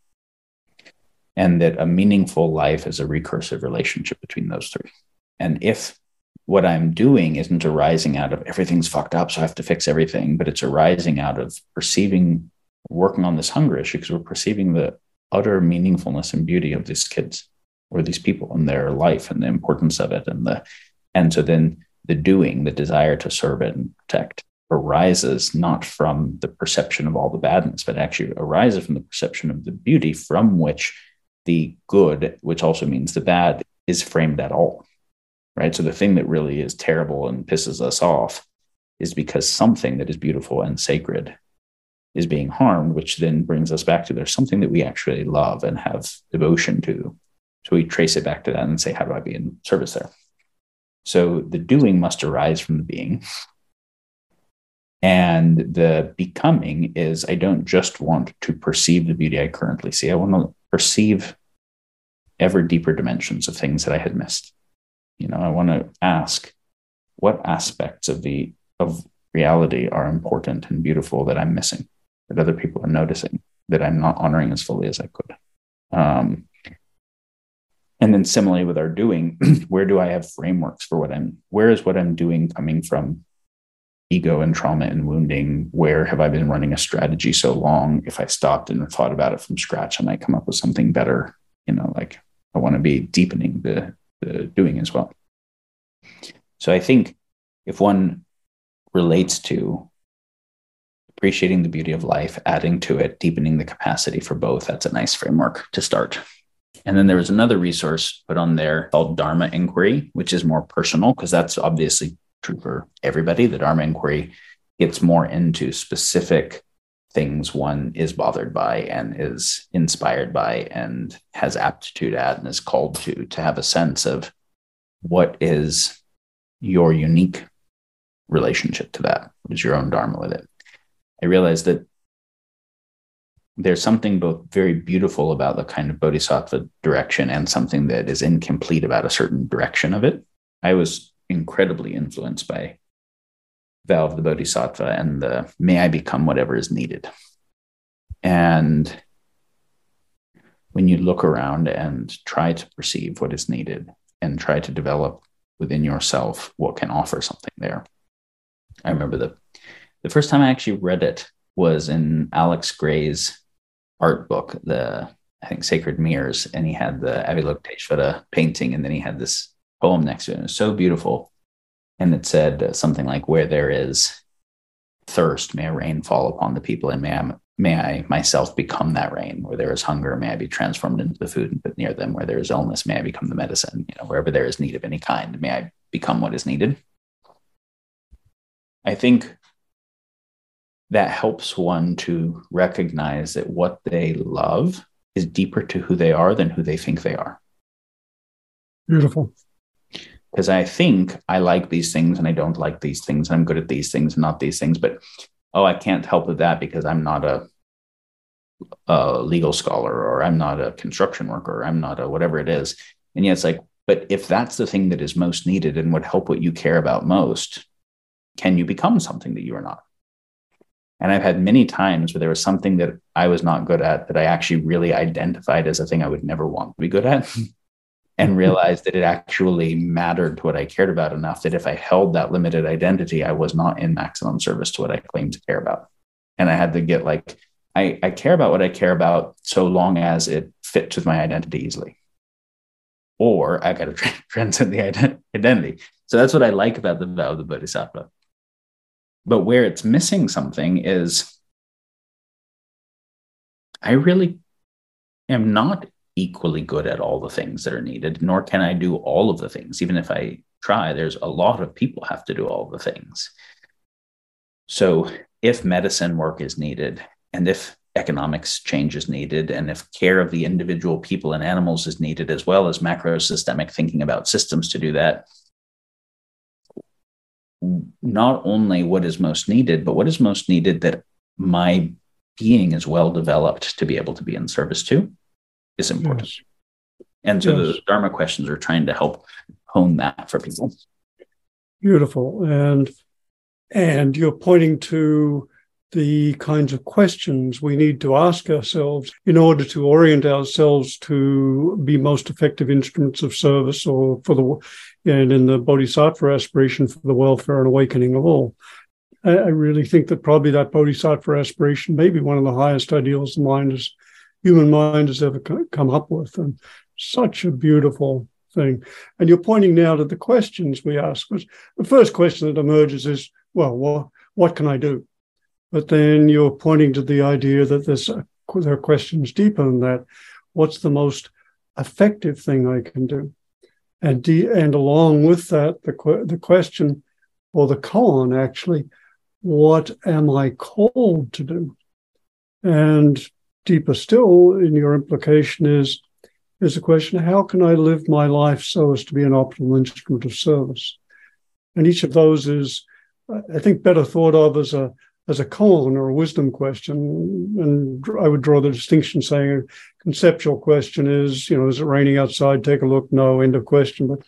And 1.36 1.60
that 1.60 1.78
a 1.78 1.86
meaningful 1.86 2.52
life 2.52 2.86
is 2.86 2.98
a 2.98 3.04
recursive 3.04 3.62
relationship 3.62 4.20
between 4.20 4.48
those 4.48 4.68
three. 4.68 4.90
And 5.38 5.58
if 5.60 5.98
what 6.46 6.64
I'm 6.64 6.92
doing 6.92 7.36
isn't 7.36 7.64
arising 7.64 8.16
out 8.16 8.32
of 8.32 8.42
everything's 8.42 8.88
fucked 8.88 9.14
up, 9.14 9.30
so 9.30 9.40
I 9.40 9.42
have 9.42 9.54
to 9.56 9.62
fix 9.62 9.86
everything, 9.86 10.36
but 10.36 10.48
it's 10.48 10.62
arising 10.62 11.18
out 11.18 11.38
of 11.38 11.60
perceiving 11.74 12.50
working 12.88 13.24
on 13.24 13.36
this 13.36 13.50
hunger 13.50 13.76
issue 13.76 13.98
because 13.98 14.12
we're 14.12 14.18
perceiving 14.20 14.72
the 14.72 14.96
utter 15.32 15.60
meaningfulness 15.60 16.32
and 16.32 16.46
beauty 16.46 16.72
of 16.72 16.86
these 16.86 17.06
kids 17.06 17.48
or 17.90 18.00
these 18.00 18.18
people 18.18 18.52
and 18.54 18.68
their 18.68 18.92
life 18.92 19.30
and 19.30 19.42
the 19.42 19.46
importance 19.46 20.00
of 20.00 20.12
it 20.12 20.24
and 20.26 20.46
the 20.46 20.64
and 21.14 21.32
so 21.32 21.42
then 21.42 21.84
the 22.04 22.14
doing 22.14 22.64
the 22.64 22.70
desire 22.70 23.16
to 23.16 23.30
serve 23.30 23.60
it 23.60 23.74
and 23.74 23.94
protect 23.96 24.44
arises 24.70 25.54
not 25.54 25.84
from 25.84 26.36
the 26.40 26.48
perception 26.48 27.06
of 27.06 27.16
all 27.16 27.30
the 27.30 27.38
badness 27.38 27.84
but 27.84 27.98
actually 27.98 28.32
arises 28.36 28.84
from 28.84 28.94
the 28.94 29.00
perception 29.00 29.50
of 29.50 29.64
the 29.64 29.72
beauty 29.72 30.12
from 30.12 30.58
which 30.58 30.96
the 31.44 31.76
good 31.88 32.38
which 32.40 32.62
also 32.62 32.86
means 32.86 33.14
the 33.14 33.20
bad 33.20 33.62
is 33.86 34.02
framed 34.02 34.40
at 34.40 34.52
all 34.52 34.84
right 35.56 35.74
so 35.74 35.82
the 35.82 35.92
thing 35.92 36.14
that 36.16 36.28
really 36.28 36.60
is 36.60 36.74
terrible 36.74 37.28
and 37.28 37.46
pisses 37.46 37.80
us 37.80 38.02
off 38.02 38.46
is 38.98 39.14
because 39.14 39.48
something 39.48 39.98
that 39.98 40.10
is 40.10 40.16
beautiful 40.16 40.62
and 40.62 40.80
sacred 40.80 41.36
is 42.14 42.26
being 42.26 42.48
harmed, 42.48 42.94
which 42.94 43.18
then 43.18 43.42
brings 43.42 43.70
us 43.70 43.84
back 43.84 44.06
to 44.06 44.14
there's 44.14 44.32
something 44.32 44.60
that 44.60 44.70
we 44.70 44.82
actually 44.82 45.22
love 45.24 45.62
and 45.62 45.78
have 45.78 46.10
devotion 46.32 46.80
to. 46.80 47.14
So 47.66 47.76
we 47.76 47.84
trace 47.84 48.16
it 48.16 48.24
back 48.24 48.44
to 48.44 48.52
that 48.52 48.62
and 48.62 48.80
say, 48.80 48.92
how 48.92 49.04
do 49.04 49.12
I 49.12 49.20
be 49.20 49.34
in 49.34 49.58
service 49.64 49.94
there? 49.94 50.10
So 51.04 51.40
the 51.40 51.58
doing 51.58 52.00
must 52.00 52.24
arise 52.24 52.58
from 52.58 52.78
the 52.78 52.84
being. 52.84 53.22
And 55.02 55.58
the 55.58 56.14
becoming 56.16 56.92
is 56.96 57.26
I 57.28 57.34
don't 57.34 57.66
just 57.66 58.00
want 58.00 58.32
to 58.40 58.54
perceive 58.54 59.06
the 59.06 59.14
beauty 59.14 59.38
I 59.38 59.48
currently 59.48 59.92
see, 59.92 60.10
I 60.10 60.14
want 60.14 60.32
to 60.32 60.54
perceive 60.70 61.36
ever 62.40 62.62
deeper 62.62 62.94
dimensions 62.94 63.46
of 63.46 63.56
things 63.56 63.84
that 63.84 63.94
I 63.94 63.98
had 63.98 64.16
missed. 64.16 64.52
You 65.18 65.28
know, 65.28 65.38
I 65.38 65.48
want 65.48 65.68
to 65.68 65.88
ask 66.02 66.52
what 67.16 67.40
aspects 67.44 68.08
of 68.08 68.22
the 68.22 68.52
of 68.78 69.04
reality 69.32 69.88
are 69.88 70.08
important 70.08 70.70
and 70.70 70.82
beautiful 70.82 71.24
that 71.26 71.38
I'm 71.38 71.54
missing 71.54 71.88
that 72.28 72.38
other 72.38 72.52
people 72.52 72.84
are 72.84 72.88
noticing 72.88 73.40
that 73.68 73.82
I'm 73.82 74.00
not 74.00 74.16
honoring 74.18 74.52
as 74.52 74.62
fully 74.62 74.88
as 74.88 75.00
I 75.00 75.08
could. 75.08 75.36
Um, 75.92 76.44
and 78.00 78.12
then 78.12 78.24
similarly 78.24 78.64
with 78.64 78.78
our 78.78 78.88
doing, 78.88 79.38
where 79.68 79.86
do 79.86 79.98
I 79.98 80.06
have 80.06 80.30
frameworks 80.30 80.84
for 80.84 80.98
what 80.98 81.12
I'm, 81.12 81.38
where 81.50 81.70
is 81.70 81.84
what 81.84 81.96
I'm 81.96 82.14
doing 82.14 82.48
coming 82.48 82.82
from 82.82 83.24
ego 84.10 84.40
and 84.40 84.54
trauma 84.54 84.86
and 84.86 85.06
wounding? 85.06 85.68
Where 85.72 86.04
have 86.04 86.20
I 86.20 86.28
been 86.28 86.48
running 86.48 86.72
a 86.72 86.78
strategy 86.78 87.32
so 87.32 87.52
long? 87.52 88.02
If 88.06 88.20
I 88.20 88.26
stopped 88.26 88.70
and 88.70 88.88
thought 88.90 89.12
about 89.12 89.32
it 89.32 89.40
from 89.40 89.58
scratch, 89.58 90.00
I 90.00 90.04
might 90.04 90.20
come 90.20 90.34
up 90.34 90.46
with 90.46 90.56
something 90.56 90.92
better. 90.92 91.36
You 91.66 91.74
know, 91.74 91.92
like 91.96 92.20
I 92.54 92.58
want 92.58 92.74
to 92.74 92.80
be 92.80 93.00
deepening 93.00 93.62
the, 93.62 93.94
doing 94.22 94.78
as 94.78 94.92
well. 94.92 95.12
So 96.58 96.72
I 96.72 96.80
think 96.80 97.16
if 97.64 97.80
one 97.80 98.24
relates 98.92 99.38
to 99.40 99.90
appreciating 101.16 101.62
the 101.62 101.68
beauty 101.68 101.92
of 101.92 102.04
life, 102.04 102.38
adding 102.44 102.78
to 102.80 102.98
it, 102.98 103.18
deepening 103.18 103.58
the 103.58 103.64
capacity 103.64 104.20
for 104.20 104.34
both. 104.34 104.66
That's 104.66 104.86
a 104.86 104.92
nice 104.92 105.14
framework 105.14 105.66
to 105.72 105.80
start. 105.80 106.18
And 106.84 106.96
then 106.96 107.06
there 107.06 107.16
was 107.16 107.30
another 107.30 107.56
resource 107.56 108.22
put 108.28 108.36
on 108.36 108.56
there 108.56 108.88
called 108.90 109.16
Dharma 109.16 109.48
Inquiry, 109.52 110.10
which 110.12 110.32
is 110.32 110.44
more 110.44 110.62
personal 110.62 111.14
because 111.14 111.30
that's 111.30 111.56
obviously 111.56 112.18
true 112.42 112.60
for 112.60 112.86
everybody. 113.02 113.46
The 113.46 113.58
Dharma 113.58 113.82
Inquiry 113.82 114.34
gets 114.78 115.00
more 115.00 115.24
into 115.24 115.72
specific 115.72 116.62
things 117.16 117.54
one 117.54 117.92
is 117.94 118.12
bothered 118.12 118.52
by 118.52 118.82
and 118.82 119.18
is 119.18 119.68
inspired 119.72 120.34
by 120.34 120.68
and 120.70 121.18
has 121.32 121.56
aptitude 121.56 122.12
at 122.12 122.36
and 122.36 122.46
is 122.46 122.60
called 122.60 122.94
to, 122.96 123.24
to 123.24 123.40
have 123.40 123.56
a 123.56 123.62
sense 123.62 124.04
of 124.04 124.30
what 125.00 125.38
is 125.40 125.98
your 126.60 126.92
unique 126.92 127.42
relationship 128.28 128.92
to 128.92 129.02
that? 129.02 129.30
What 129.42 129.54
is 129.54 129.64
your 129.64 129.76
own 129.76 129.88
Dharma 129.88 130.20
with 130.20 130.32
it? 130.32 130.46
I 131.22 131.26
realized 131.26 131.64
that 131.64 131.86
there's 133.56 133.82
something 133.82 134.18
both 134.18 134.52
very 134.52 134.74
beautiful 134.74 135.32
about 135.32 135.56
the 135.56 135.64
kind 135.64 135.88
of 135.90 135.98
bodhisattva 135.98 136.68
direction 136.82 137.30
and 137.30 137.48
something 137.48 137.86
that 137.86 138.10
is 138.10 138.20
incomplete 138.20 138.84
about 138.84 139.06
a 139.06 139.16
certain 139.18 139.48
direction 139.48 139.94
of 139.94 140.04
it. 140.04 140.22
I 140.62 140.74
was 140.74 141.14
incredibly 141.30 141.94
influenced 141.94 142.46
by 142.46 142.76
vow 143.86 144.04
of 144.04 144.16
the 144.16 144.22
bodhisattva 144.22 144.96
and 144.98 145.22
the 145.22 145.52
may 145.58 145.78
I 145.78 145.88
become 145.88 146.26
whatever 146.26 146.56
is 146.56 146.70
needed. 146.70 147.08
And 148.22 148.94
when 150.72 150.88
you 150.88 150.98
look 150.98 151.24
around 151.24 151.68
and 151.68 152.12
try 152.24 152.52
to 152.52 152.70
perceive 152.76 153.20
what 153.20 153.32
is 153.32 153.48
needed 153.48 153.90
and 154.20 154.38
try 154.38 154.60
to 154.60 154.72
develop 154.72 155.22
within 155.58 155.84
yourself 155.84 156.52
what 156.56 156.76
can 156.76 156.90
offer 156.90 157.20
something 157.20 157.52
there. 157.56 157.84
I 158.84 158.90
remember 158.90 159.16
the 159.16 159.36
the 160.02 160.10
first 160.10 160.30
time 160.30 160.42
I 160.42 160.50
actually 160.50 160.78
read 160.78 161.02
it 161.02 161.28
was 161.56 161.88
in 161.88 162.28
Alex 162.32 162.70
Grey's 162.72 163.40
art 163.98 164.28
book, 164.28 164.56
the 164.62 165.08
I 165.42 165.48
think 165.48 165.64
Sacred 165.64 165.98
Mirrors, 165.98 166.46
and 166.46 166.66
he 166.66 166.72
had 166.72 167.00
the 167.00 167.24
Avalokiteshvara 167.26 168.24
painting, 168.30 168.74
and 168.74 168.84
then 168.84 168.92
he 168.92 169.00
had 169.00 169.18
this 169.18 169.48
poem 169.80 170.02
next 170.02 170.26
to 170.26 170.32
it. 170.32 170.38
It 170.38 170.42
was 170.42 170.54
so 170.54 170.72
beautiful. 170.72 171.32
And 171.98 172.14
it 172.14 172.26
said 172.26 172.76
something 172.76 173.06
like, 173.06 173.28
Where 173.28 173.46
there 173.46 173.70
is 173.70 174.20
thirst, 175.06 175.54
may 175.54 175.66
a 175.66 175.72
rain 175.72 176.02
fall 176.02 176.28
upon 176.28 176.54
the 176.54 176.60
people, 176.60 176.90
and 176.90 177.00
may 177.00 177.12
I, 177.12 177.32
may 177.58 177.74
I 177.76 178.04
myself 178.08 178.54
become 178.54 178.94
that 178.94 179.12
rain. 179.12 179.42
Where 179.42 179.56
there 179.56 179.72
is 179.72 179.82
hunger, 179.82 180.16
may 180.16 180.30
I 180.30 180.36
be 180.36 180.48
transformed 180.48 181.00
into 181.00 181.18
the 181.18 181.28
food 181.28 181.52
and 181.52 181.62
put 181.62 181.78
near 181.78 181.94
them. 181.94 182.12
Where 182.12 182.26
there 182.26 182.38
is 182.38 182.50
illness, 182.50 182.86
may 182.86 182.98
I 182.98 183.02
become 183.02 183.28
the 183.28 183.34
medicine. 183.34 183.86
You 183.88 183.94
know, 183.98 184.08
wherever 184.08 184.30
there 184.30 184.44
is 184.44 184.60
need 184.60 184.74
of 184.74 184.84
any 184.84 184.98
kind, 184.98 185.40
may 185.40 185.50
I 185.50 185.72
become 185.90 186.20
what 186.20 186.34
is 186.34 186.46
needed. 186.46 186.76
I 188.84 188.94
think 188.94 189.34
that 190.90 191.10
helps 191.10 191.58
one 191.58 191.96
to 191.96 192.42
recognize 192.50 193.34
that 193.34 193.50
what 193.50 193.80
they 193.84 194.14
love 194.14 194.86
is 195.14 195.26
deeper 195.26 195.62
to 195.62 195.80
who 195.80 195.96
they 195.96 196.12
are 196.12 196.34
than 196.34 196.50
who 196.50 196.62
they 196.62 196.76
think 196.76 197.02
they 197.02 197.16
are. 197.16 197.40
Beautiful. 198.86 199.32
Because 200.36 200.50
I 200.50 200.64
think 200.64 201.16
I 201.30 201.38
like 201.38 201.70
these 201.70 201.94
things 201.94 202.18
and 202.18 202.28
I 202.28 202.32
don't 202.32 202.58
like 202.58 202.82
these 202.82 203.02
things. 203.02 203.30
And 203.30 203.36
I'm 203.36 203.46
good 203.46 203.56
at 203.56 203.68
these 203.68 203.90
things 203.90 204.16
and 204.16 204.20
not 204.20 204.38
these 204.38 204.58
things. 204.58 204.76
But 204.76 205.02
oh, 205.54 205.64
I 205.64 205.72
can't 205.72 206.04
help 206.04 206.26
with 206.26 206.36
that 206.38 206.60
because 206.60 206.84
I'm 206.84 207.02
not 207.02 207.24
a, 207.24 207.46
a 208.86 209.22
legal 209.22 209.54
scholar 209.54 209.94
or 209.94 210.22
I'm 210.22 210.36
not 210.36 210.60
a 210.60 210.72
construction 210.72 211.28
worker 211.28 211.62
or 211.62 211.64
I'm 211.64 211.80
not 211.80 212.00
a 212.00 212.06
whatever 212.06 212.38
it 212.38 212.50
is. 212.50 212.76
And 213.14 213.24
yet 213.24 213.32
it's 213.32 213.44
like, 213.44 213.60
but 213.86 214.04
if 214.10 214.28
that's 214.28 214.58
the 214.58 214.66
thing 214.66 214.90
that 214.90 215.00
is 215.00 215.16
most 215.16 215.46
needed 215.46 215.78
and 215.78 215.90
would 215.94 216.04
help 216.04 216.28
what 216.28 216.42
you 216.42 216.52
care 216.52 216.76
about 216.76 217.06
most, 217.06 217.64
can 218.36 218.58
you 218.58 218.66
become 218.66 219.00
something 219.00 219.36
that 219.36 219.44
you 219.44 219.56
are 219.56 219.62
not? 219.62 219.84
And 221.00 221.10
I've 221.10 221.22
had 221.22 221.40
many 221.40 221.64
times 221.64 222.12
where 222.12 222.18
there 222.18 222.28
was 222.28 222.42
something 222.42 222.76
that 222.76 222.90
I 223.14 223.28
was 223.28 223.42
not 223.42 223.64
good 223.64 223.80
at 223.80 224.08
that 224.08 224.18
I 224.18 224.24
actually 224.24 224.66
really 224.66 224.92
identified 224.92 225.66
as 225.66 225.80
a 225.80 225.86
thing 225.86 226.02
I 226.02 226.08
would 226.08 226.24
never 226.24 226.46
want 226.46 226.76
to 226.76 226.80
be 226.82 226.88
good 226.88 227.06
at 227.06 227.34
and 228.18 228.30
mm-hmm. 228.30 228.38
realized 228.38 228.84
that 228.84 228.94
it 228.94 229.02
actually 229.02 229.74
mattered 229.74 230.38
to 230.38 230.42
what 230.42 230.56
I 230.56 230.64
cared 230.64 230.90
about 230.90 231.12
enough 231.12 231.42
that 231.42 231.54
if 231.54 231.66
I 231.66 231.74
held 231.74 232.14
that 232.14 232.32
limited 232.32 232.66
identity, 232.66 233.22
I 233.22 233.32
was 233.32 233.54
not 233.54 233.78
in 233.78 233.94
maximum 233.94 234.40
service 234.40 234.70
to 234.72 234.82
what 234.82 234.90
I 234.90 234.98
claimed 234.98 235.34
to 235.34 235.40
care 235.42 235.58
about. 235.58 235.88
And 236.38 236.48
I 236.48 236.54
had 236.54 236.72
to 236.74 236.80
get 236.80 237.04
like, 237.04 237.36
I, 237.74 237.98
I 238.02 238.10
care 238.10 238.32
about 238.32 238.52
what 238.52 238.62
I 238.62 238.68
care 238.68 238.92
about 238.92 239.36
so 239.42 239.66
long 239.66 239.98
as 239.98 240.28
it 240.28 240.52
fits 240.62 240.96
with 240.96 241.06
my 241.06 241.20
identity 241.20 241.64
easily. 241.64 241.98
Or 243.18 243.64
I 243.64 243.72
got 243.72 243.86
to 243.86 243.92
tra- 243.92 244.12
transcend 244.28 244.72
the 244.72 244.78
ident- 244.78 245.20
identity. 245.34 245.80
So 246.06 246.16
that's 246.16 246.32
what 246.32 246.42
I 246.42 246.50
like 246.50 246.78
about 246.78 247.00
the 247.00 247.06
vow 247.06 247.32
of 247.32 247.38
the 247.38 247.44
Bodhisattva. 247.44 248.10
But 249.26 249.40
where 249.40 249.64
it's 249.64 249.84
missing 249.84 250.28
something 250.28 250.78
is 250.78 251.32
I 253.82 253.92
really 253.92 254.38
am 255.28 255.52
not 255.52 255.86
equally 256.16 256.62
good 256.62 256.86
at 256.86 256.98
all 256.98 257.20
the 257.20 257.30
things 257.30 257.62
that 257.64 257.74
are 257.74 257.82
needed, 257.82 258.22
nor 258.22 258.42
can 258.42 258.62
I 258.62 258.72
do 258.72 258.96
all 258.96 259.30
of 259.30 259.38
the 259.38 259.50
things. 259.50 259.82
Even 259.82 259.96
if 259.96 260.10
I 260.10 260.38
try, 260.62 260.92
there's 260.92 261.16
a 261.16 261.26
lot 261.26 261.62
of 261.62 261.74
people 261.74 262.04
have 262.08 262.24
to 262.24 262.34
do 262.34 262.46
all 262.46 262.68
the 262.68 262.78
things. 262.78 263.30
So 264.66 265.10
if 265.42 265.64
medicine 265.64 266.16
work 266.16 266.40
is 266.40 266.58
needed, 266.58 267.04
and 267.32 267.46
if 267.46 267.76
economics 267.94 268.62
change 268.62 268.96
is 268.96 269.08
needed, 269.08 269.50
and 269.50 269.70
if 269.70 269.90
care 269.92 270.18
of 270.18 270.30
the 270.30 270.44
individual 270.44 270.98
people 270.98 271.34
and 271.34 271.44
animals 271.44 271.86
is 271.86 272.00
needed, 272.00 272.30
as 272.30 272.46
well 272.46 272.66
as 272.66 272.82
macro 272.82 273.18
systemic 273.18 273.70
thinking 273.70 274.02
about 274.02 274.26
systems 274.26 274.70
to 274.70 274.78
do 274.78 274.92
that, 274.92 275.26
not 278.02 278.42
only 278.44 278.82
what 278.82 279.04
is 279.04 279.20
most 279.20 279.48
needed, 279.48 279.84
but 279.84 279.94
what 279.94 280.08
is 280.08 280.18
most 280.18 280.48
needed 280.48 280.80
that 280.80 281.02
my 281.36 281.92
being 282.38 282.72
is 282.72 282.86
well 282.86 283.10
developed 283.10 283.78
to 283.78 283.86
be 283.86 283.96
able 283.96 284.14
to 284.14 284.24
be 284.24 284.34
in 284.34 284.48
service 284.48 284.82
to 284.84 285.12
is 285.78 285.90
important. 285.90 286.28
Yes. 286.28 286.40
And 287.24 287.42
so 287.42 287.56
yes. 287.56 287.76
the 287.76 287.82
Dharma 287.86 288.10
questions 288.10 288.48
are 288.48 288.56
trying 288.56 288.86
to 288.86 288.94
help 288.94 289.26
hone 289.66 289.96
that 289.96 290.30
for 290.30 290.38
people. 290.38 290.72
Beautiful. 291.80 292.44
And 292.44 292.90
and 293.70 294.16
you're 294.16 294.32
pointing 294.32 294.78
to 294.78 295.48
the 295.92 296.34
kinds 296.34 296.72
of 296.72 296.84
questions 296.84 297.62
we 297.62 297.76
need 297.76 298.00
to 298.00 298.16
ask 298.16 298.50
ourselves 298.50 299.12
in 299.24 299.36
order 299.36 299.64
to 299.64 299.86
orient 299.86 300.26
ourselves 300.26 300.98
to 300.98 301.80
be 301.84 301.96
most 301.96 302.28
effective 302.28 302.70
instruments 302.70 303.22
of 303.22 303.34
service 303.34 303.86
or 303.86 304.20
for 304.24 304.34
the 304.34 305.12
and 305.12 305.32
in 305.32 305.46
the 305.46 305.58
bodhisattva 305.58 306.26
aspiration 306.32 306.88
for 306.88 307.00
the 307.04 307.14
welfare 307.14 307.58
and 307.58 307.68
awakening 307.68 308.14
of 308.14 308.24
all. 308.24 308.54
I, 309.24 309.30
I 309.30 309.48
really 309.48 309.84
think 309.84 310.08
that 310.08 310.22
probably 310.22 310.50
that 310.52 310.72
bodhisattva 310.72 311.32
aspiration 311.32 311.96
may 311.96 312.10
be 312.10 312.20
one 312.20 312.38
of 312.38 312.44
the 312.44 312.54
highest 312.54 312.92
ideals 312.92 313.34
the 313.34 313.42
mind 313.42 313.72
has 313.72 313.90
human 314.46 314.70
mind 314.70 315.08
has 315.08 315.22
ever 315.24 315.40
come 315.40 315.90
up 315.90 316.08
with. 316.08 316.38
And 316.38 316.60
such 316.96 317.44
a 317.44 317.50
beautiful 317.50 318.28
thing. 318.54 318.84
And 319.18 319.28
you're 319.28 319.38
pointing 319.38 319.74
now 319.74 319.96
to 319.96 320.04
the 320.04 320.16
questions 320.16 320.84
we 320.84 320.98
ask. 320.98 321.28
Which 321.30 321.46
the 321.76 321.84
first 321.84 322.12
question 322.12 322.46
that 322.46 322.60
emerges 322.60 323.06
is, 323.06 323.30
well, 323.54 323.76
what, 323.76 324.08
what 324.34 324.54
can 324.54 324.68
I 324.68 324.76
do? 324.76 325.04
But 325.72 325.88
then 325.88 326.28
you're 326.28 326.52
pointing 326.52 326.92
to 326.92 327.02
the 327.02 327.22
idea 327.22 327.66
that 327.66 327.86
there's 327.86 328.08
a, 328.08 328.24
there 328.54 328.74
are 328.74 328.90
questions 328.90 329.32
deeper 329.32 329.64
than 329.64 329.80
that. 329.80 330.04
What's 330.52 330.78
the 330.78 330.90
most 330.90 331.30
effective 331.76 332.40
thing 332.40 332.68
I 332.68 332.88
can 332.88 333.08
do? 333.08 333.34
And 334.00 334.22
de- 334.22 334.46
and 334.46 334.74
along 334.74 335.24
with 335.24 335.48
that, 335.48 335.82
the 335.82 336.22
the 336.24 336.38
question 336.38 337.02
or 337.52 337.66
the 337.66 337.76
koan 337.76 338.38
actually, 338.38 338.84
what 339.40 339.90
am 340.04 340.30
I 340.30 340.50
called 340.50 341.32
to 341.32 341.42
do? 341.42 341.76
And 342.62 343.18
deeper 343.66 343.92
still 343.92 344.52
in 344.52 344.74
your 344.74 344.94
implication 344.94 345.66
is 345.66 346.00
is 346.60 346.74
the 346.74 346.80
question 346.80 347.18
how 347.18 347.42
can 347.42 347.62
I 347.62 347.74
live 347.74 348.08
my 348.08 348.26
life 348.26 348.62
so 348.62 348.94
as 348.94 349.04
to 349.04 349.14
be 349.14 349.22
an 349.22 349.32
optimal 349.32 349.76
instrument 349.76 350.24
of 350.24 350.34
service? 350.34 350.96
And 351.74 351.86
each 351.86 352.02
of 352.02 352.14
those 352.14 352.48
is, 352.48 352.86
I 353.54 353.58
think, 353.58 353.82
better 353.82 354.04
thought 354.04 354.34
of 354.34 354.56
as 354.56 354.72
a 354.72 354.94
as 355.28 355.40
a 355.40 355.44
koan 355.44 355.96
or 355.96 356.08
a 356.08 356.14
wisdom 356.14 356.50
question. 356.50 356.96
And 357.58 358.04
I 358.20 358.28
would 358.28 358.42
draw 358.42 358.60
the 358.60 358.70
distinction 358.70 359.20
saying 359.20 359.50
a 359.50 360.02
conceptual 360.02 360.58
question 360.58 361.08
is, 361.08 361.50
you 361.50 361.58
know, 361.58 361.68
is 361.68 361.80
it 361.80 361.84
raining 361.84 362.16
outside? 362.16 362.62
Take 362.62 362.82
a 362.82 362.86
look. 362.86 363.12
No, 363.12 363.40
end 363.40 363.56
of 363.56 363.64
question. 363.64 364.06
But 364.06 364.20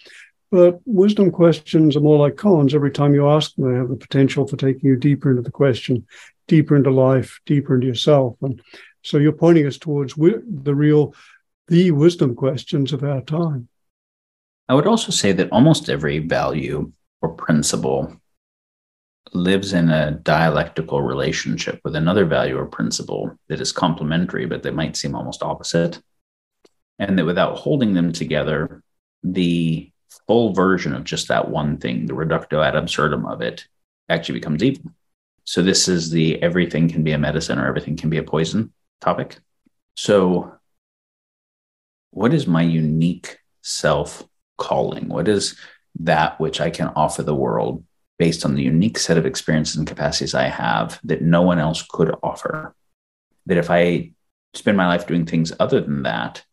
but 0.51 0.81
wisdom 0.87 1.31
questions 1.31 1.97
are 1.97 2.01
more 2.01 2.19
like 2.19 2.35
koans. 2.35 2.75
Every 2.75 2.91
time 2.91 3.15
you 3.15 3.29
ask 3.29 3.55
them, 3.55 3.71
they 3.71 3.79
have 3.79 3.89
the 3.89 3.97
potential 3.97 4.47
for 4.47 4.57
taking 4.57 4.89
you 4.89 4.97
deeper 4.97 5.31
into 5.31 5.43
the 5.43 5.51
question, 5.51 6.07
deeper 6.47 6.75
into 6.75 6.91
life, 6.91 7.41
deeper 7.47 7.75
into 7.75 7.87
yourself. 7.87 8.37
And 8.41 8.61
so 9.03 9.19
you're 9.19 9.33
pointing 9.33 9.67
us 9.67 9.79
towards 9.79 10.15
the 10.15 10.75
real 10.75 11.15
the 11.69 11.91
wisdom 11.91 12.35
questions 12.35 12.93
of 12.93 13.05
our 13.05 13.21
time. 13.21 13.69
I 14.69 14.75
would 14.75 14.87
also 14.87 15.13
say 15.13 15.33
that 15.33 15.53
almost 15.53 15.89
every 15.89 16.19
value 16.19 16.93
or 17.21 17.35
principle 17.35 18.21
lives 19.35 19.73
in 19.75 19.91
a 19.91 20.13
dialectical 20.13 21.03
relationship 21.03 21.81
with 21.85 21.95
another 21.95 22.25
value 22.25 22.57
or 22.57 22.67
principle 22.67 23.37
that 23.49 23.61
is 23.61 23.73
complementary, 23.73 24.47
but 24.47 24.63
that 24.63 24.75
might 24.75 24.97
seem 24.97 25.15
almost 25.15 25.43
opposite. 25.43 26.01
And 26.99 27.19
that 27.19 27.27
without 27.27 27.59
holding 27.59 27.95
them 27.95 28.13
together, 28.13 28.83
the 29.23 29.93
full 30.27 30.55
version 30.55 30.95
of 30.95 31.05
just 31.05 31.29
that 31.29 31.51
one 31.51 31.79
thing, 31.79 32.07
the 32.07 32.15
reductio 32.15 32.63
ad 32.63 32.77
absurdum 32.77 33.27
of 33.27 33.41
it, 33.41 33.67
actually 34.09 34.39
becomes 34.39 34.63
evil. 34.63 34.91
So, 35.45 35.63
this 35.63 35.89
is 35.89 36.11
the 36.11 36.43
everything 36.43 36.89
can 36.89 37.03
be 37.03 37.13
a 37.13 37.19
medicine 37.19 37.59
or 37.59 37.67
everything 37.67 37.97
can 37.97 38.11
be 38.11 38.19
a 38.19 38.23
poison 38.23 38.73
topic. 39.01 39.39
So, 39.95 40.55
what 42.11 42.33
is 42.33 42.47
my 42.47 42.63
unique 42.63 43.39
self 43.63 44.27
calling? 44.57 45.09
What 45.09 45.29
is 45.29 45.57
that 46.01 46.41
which 46.41 46.61
I 46.61 46.71
can 46.71 46.89
offer 46.89 47.23
the 47.23 47.35
world 47.35 47.85
based 48.19 48.45
on 48.45 48.55
the 48.55 48.63
unique 48.63 48.99
set 48.99 49.19
of 49.19 49.27
experiences 49.27 49.77
and 49.77 49.87
capacities 49.87 50.35
I 50.35 50.49
have 50.49 51.01
that 51.05 51.23
no 51.23 51.43
one 51.43 51.59
else 51.59 51.85
could 51.89 52.15
offer? 52.23 52.75
That 53.47 53.59
if 53.59 53.71
I 53.71 54.13
spend 54.55 54.77
my 54.77 54.87
life 54.87 55.07
doing 55.07 55.27
things 55.27 55.53
other 55.61 55.81
than 55.81 56.03
that, 56.03 56.45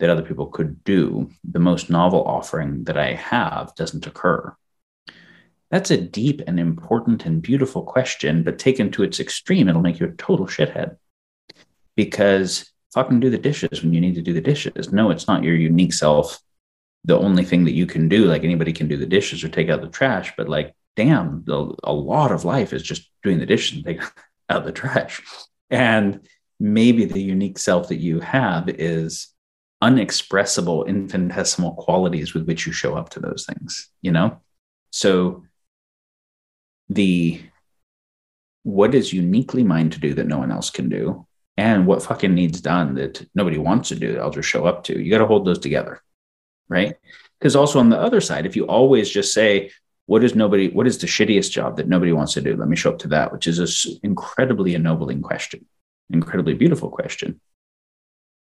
that 0.00 0.10
other 0.10 0.22
people 0.22 0.46
could 0.46 0.82
do, 0.84 1.30
the 1.44 1.58
most 1.58 1.88
novel 1.88 2.24
offering 2.24 2.84
that 2.84 2.98
I 2.98 3.14
have 3.14 3.74
doesn't 3.74 4.06
occur. 4.06 4.54
That's 5.70 5.90
a 5.90 5.96
deep 5.96 6.42
and 6.46 6.60
important 6.60 7.26
and 7.26 7.42
beautiful 7.42 7.82
question, 7.82 8.42
but 8.42 8.58
taken 8.58 8.90
to 8.92 9.02
its 9.02 9.20
extreme, 9.20 9.68
it'll 9.68 9.82
make 9.82 9.98
you 9.98 10.06
a 10.06 10.12
total 10.12 10.46
shithead. 10.46 10.96
Because 11.96 12.70
fucking 12.92 13.20
do 13.20 13.30
the 13.30 13.38
dishes 13.38 13.82
when 13.82 13.92
you 13.92 14.00
need 14.00 14.14
to 14.14 14.22
do 14.22 14.32
the 14.32 14.40
dishes. 14.40 14.92
No, 14.92 15.10
it's 15.10 15.26
not 15.26 15.42
your 15.42 15.56
unique 15.56 15.92
self. 15.92 16.40
The 17.04 17.18
only 17.18 17.44
thing 17.44 17.64
that 17.64 17.74
you 17.74 17.86
can 17.86 18.08
do, 18.08 18.24
like 18.24 18.44
anybody 18.44 18.72
can 18.72 18.88
do 18.88 18.96
the 18.96 19.06
dishes 19.06 19.44
or 19.44 19.48
take 19.48 19.68
out 19.68 19.82
the 19.82 19.88
trash, 19.88 20.32
but 20.36 20.48
like, 20.48 20.74
damn, 20.96 21.42
the, 21.44 21.74
a 21.82 21.92
lot 21.92 22.32
of 22.32 22.44
life 22.44 22.72
is 22.72 22.82
just 22.82 23.10
doing 23.22 23.38
the 23.38 23.46
dishes 23.46 23.76
and 23.76 23.86
take 23.86 24.00
out 24.48 24.64
the 24.64 24.72
trash. 24.72 25.20
And 25.70 26.20
maybe 26.60 27.04
the 27.04 27.20
unique 27.20 27.58
self 27.58 27.88
that 27.88 28.00
you 28.00 28.20
have 28.20 28.68
is 28.68 29.34
unexpressible 29.82 30.86
infinitesimal 30.86 31.74
qualities 31.74 32.32
with 32.32 32.46
which 32.46 32.66
you 32.66 32.72
show 32.72 32.94
up 32.94 33.10
to 33.10 33.20
those 33.20 33.44
things, 33.46 33.90
you 34.00 34.12
know? 34.12 34.40
So 34.90 35.44
the 36.88 37.42
what 38.62 38.94
is 38.94 39.12
uniquely 39.12 39.62
mine 39.62 39.90
to 39.90 40.00
do 40.00 40.14
that 40.14 40.26
no 40.26 40.38
one 40.38 40.50
else 40.50 40.70
can 40.70 40.88
do 40.88 41.26
and 41.56 41.86
what 41.86 42.02
fucking 42.02 42.34
needs 42.34 42.60
done 42.60 42.94
that 42.94 43.26
nobody 43.34 43.58
wants 43.58 43.90
to 43.90 43.96
do, 43.96 44.18
I'll 44.18 44.30
just 44.30 44.48
show 44.48 44.64
up 44.66 44.84
to. 44.84 45.00
You 45.00 45.10
got 45.10 45.18
to 45.18 45.26
hold 45.26 45.46
those 45.46 45.58
together, 45.60 46.02
right? 46.68 46.96
Because 47.38 47.54
also 47.54 47.78
on 47.78 47.90
the 47.90 47.98
other 47.98 48.20
side, 48.20 48.46
if 48.46 48.56
you 48.56 48.66
always 48.66 49.08
just 49.08 49.32
say, 49.32 49.70
what 50.06 50.24
is 50.24 50.34
nobody, 50.34 50.68
what 50.68 50.86
is 50.86 50.98
the 50.98 51.06
shittiest 51.06 51.50
job 51.50 51.76
that 51.76 51.88
nobody 51.88 52.12
wants 52.12 52.34
to 52.34 52.40
do? 52.40 52.56
Let 52.56 52.68
me 52.68 52.76
show 52.76 52.90
up 52.90 52.98
to 53.00 53.08
that, 53.08 53.32
which 53.32 53.46
is 53.46 53.58
an 53.58 53.98
incredibly 54.02 54.74
ennobling 54.74 55.22
question, 55.22 55.64
incredibly 56.10 56.54
beautiful 56.54 56.90
question. 56.90 57.40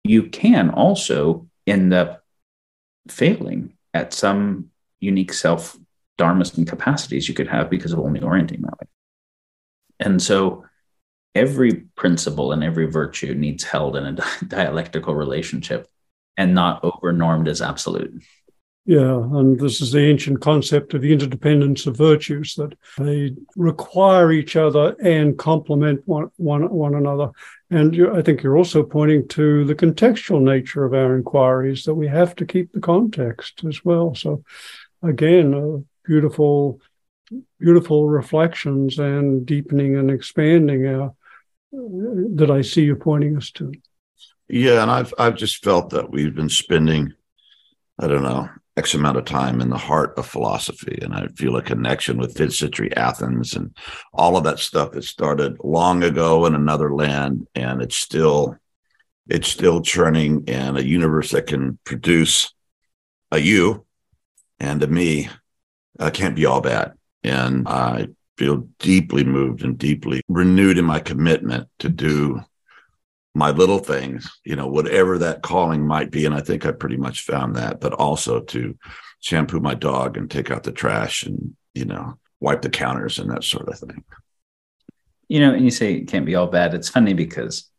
You 0.04 0.24
can 0.30 0.70
also 0.70 1.48
end 1.68 1.94
up 1.94 2.24
failing 3.08 3.74
at 3.94 4.14
some 4.14 4.70
unique 5.00 5.34
self 5.34 5.78
dharmas 6.18 6.58
and 6.58 6.68
capacities 6.68 7.28
you 7.28 7.36
could 7.36 7.48
have 7.48 7.70
because 7.70 7.92
of 7.92 8.00
only 8.00 8.22
orienting 8.22 8.62
that 8.62 8.80
way. 8.80 8.88
And 10.00 10.22
so 10.22 10.66
every 11.36 11.86
principle 11.96 12.52
and 12.52 12.64
every 12.64 12.86
virtue 12.86 13.34
needs 13.34 13.64
held 13.64 13.96
in 13.96 14.06
a 14.06 14.18
dialectical 14.48 15.16
relationship 15.16 15.88
and 16.38 16.54
not 16.54 16.84
over 16.84 17.12
normed 17.12 17.48
as 17.48 17.62
absolute. 17.62 18.24
Yeah, 18.86 19.16
and 19.16 19.58
this 19.58 19.80
is 19.80 19.94
the 19.94 20.02
ancient 20.02 20.42
concept 20.42 20.94
of 20.94 21.02
the 21.02 21.14
interdependence 21.14 21.86
of 21.86 21.96
virtues 21.96 22.56
that 22.56 22.78
they 22.98 23.34
require 23.56 24.34
each 24.34 24.58
other 24.58 24.94
and 25.02 25.38
complement 25.38 26.02
one, 26.06 26.32
one, 26.36 26.70
one 26.70 26.94
another. 26.94 27.32
And 27.70 27.96
I 28.14 28.22
think 28.22 28.44
you're 28.44 28.58
also 28.58 28.84
pointing 28.84 29.26
to 29.30 29.64
the 29.64 29.76
contextual 29.76 30.42
nature 30.42 30.84
of 30.84 30.94
our 30.94 31.16
inquiries, 31.16 31.86
that 31.86 31.96
we 31.96 32.08
have 32.08 32.36
to 32.36 32.46
keep 32.46 32.74
the 32.74 32.82
context 32.82 33.64
as 33.64 33.86
well. 33.86 34.16
So, 34.16 34.44
again, 35.02 35.54
uh, 35.54 35.82
beautiful, 36.04 36.82
beautiful 37.62 38.10
reflections 38.10 39.00
and 39.00 39.46
deepening 39.46 39.96
and 39.96 40.12
expanding 40.12 40.86
our 40.88 41.16
that 41.74 42.52
I 42.52 42.62
see 42.62 42.84
you 42.84 42.96
pointing 42.96 43.38
us 43.38 43.52
to. 43.52 43.72
Yeah, 44.48 44.82
and 44.82 44.92
I've 44.92 45.14
I've 45.18 45.36
just 45.36 45.64
felt 45.64 45.90
that 45.92 46.12
we've 46.12 46.36
been 46.36 46.50
spending, 46.50 47.14
I 48.00 48.08
don't 48.08 48.24
know, 48.24 48.50
X 48.78 48.94
amount 48.94 49.18
of 49.18 49.26
time 49.26 49.62
in 49.62 49.70
the 49.70 49.78
heart 49.78 50.18
of 50.18 50.28
philosophy, 50.28 51.00
and 51.02 51.14
I 51.14 51.28
feel 51.28 51.56
a 51.56 51.62
connection 51.62 52.18
with 52.18 52.38
fifth 52.38 52.56
century 52.56 52.96
Athens 52.96 53.56
and 53.56 53.76
all 54.14 54.38
of 54.38 54.44
that 54.44 54.60
stuff 54.60 54.92
that 54.92 55.04
started 55.04 55.58
long 55.64 56.04
ago 56.04 56.46
in 56.46 56.56
another 56.56 56.94
land, 56.94 57.48
and 57.56 57.82
it's 57.82 57.98
still 57.98 58.58
it's 59.28 59.48
still 59.48 59.82
churning 59.82 60.44
in 60.48 60.78
a 60.78 60.82
universe 60.82 61.32
that 61.32 61.48
can 61.48 61.80
produce 61.86 62.54
a 63.32 63.40
you 63.40 63.86
and 64.60 64.84
a 64.84 64.88
me 64.88 65.30
uh, 66.00 66.10
can't 66.10 66.36
be 66.36 66.46
all 66.46 66.62
bad. 66.62 66.94
And 67.24 67.68
I 67.68 68.10
feel 68.38 68.68
deeply 68.80 69.24
moved 69.24 69.64
and 69.64 69.78
deeply 69.78 70.22
renewed 70.28 70.78
in 70.78 70.86
my 70.86 71.00
commitment 71.00 71.68
to 71.80 71.90
do 71.90 72.42
my 73.36 73.52
little 73.52 73.80
things, 73.80 74.32
you 74.44 74.56
know, 74.56 74.68
whatever 74.68 75.18
that 75.18 75.42
calling 75.42 75.86
might 75.86 76.12
be. 76.12 76.26
And 76.26 76.36
I 76.36 76.42
think 76.42 76.66
I 76.66 76.72
pretty 76.72 76.98
much 76.98 77.24
found 77.24 77.56
that, 77.56 77.80
but 77.80 77.94
also 77.94 78.42
to 78.42 78.78
shampoo 79.20 79.60
my 79.60 79.74
dog 79.74 80.18
and 80.18 80.30
take 80.30 80.52
out 80.52 80.64
the 80.64 80.72
trash 80.72 81.24
and, 81.24 81.56
you 81.74 81.86
know, 81.86 82.20
wipe 82.40 82.62
the 82.62 82.70
counters 82.70 83.18
and 83.18 83.32
that 83.32 83.44
sort 83.44 83.68
of 83.68 83.80
thing. 83.80 84.04
You 85.30 85.40
know, 85.40 85.54
and 85.54 85.64
you 85.66 85.72
say 85.72 85.96
it 85.96 86.08
can't 86.08 86.26
be 86.26 86.36
all 86.36 86.48
bad. 86.48 86.74
It's 86.74 86.90
funny 86.90 87.14
because 87.14 87.70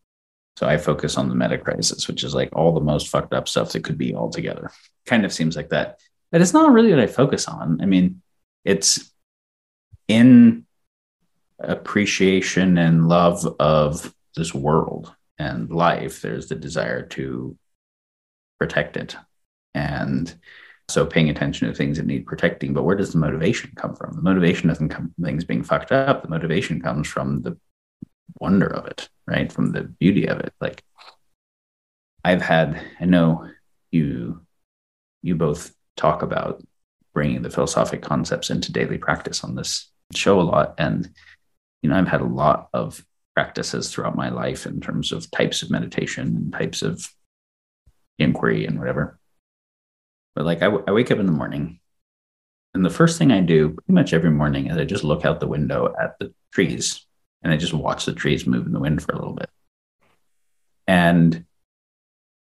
so 0.56 0.68
I 0.68 0.76
focus 0.76 1.16
on 1.16 1.28
the 1.28 1.34
meta 1.34 1.58
crisis, 1.58 2.06
which 2.06 2.22
is 2.22 2.34
like 2.34 2.50
all 2.52 2.72
the 2.72 2.80
most 2.80 3.08
fucked 3.08 3.34
up 3.34 3.48
stuff 3.48 3.72
that 3.72 3.84
could 3.84 3.98
be 3.98 4.14
all 4.14 4.30
together. 4.30 4.70
Kind 5.04 5.24
of 5.24 5.32
seems 5.32 5.56
like 5.56 5.70
that. 5.70 5.98
But 6.30 6.40
it's 6.40 6.52
not 6.52 6.72
really 6.72 6.90
what 6.90 7.00
I 7.00 7.06
focus 7.06 7.48
on. 7.48 7.80
I 7.80 7.86
mean, 7.86 8.22
it's 8.64 9.12
in 10.08 10.66
appreciation 11.58 12.78
and 12.78 13.08
love 13.08 13.46
of 13.58 14.14
this 14.36 14.54
world 14.54 15.14
and 15.38 15.70
life, 15.70 16.20
there's 16.20 16.48
the 16.48 16.54
desire 16.54 17.02
to 17.02 17.56
protect 18.58 18.96
it. 18.96 19.16
And 19.74 20.34
so 20.88 21.06
paying 21.06 21.30
attention 21.30 21.68
to 21.68 21.74
things 21.74 21.96
that 21.96 22.06
need 22.06 22.26
protecting. 22.26 22.74
But 22.74 22.84
where 22.84 22.96
does 22.96 23.12
the 23.12 23.18
motivation 23.18 23.72
come 23.76 23.96
from? 23.96 24.14
The 24.14 24.22
motivation 24.22 24.68
doesn't 24.68 24.90
come 24.90 25.12
from 25.14 25.24
things 25.24 25.44
being 25.44 25.62
fucked 25.62 25.92
up. 25.92 26.22
The 26.22 26.28
motivation 26.28 26.80
comes 26.80 27.08
from 27.08 27.42
the 27.42 27.56
wonder 28.40 28.66
of 28.66 28.86
it, 28.86 29.08
right? 29.26 29.50
From 29.50 29.72
the 29.72 29.82
beauty 29.82 30.26
of 30.26 30.40
it. 30.40 30.52
Like 30.60 30.82
I've 32.22 32.42
had, 32.42 32.84
I 33.00 33.06
know 33.06 33.48
you 33.90 34.44
you 35.22 35.34
both 35.34 35.74
talk 35.96 36.22
about 36.22 36.62
bringing 37.14 37.40
the 37.42 37.50
philosophic 37.50 38.02
concepts 38.02 38.50
into 38.50 38.72
daily 38.72 38.98
practice 38.98 39.42
on 39.42 39.54
this 39.54 39.90
show 40.12 40.40
a 40.40 40.42
lot. 40.42 40.74
And, 40.78 41.08
you 41.82 41.90
know, 41.90 41.96
I've 41.96 42.08
had 42.08 42.20
a 42.20 42.26
lot 42.26 42.68
of 42.72 43.04
practices 43.34 43.90
throughout 43.90 44.16
my 44.16 44.28
life 44.28 44.66
in 44.66 44.80
terms 44.80 45.12
of 45.12 45.30
types 45.30 45.62
of 45.62 45.70
meditation 45.70 46.28
and 46.28 46.52
types 46.52 46.82
of 46.82 47.08
inquiry 48.18 48.64
and 48.64 48.78
whatever. 48.78 49.18
But 50.34 50.46
like 50.46 50.58
I, 50.58 50.66
w- 50.66 50.84
I 50.86 50.92
wake 50.92 51.10
up 51.10 51.18
in 51.18 51.26
the 51.26 51.32
morning 51.32 51.80
and 52.74 52.84
the 52.84 52.90
first 52.90 53.18
thing 53.18 53.30
I 53.30 53.40
do 53.40 53.70
pretty 53.70 53.92
much 53.92 54.12
every 54.12 54.30
morning 54.30 54.66
is 54.66 54.76
I 54.76 54.84
just 54.84 55.04
look 55.04 55.24
out 55.24 55.38
the 55.38 55.46
window 55.46 55.94
at 56.00 56.18
the 56.18 56.34
trees 56.52 57.06
and 57.42 57.52
I 57.52 57.56
just 57.56 57.72
watch 57.72 58.04
the 58.04 58.12
trees 58.12 58.46
move 58.46 58.66
in 58.66 58.72
the 58.72 58.80
wind 58.80 59.00
for 59.00 59.12
a 59.12 59.16
little 59.16 59.34
bit. 59.34 59.48
And 60.88 61.44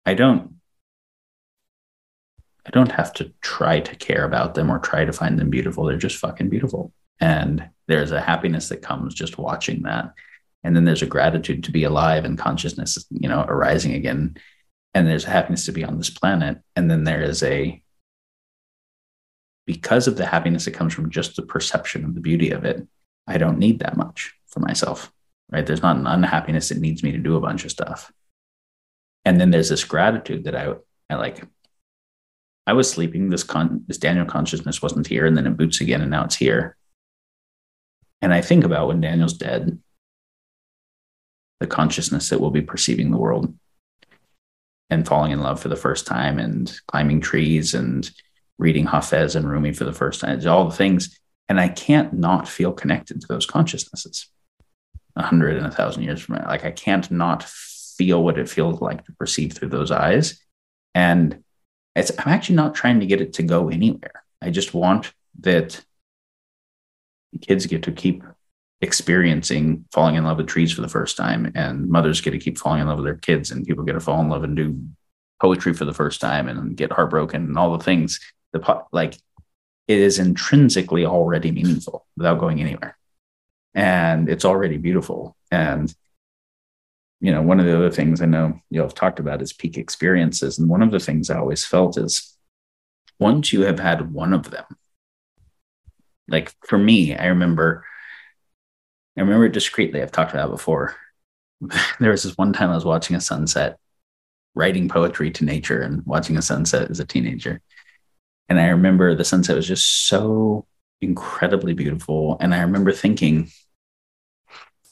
I 0.05 0.13
don't 0.13 0.55
I 2.65 2.69
don't 2.69 2.91
have 2.91 3.11
to 3.13 3.33
try 3.41 3.79
to 3.81 3.95
care 3.95 4.23
about 4.23 4.53
them 4.53 4.71
or 4.71 4.79
try 4.79 5.03
to 5.03 5.11
find 5.11 5.37
them 5.37 5.49
beautiful. 5.49 5.85
They're 5.85 5.97
just 5.97 6.17
fucking 6.17 6.49
beautiful. 6.49 6.93
And 7.21 7.69
there's 7.87 8.11
a 8.11 8.19
happiness 8.19 8.69
that 8.69 8.81
comes 8.81 9.13
just 9.13 9.37
watching 9.37 9.83
that. 9.83 10.13
And 10.63 10.75
then 10.75 10.85
there's 10.85 11.01
a 11.01 11.07
gratitude 11.07 11.63
to 11.63 11.71
be 11.71 11.83
alive 11.83 12.25
and 12.25 12.37
consciousness, 12.37 13.05
you 13.09 13.29
know, 13.29 13.45
arising 13.47 13.93
again. 13.93 14.35
And 14.93 15.07
there's 15.07 15.25
a 15.25 15.29
happiness 15.29 15.65
to 15.65 15.71
be 15.71 15.83
on 15.83 15.97
this 15.97 16.09
planet. 16.09 16.59
And 16.75 16.91
then 16.91 17.03
there 17.03 17.21
is 17.21 17.41
a, 17.43 17.81
because 19.65 20.07
of 20.07 20.17
the 20.17 20.25
happiness 20.25 20.65
that 20.65 20.73
comes 20.73 20.93
from 20.93 21.09
just 21.09 21.35
the 21.35 21.43
perception 21.43 22.03
of 22.03 22.15
the 22.15 22.21
beauty 22.21 22.51
of 22.51 22.65
it, 22.65 22.85
I 23.27 23.37
don't 23.37 23.59
need 23.59 23.79
that 23.79 23.95
much 23.95 24.33
for 24.47 24.59
myself, 24.59 25.11
right? 25.49 25.65
There's 25.65 25.81
not 25.81 25.95
an 25.95 26.07
unhappiness 26.07 26.69
that 26.69 26.79
needs 26.79 27.03
me 27.03 27.11
to 27.11 27.17
do 27.17 27.37
a 27.37 27.41
bunch 27.41 27.63
of 27.63 27.71
stuff. 27.71 28.11
And 29.23 29.39
then 29.39 29.51
there's 29.51 29.69
this 29.69 29.83
gratitude 29.83 30.43
that 30.45 30.55
I, 30.55 30.73
I 31.09 31.15
like, 31.15 31.43
I 32.67 32.73
was 32.73 32.89
sleeping. 32.89 33.29
This 33.29 33.43
con 33.43 33.83
this 33.87 33.97
Daniel 33.97 34.25
consciousness 34.25 34.81
wasn't 34.81 35.07
here, 35.07 35.25
and 35.25 35.35
then 35.35 35.47
it 35.47 35.57
boots 35.57 35.81
again, 35.81 36.01
and 36.01 36.11
now 36.11 36.25
it's 36.25 36.35
here. 36.35 36.77
And 38.21 38.33
I 38.33 38.41
think 38.41 38.63
about 38.63 38.87
when 38.87 39.01
Daniel's 39.01 39.33
dead, 39.33 39.79
the 41.59 41.67
consciousness 41.67 42.29
that 42.29 42.39
will 42.39 42.51
be 42.51 42.61
perceiving 42.61 43.11
the 43.11 43.17
world 43.17 43.53
and 44.89 45.07
falling 45.07 45.31
in 45.31 45.39
love 45.39 45.59
for 45.59 45.69
the 45.69 45.75
first 45.75 46.05
time 46.05 46.37
and 46.37 46.71
climbing 46.87 47.21
trees 47.21 47.73
and 47.73 48.09
reading 48.57 48.85
Hafez 48.85 49.35
and 49.35 49.49
Rumi 49.49 49.71
for 49.71 49.85
the 49.85 49.93
first 49.93 50.21
time, 50.21 50.45
all 50.47 50.65
the 50.65 50.75
things. 50.75 51.17
And 51.49 51.59
I 51.59 51.67
can't 51.67 52.13
not 52.13 52.47
feel 52.47 52.71
connected 52.71 53.21
to 53.21 53.27
those 53.27 53.45
consciousnesses 53.45 54.27
a 55.15 55.23
hundred 55.23 55.57
and 55.57 55.65
a 55.65 55.71
thousand 55.71 56.03
years 56.03 56.21
from 56.21 56.35
now. 56.35 56.47
Like 56.47 56.65
I 56.65 56.71
can't 56.71 57.09
not 57.11 57.43
feel 57.43 58.23
what 58.23 58.37
it 58.37 58.49
feels 58.49 58.81
like 58.81 59.05
to 59.05 59.11
perceive 59.13 59.53
through 59.53 59.69
those 59.69 59.91
eyes. 59.91 60.39
And 60.93 61.43
it's, 61.95 62.11
I'm 62.17 62.33
actually 62.33 62.55
not 62.55 62.75
trying 62.75 62.99
to 63.01 63.05
get 63.05 63.21
it 63.21 63.33
to 63.33 63.43
go 63.43 63.69
anywhere. 63.69 64.23
I 64.41 64.49
just 64.49 64.73
want 64.73 65.13
that 65.41 65.83
kids 67.41 67.65
get 67.65 67.83
to 67.83 67.91
keep 67.91 68.23
experiencing 68.81 69.85
falling 69.91 70.15
in 70.15 70.23
love 70.23 70.37
with 70.37 70.47
trees 70.47 70.71
for 70.71 70.81
the 70.81 70.89
first 70.89 71.15
time, 71.17 71.51
and 71.55 71.89
mothers 71.89 72.21
get 72.21 72.31
to 72.31 72.39
keep 72.39 72.57
falling 72.57 72.81
in 72.81 72.87
love 72.87 72.97
with 72.97 73.05
their 73.05 73.15
kids, 73.15 73.51
and 73.51 73.65
people 73.65 73.83
get 73.83 73.93
to 73.93 73.99
fall 73.99 74.21
in 74.21 74.29
love 74.29 74.43
and 74.43 74.55
do 74.55 74.79
poetry 75.39 75.73
for 75.73 75.85
the 75.85 75.93
first 75.93 76.21
time 76.21 76.47
and 76.47 76.75
get 76.75 76.91
heartbroken 76.91 77.43
and 77.43 77.57
all 77.57 77.77
the 77.77 77.83
things. 77.83 78.19
The 78.53 78.83
like 78.91 79.15
it 79.87 79.97
is 79.97 80.19
intrinsically 80.19 81.05
already 81.05 81.51
meaningful 81.51 82.05
without 82.17 82.39
going 82.39 82.59
anywhere, 82.59 82.97
and 83.73 84.29
it's 84.29 84.45
already 84.45 84.77
beautiful. 84.77 85.35
And 85.51 85.93
you 87.21 87.31
know, 87.31 87.43
one 87.43 87.59
of 87.59 87.67
the 87.67 87.75
other 87.75 87.91
things 87.91 88.19
I 88.19 88.25
know 88.25 88.59
you 88.71 88.81
have 88.81 88.95
talked 88.95 89.19
about 89.19 89.43
is 89.43 89.53
peak 89.53 89.77
experiences. 89.77 90.57
And 90.57 90.67
one 90.67 90.81
of 90.81 90.89
the 90.89 90.99
things 90.99 91.29
I 91.29 91.37
always 91.37 91.63
felt 91.63 91.97
is 91.97 92.35
once 93.19 93.53
you 93.53 93.61
have 93.61 93.79
had 93.79 94.11
one 94.11 94.33
of 94.33 94.49
them, 94.49 94.65
like 96.31 96.53
for 96.65 96.77
me, 96.77 97.15
I 97.15 97.27
remember, 97.27 97.85
I 99.17 99.21
remember 99.21 99.49
discreetly, 99.49 100.01
I've 100.01 100.11
talked 100.11 100.31
about 100.31 100.49
before. 100.49 100.95
there 101.99 102.11
was 102.11 102.23
this 102.23 102.37
one 102.37 102.53
time 102.53 102.69
I 102.69 102.75
was 102.75 102.85
watching 102.85 103.15
a 103.15 103.21
sunset, 103.21 103.77
writing 104.55 104.89
poetry 104.89 105.31
to 105.31 105.45
nature 105.45 105.81
and 105.81 106.05
watching 106.05 106.37
a 106.37 106.41
sunset 106.41 106.89
as 106.89 106.99
a 106.99 107.05
teenager. 107.05 107.61
And 108.49 108.59
I 108.59 108.69
remember 108.69 109.15
the 109.15 109.23
sunset 109.23 109.55
was 109.55 109.67
just 109.67 110.07
so 110.07 110.65
incredibly 111.01 111.73
beautiful. 111.73 112.37
And 112.39 112.53
I 112.53 112.61
remember 112.61 112.91
thinking, 112.91 113.49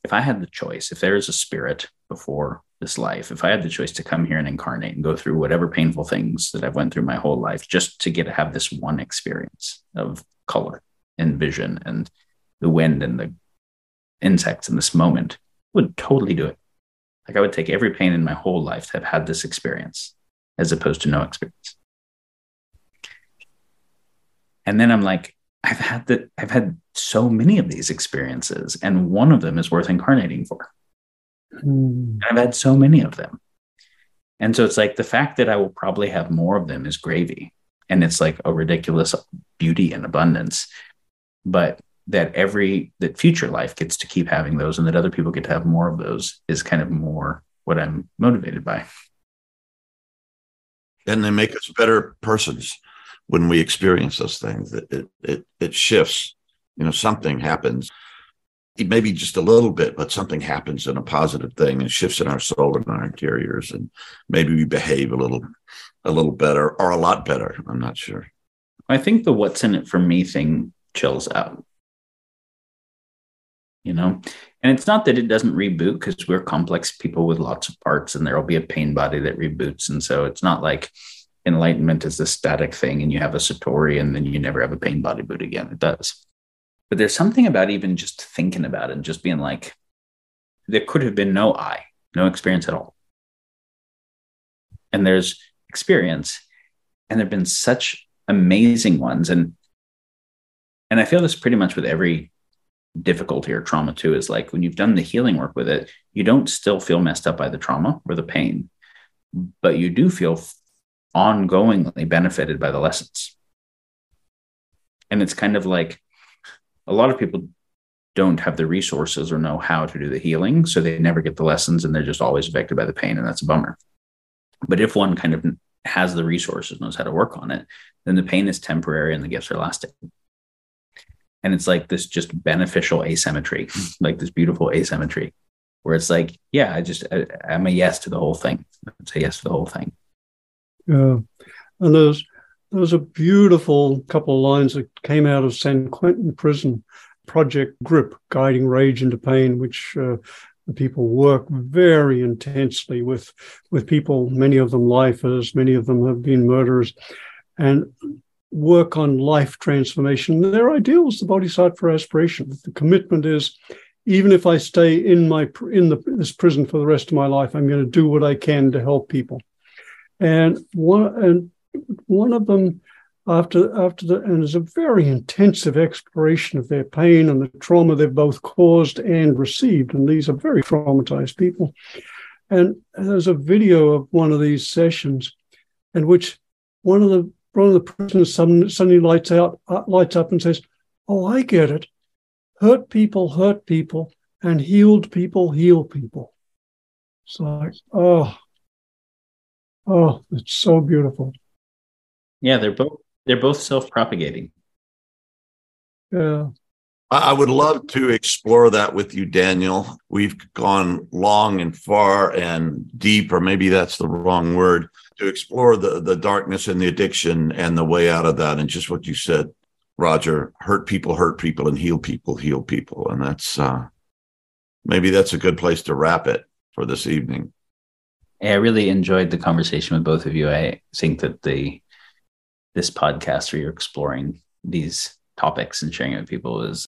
if 0.03 0.13
I 0.13 0.21
had 0.21 0.41
the 0.41 0.47
choice, 0.47 0.91
if 0.91 0.99
there 0.99 1.15
is 1.15 1.27
a 1.27 1.33
spirit 1.33 1.87
before 2.07 2.61
this 2.79 2.97
life, 2.97 3.31
if 3.31 3.43
I 3.43 3.49
had 3.49 3.63
the 3.63 3.69
choice 3.69 3.91
to 3.93 4.03
come 4.03 4.25
here 4.25 4.37
and 4.37 4.47
incarnate 4.47 4.95
and 4.95 5.03
go 5.03 5.15
through 5.15 5.37
whatever 5.37 5.67
painful 5.67 6.05
things 6.05 6.51
that 6.51 6.63
I've 6.63 6.75
went 6.75 6.93
through 6.93 7.03
my 7.03 7.15
whole 7.15 7.39
life, 7.39 7.67
just 7.67 7.99
to 8.01 8.11
get 8.11 8.25
to 8.25 8.31
have 8.31 8.53
this 8.53 8.71
one 8.71 8.99
experience 8.99 9.83
of 9.93 10.23
color 10.47 10.81
and 11.19 11.39
vision 11.39 11.79
and 11.85 12.09
the 12.61 12.69
wind 12.69 13.03
and 13.03 13.19
the 13.19 13.33
insects 14.21 14.69
in 14.69 14.75
this 14.75 14.95
moment, 14.95 15.37
would 15.73 15.95
totally 15.95 16.33
do 16.33 16.45
it. 16.45 16.57
Like 17.27 17.37
I 17.37 17.41
would 17.41 17.53
take 17.53 17.69
every 17.69 17.93
pain 17.93 18.11
in 18.11 18.23
my 18.23 18.33
whole 18.33 18.63
life 18.63 18.87
to 18.87 18.93
have 18.93 19.03
had 19.03 19.27
this 19.27 19.43
experience 19.43 20.15
as 20.57 20.71
opposed 20.71 21.01
to 21.03 21.09
no 21.09 21.21
experience. 21.21 21.75
And 24.65 24.79
then 24.79 24.91
I'm 24.91 25.01
like, 25.01 25.35
I've 25.63 25.79
had 25.79 26.07
that 26.07 26.29
I've 26.37 26.51
had 26.51 26.77
so 26.93 27.29
many 27.29 27.57
of 27.59 27.69
these 27.69 27.89
experiences, 27.89 28.77
and 28.81 29.09
one 29.09 29.31
of 29.31 29.41
them 29.41 29.57
is 29.57 29.71
worth 29.71 29.89
incarnating 29.89 30.45
for. 30.45 30.69
Mm. 31.63 32.19
I've 32.29 32.37
had 32.37 32.55
so 32.55 32.75
many 32.75 33.01
of 33.01 33.15
them. 33.15 33.39
And 34.39 34.55
so 34.55 34.63
it's 34.63 34.77
like 34.77 34.95
the 34.95 35.03
fact 35.03 35.37
that 35.37 35.49
I 35.49 35.57
will 35.57 35.69
probably 35.69 36.09
have 36.09 36.31
more 36.31 36.55
of 36.55 36.67
them 36.67 36.85
is 36.85 36.97
gravy. 36.97 37.53
And 37.89 38.03
it's 38.03 38.21
like 38.21 38.39
a 38.45 38.53
ridiculous 38.53 39.15
beauty 39.57 39.91
and 39.91 40.05
abundance. 40.05 40.67
But 41.45 41.79
that 42.07 42.33
every 42.33 42.91
that 42.99 43.17
future 43.17 43.47
life 43.47 43.75
gets 43.75 43.95
to 43.97 44.07
keep 44.07 44.27
having 44.27 44.57
those 44.57 44.79
and 44.79 44.87
that 44.87 44.95
other 44.95 45.11
people 45.11 45.31
get 45.31 45.43
to 45.43 45.51
have 45.51 45.65
more 45.65 45.87
of 45.87 45.99
those 45.99 46.41
is 46.47 46.63
kind 46.63 46.81
of 46.81 46.89
more 46.89 47.43
what 47.65 47.79
I'm 47.79 48.09
motivated 48.17 48.65
by. 48.65 48.85
And 51.05 51.23
they 51.23 51.29
make 51.29 51.55
us 51.55 51.71
better 51.77 52.15
persons 52.21 52.77
when 53.27 53.47
we 53.47 53.59
experience 53.59 54.17
those 54.17 54.39
things. 54.39 54.73
It, 54.73 54.87
it, 54.89 55.07
it, 55.21 55.45
it 55.59 55.73
shifts, 55.75 56.35
you 56.77 56.83
know, 56.83 56.91
something 56.91 57.39
happens, 57.39 57.91
maybe 58.77 59.11
just 59.11 59.37
a 59.37 59.41
little 59.41 59.71
bit, 59.71 59.95
but 59.95 60.11
something 60.11 60.41
happens 60.41 60.87
in 60.87 60.97
a 60.97 61.03
positive 61.03 61.53
thing 61.53 61.81
and 61.81 61.91
shifts 61.91 62.21
in 62.21 62.27
our 62.27 62.39
soul 62.39 62.75
and 62.75 62.87
our 62.87 63.05
interiors. 63.05 63.71
And 63.71 63.91
maybe 64.29 64.55
we 64.55 64.65
behave 64.65 65.11
a 65.11 65.15
little, 65.15 65.41
a 66.03 66.11
little 66.11 66.31
better 66.31 66.71
or 66.81 66.89
a 66.89 66.97
lot 66.97 67.25
better. 67.25 67.55
I'm 67.67 67.79
not 67.79 67.97
sure. 67.97 68.27
I 68.87 68.97
think 68.97 69.23
the 69.23 69.33
what's 69.33 69.63
in 69.63 69.75
it 69.75 69.87
for 69.87 69.99
me 69.99 70.23
thing 70.23 70.73
chills 70.93 71.27
out. 71.31 71.63
You 73.83 73.93
know, 73.93 74.21
and 74.61 74.77
it's 74.77 74.87
not 74.87 75.05
that 75.05 75.17
it 75.17 75.27
doesn't 75.27 75.55
reboot 75.55 75.93
because 75.93 76.27
we're 76.27 76.43
complex 76.43 76.95
people 76.95 77.25
with 77.25 77.39
lots 77.39 77.69
of 77.69 77.79
parts 77.79 78.13
and 78.13 78.27
there 78.27 78.35
will 78.35 78.45
be 78.45 78.57
a 78.57 78.61
pain 78.61 78.93
body 78.93 79.19
that 79.19 79.37
reboots. 79.37 79.89
And 79.89 80.03
so 80.03 80.25
it's 80.25 80.43
not 80.43 80.61
like, 80.61 80.91
enlightenment 81.45 82.05
is 82.05 82.19
a 82.19 82.25
static 82.25 82.73
thing 82.73 83.01
and 83.01 83.11
you 83.11 83.19
have 83.19 83.35
a 83.35 83.39
satori 83.39 83.99
and 83.99 84.15
then 84.15 84.25
you 84.25 84.39
never 84.39 84.61
have 84.61 84.71
a 84.71 84.77
pain 84.77 85.01
body 85.01 85.21
boot 85.21 85.41
again 85.41 85.69
it 85.71 85.79
does 85.79 86.25
but 86.89 86.97
there's 86.97 87.15
something 87.15 87.47
about 87.47 87.69
even 87.69 87.95
just 87.95 88.21
thinking 88.21 88.65
about 88.65 88.89
it 88.89 88.93
and 88.93 89.05
just 89.05 89.23
being 89.23 89.39
like 89.39 89.73
there 90.67 90.85
could 90.85 91.01
have 91.01 91.15
been 91.15 91.33
no 91.33 91.53
i 91.53 91.85
no 92.15 92.27
experience 92.27 92.67
at 92.67 92.73
all 92.73 92.93
and 94.91 95.05
there's 95.05 95.39
experience 95.69 96.39
and 97.09 97.19
there 97.19 97.25
have 97.25 97.31
been 97.31 97.45
such 97.45 98.07
amazing 98.27 98.99
ones 98.99 99.29
and 99.29 99.55
and 100.89 100.99
i 100.99 101.05
feel 101.05 101.21
this 101.21 101.35
pretty 101.35 101.57
much 101.57 101.75
with 101.75 101.85
every 101.85 102.31
difficulty 102.99 103.53
or 103.53 103.61
trauma 103.61 103.93
too 103.93 104.15
is 104.15 104.29
like 104.29 104.51
when 104.51 104.63
you've 104.63 104.75
done 104.75 104.95
the 104.95 105.01
healing 105.01 105.37
work 105.37 105.55
with 105.55 105.69
it 105.69 105.89
you 106.13 106.23
don't 106.23 106.49
still 106.49 106.79
feel 106.79 106.99
messed 106.99 107.27
up 107.27 107.37
by 107.37 107.47
the 107.47 107.57
trauma 107.57 108.01
or 108.05 108.15
the 108.15 108.23
pain 108.23 108.69
but 109.61 109.77
you 109.77 109.89
do 109.89 110.09
feel 110.09 110.41
ongoingly 111.15 112.07
benefited 112.07 112.59
by 112.59 112.71
the 112.71 112.79
lessons. 112.79 113.35
And 115.09 115.21
it's 115.21 115.33
kind 115.33 115.55
of 115.55 115.65
like 115.65 115.99
a 116.87 116.93
lot 116.93 117.09
of 117.09 117.17
people 117.17 117.47
don't 118.15 118.39
have 118.39 118.57
the 118.57 118.65
resources 118.65 119.31
or 119.31 119.37
know 119.37 119.57
how 119.57 119.85
to 119.85 119.99
do 119.99 120.09
the 120.09 120.19
healing. 120.19 120.65
So 120.65 120.81
they 120.81 120.99
never 120.99 121.21
get 121.21 121.35
the 121.35 121.43
lessons 121.43 121.85
and 121.85 121.93
they're 121.93 122.03
just 122.03 122.21
always 122.21 122.47
affected 122.47 122.75
by 122.75 122.85
the 122.85 122.93
pain. 122.93 123.17
And 123.17 123.25
that's 123.25 123.41
a 123.41 123.45
bummer. 123.45 123.77
But 124.67 124.79
if 124.79 124.95
one 124.95 125.15
kind 125.15 125.33
of 125.33 125.45
has 125.85 126.13
the 126.13 126.23
resources, 126.23 126.81
knows 126.81 126.95
how 126.95 127.05
to 127.05 127.11
work 127.11 127.37
on 127.37 127.51
it, 127.51 127.65
then 128.05 128.15
the 128.15 128.23
pain 128.23 128.47
is 128.47 128.59
temporary 128.59 129.15
and 129.15 129.23
the 129.23 129.29
gifts 129.29 129.51
are 129.51 129.57
lasting. 129.57 129.91
And 131.43 131.53
it's 131.53 131.67
like 131.67 131.87
this 131.87 132.05
just 132.05 132.43
beneficial 132.43 133.03
asymmetry, 133.03 133.69
like 133.99 134.19
this 134.19 134.29
beautiful 134.29 134.71
asymmetry 134.71 135.33
where 135.83 135.95
it's 135.95 136.09
like, 136.09 136.37
yeah, 136.51 136.73
I 136.75 136.81
just, 136.81 137.05
I, 137.11 137.25
I'm 137.47 137.65
a 137.65 137.69
yes 137.69 137.99
to 137.99 138.09
the 138.09 138.19
whole 138.19 138.35
thing. 138.35 138.65
It's 138.99 139.15
a 139.15 139.21
yes 139.21 139.37
to 139.37 139.43
the 139.45 139.49
whole 139.51 139.65
thing. 139.65 139.91
Yeah. 140.85 141.19
And 141.79 141.95
there's, 141.95 142.25
there's 142.71 142.93
a 142.93 142.99
beautiful 142.99 144.01
couple 144.01 144.35
of 144.35 144.41
lines 144.41 144.73
that 144.73 144.89
came 145.03 145.25
out 145.25 145.43
of 145.43 145.55
San 145.55 145.89
Quentin 145.89 146.35
prison 146.35 146.83
project 147.29 147.81
grip 147.83 148.15
guiding 148.29 148.65
rage 148.65 149.03
into 149.03 149.15
pain 149.15 149.59
which 149.59 149.95
uh, 150.01 150.17
people 150.75 151.07
work 151.07 151.47
very 151.47 152.21
intensely 152.21 153.03
with 153.03 153.31
with 153.69 153.85
people 153.85 154.31
many 154.31 154.57
of 154.57 154.71
them 154.71 154.87
lifers 154.87 155.53
many 155.53 155.75
of 155.75 155.85
them 155.85 156.07
have 156.07 156.23
been 156.23 156.47
murderers 156.47 156.93
and 157.59 157.93
work 158.51 158.97
on 158.97 159.17
life 159.17 159.59
transformation. 159.59 160.51
Their 160.51 160.71
ideal 160.71 161.07
is 161.07 161.19
the 161.19 161.25
bodhisattva 161.25 161.75
for 161.75 161.89
aspiration. 161.89 162.51
The 162.63 162.71
commitment 162.71 163.25
is 163.25 163.57
even 164.05 164.31
if 164.31 164.45
i 164.47 164.57
stay 164.57 164.95
in 164.95 165.29
my 165.29 165.47
in 165.71 165.89
the, 165.89 166.01
this 166.05 166.31
prison 166.31 166.65
for 166.65 166.79
the 166.79 166.85
rest 166.85 167.09
of 167.09 167.13
my 167.13 167.27
life 167.27 167.53
i'm 167.53 167.67
going 167.67 167.83
to 167.83 167.89
do 167.89 168.07
what 168.07 168.23
i 168.23 168.35
can 168.35 168.71
to 168.71 168.81
help 168.81 169.09
people. 169.09 169.41
And 170.19 170.59
one 170.73 171.23
and 171.23 171.51
one 172.07 172.33
of 172.33 172.45
them 172.45 172.81
after 173.27 173.79
after 173.79 174.07
the 174.07 174.21
and 174.21 174.39
there's 174.39 174.55
a 174.55 174.61
very 174.61 175.07
intensive 175.07 175.77
exploration 175.77 176.57
of 176.59 176.67
their 176.67 176.83
pain 176.83 177.29
and 177.29 177.41
the 177.41 177.47
trauma 177.59 177.95
they've 177.95 178.13
both 178.13 178.41
caused 178.41 178.99
and 178.99 179.37
received. 179.37 179.93
And 179.93 180.09
these 180.09 180.27
are 180.27 180.33
very 180.33 180.63
traumatized 180.63 181.37
people. 181.37 181.73
And 182.49 182.77
there's 182.95 183.27
a 183.27 183.33
video 183.35 183.89
of 183.89 184.07
one 184.09 184.31
of 184.31 184.41
these 184.41 184.67
sessions 184.67 185.35
in 185.93 186.07
which 186.07 186.39
one 186.81 187.03
of 187.03 187.09
the 187.09 187.31
one 187.53 187.67
of 187.67 187.73
the 187.73 187.79
prisoners 187.79 188.33
suddenly 188.33 188.99
lights 188.99 189.31
out 189.31 189.59
uh, 189.67 189.83
lights 189.87 190.15
up 190.15 190.31
and 190.31 190.41
says 190.41 190.61
oh 191.07 191.25
i 191.25 191.41
get 191.41 191.71
it 191.71 191.87
hurt 192.59 192.89
people 192.89 193.29
hurt 193.29 193.65
people 193.65 194.11
and 194.41 194.61
healed 194.61 195.11
people 195.11 195.51
heal 195.51 195.83
people 195.83 196.33
it's 197.25 197.39
like 197.39 197.73
oh 197.93 198.37
oh 199.87 200.23
it's 200.31 200.53
so 200.53 200.79
beautiful 200.79 201.33
yeah 202.41 202.57
they're 202.57 202.71
both 202.71 202.99
they're 203.29 203.39
both 203.39 203.61
self-propagating. 203.61 204.51
Yeah. 206.11 206.47
I 207.11 207.31
would 207.31 207.49
love 207.49 207.85
to 207.89 208.09
explore 208.09 208.71
that 208.71 208.95
with 208.95 209.13
you, 209.13 209.27
Daniel. 209.27 209.97
We've 210.09 210.35
gone 210.55 211.07
long 211.11 211.61
and 211.61 211.77
far 211.77 212.35
and 212.35 212.89
deep, 212.97 213.31
or 213.31 213.39
maybe 213.39 213.69
that's 213.69 213.97
the 213.97 214.07
wrong 214.07 214.55
word, 214.55 214.87
to 215.19 215.27
explore 215.27 215.77
the, 215.77 215.99
the 215.99 216.15
darkness 216.15 216.67
and 216.67 216.81
the 216.81 216.87
addiction 216.87 217.51
and 217.51 217.77
the 217.77 217.85
way 217.85 218.09
out 218.09 218.25
of 218.25 218.37
that. 218.37 218.57
And 218.57 218.69
just 218.69 218.89
what 218.89 219.05
you 219.05 219.13
said, 219.13 219.49
Roger, 219.97 220.53
hurt 220.59 220.87
people, 220.87 221.15
hurt 221.15 221.37
people, 221.37 221.67
and 221.67 221.77
heal 221.77 221.99
people, 221.99 222.35
heal 222.35 222.61
people. 222.61 223.07
And 223.09 223.21
that's 223.21 223.59
uh, 223.59 223.87
maybe 224.85 225.09
that's 225.09 225.33
a 225.33 225.37
good 225.37 225.57
place 225.57 225.83
to 225.83 225.95
wrap 225.95 226.25
it 226.27 226.45
for 226.73 226.85
this 226.85 227.05
evening. 227.05 227.53
I 228.41 228.53
really 228.53 228.87
enjoyed 228.89 229.29
the 229.29 229.37
conversation 229.37 229.97
with 229.97 230.05
both 230.05 230.25
of 230.25 230.33
you. 230.33 230.49
I 230.49 230.81
think 230.95 231.19
that 231.19 231.41
the 231.41 231.81
this 232.75 232.89
podcast 232.89 233.51
where 233.51 233.61
you're 233.61 233.71
exploring 233.71 234.41
these 234.63 235.17
topics 235.35 235.81
and 235.81 235.93
sharing 235.93 236.13
it 236.13 236.21
with 236.21 236.29
people 236.29 236.61
is 236.61 236.85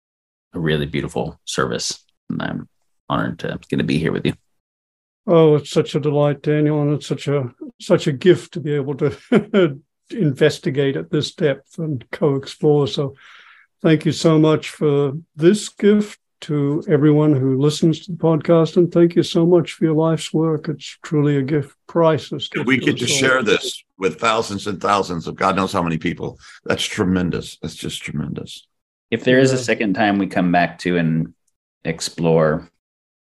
a 0.54 0.58
really 0.58 0.86
beautiful 0.86 1.38
service. 1.44 2.04
And 2.28 2.42
I'm 2.42 2.68
honored 3.08 3.38
to 3.40 3.58
to 3.70 3.84
be 3.84 3.98
here 3.98 4.10
with 4.10 4.26
you. 4.26 4.32
Oh, 5.26 5.56
it's 5.56 5.70
such 5.70 5.94
a 5.94 6.00
delight, 6.00 6.42
Daniel, 6.42 6.82
and 6.82 6.94
it's 6.94 7.06
such 7.06 7.26
a 7.26 7.52
such 7.80 8.06
a 8.06 8.12
gift 8.12 8.52
to 8.54 8.60
be 8.60 8.74
able 8.74 8.94
to 8.94 9.80
investigate 10.10 10.96
at 10.96 11.10
this 11.10 11.34
depth 11.34 11.78
and 11.78 12.08
co-explore. 12.12 12.86
So 12.86 13.14
thank 13.82 14.04
you 14.04 14.12
so 14.12 14.38
much 14.38 14.70
for 14.70 15.12
this 15.34 15.68
gift 15.68 16.20
to 16.42 16.82
everyone 16.88 17.34
who 17.34 17.58
listens 17.58 18.04
to 18.04 18.12
the 18.12 18.18
podcast. 18.18 18.76
And 18.76 18.92
thank 18.92 19.16
you 19.16 19.22
so 19.22 19.46
much 19.46 19.72
for 19.72 19.84
your 19.84 19.94
life's 19.94 20.32
work. 20.32 20.68
It's 20.68 20.98
truly 21.02 21.36
a 21.36 21.42
gift, 21.42 21.74
priceless. 21.86 22.48
Gift 22.48 22.66
we 22.66 22.78
get 22.78 22.98
to 22.98 23.06
share 23.06 23.42
this 23.42 23.82
with 23.98 24.20
thousands 24.20 24.66
and 24.66 24.80
thousands 24.80 25.26
of 25.26 25.34
God 25.34 25.56
knows 25.56 25.72
how 25.72 25.82
many 25.82 25.98
people. 25.98 26.38
That's 26.64 26.84
tremendous. 26.84 27.58
That's 27.62 27.74
just 27.74 28.02
tremendous. 28.02 28.66
If 29.10 29.24
there 29.24 29.38
is 29.38 29.52
a 29.52 29.58
second 29.58 29.94
time 29.94 30.18
we 30.18 30.26
come 30.26 30.52
back 30.52 30.78
to 30.80 30.96
and 30.98 31.34
explore 31.84 32.68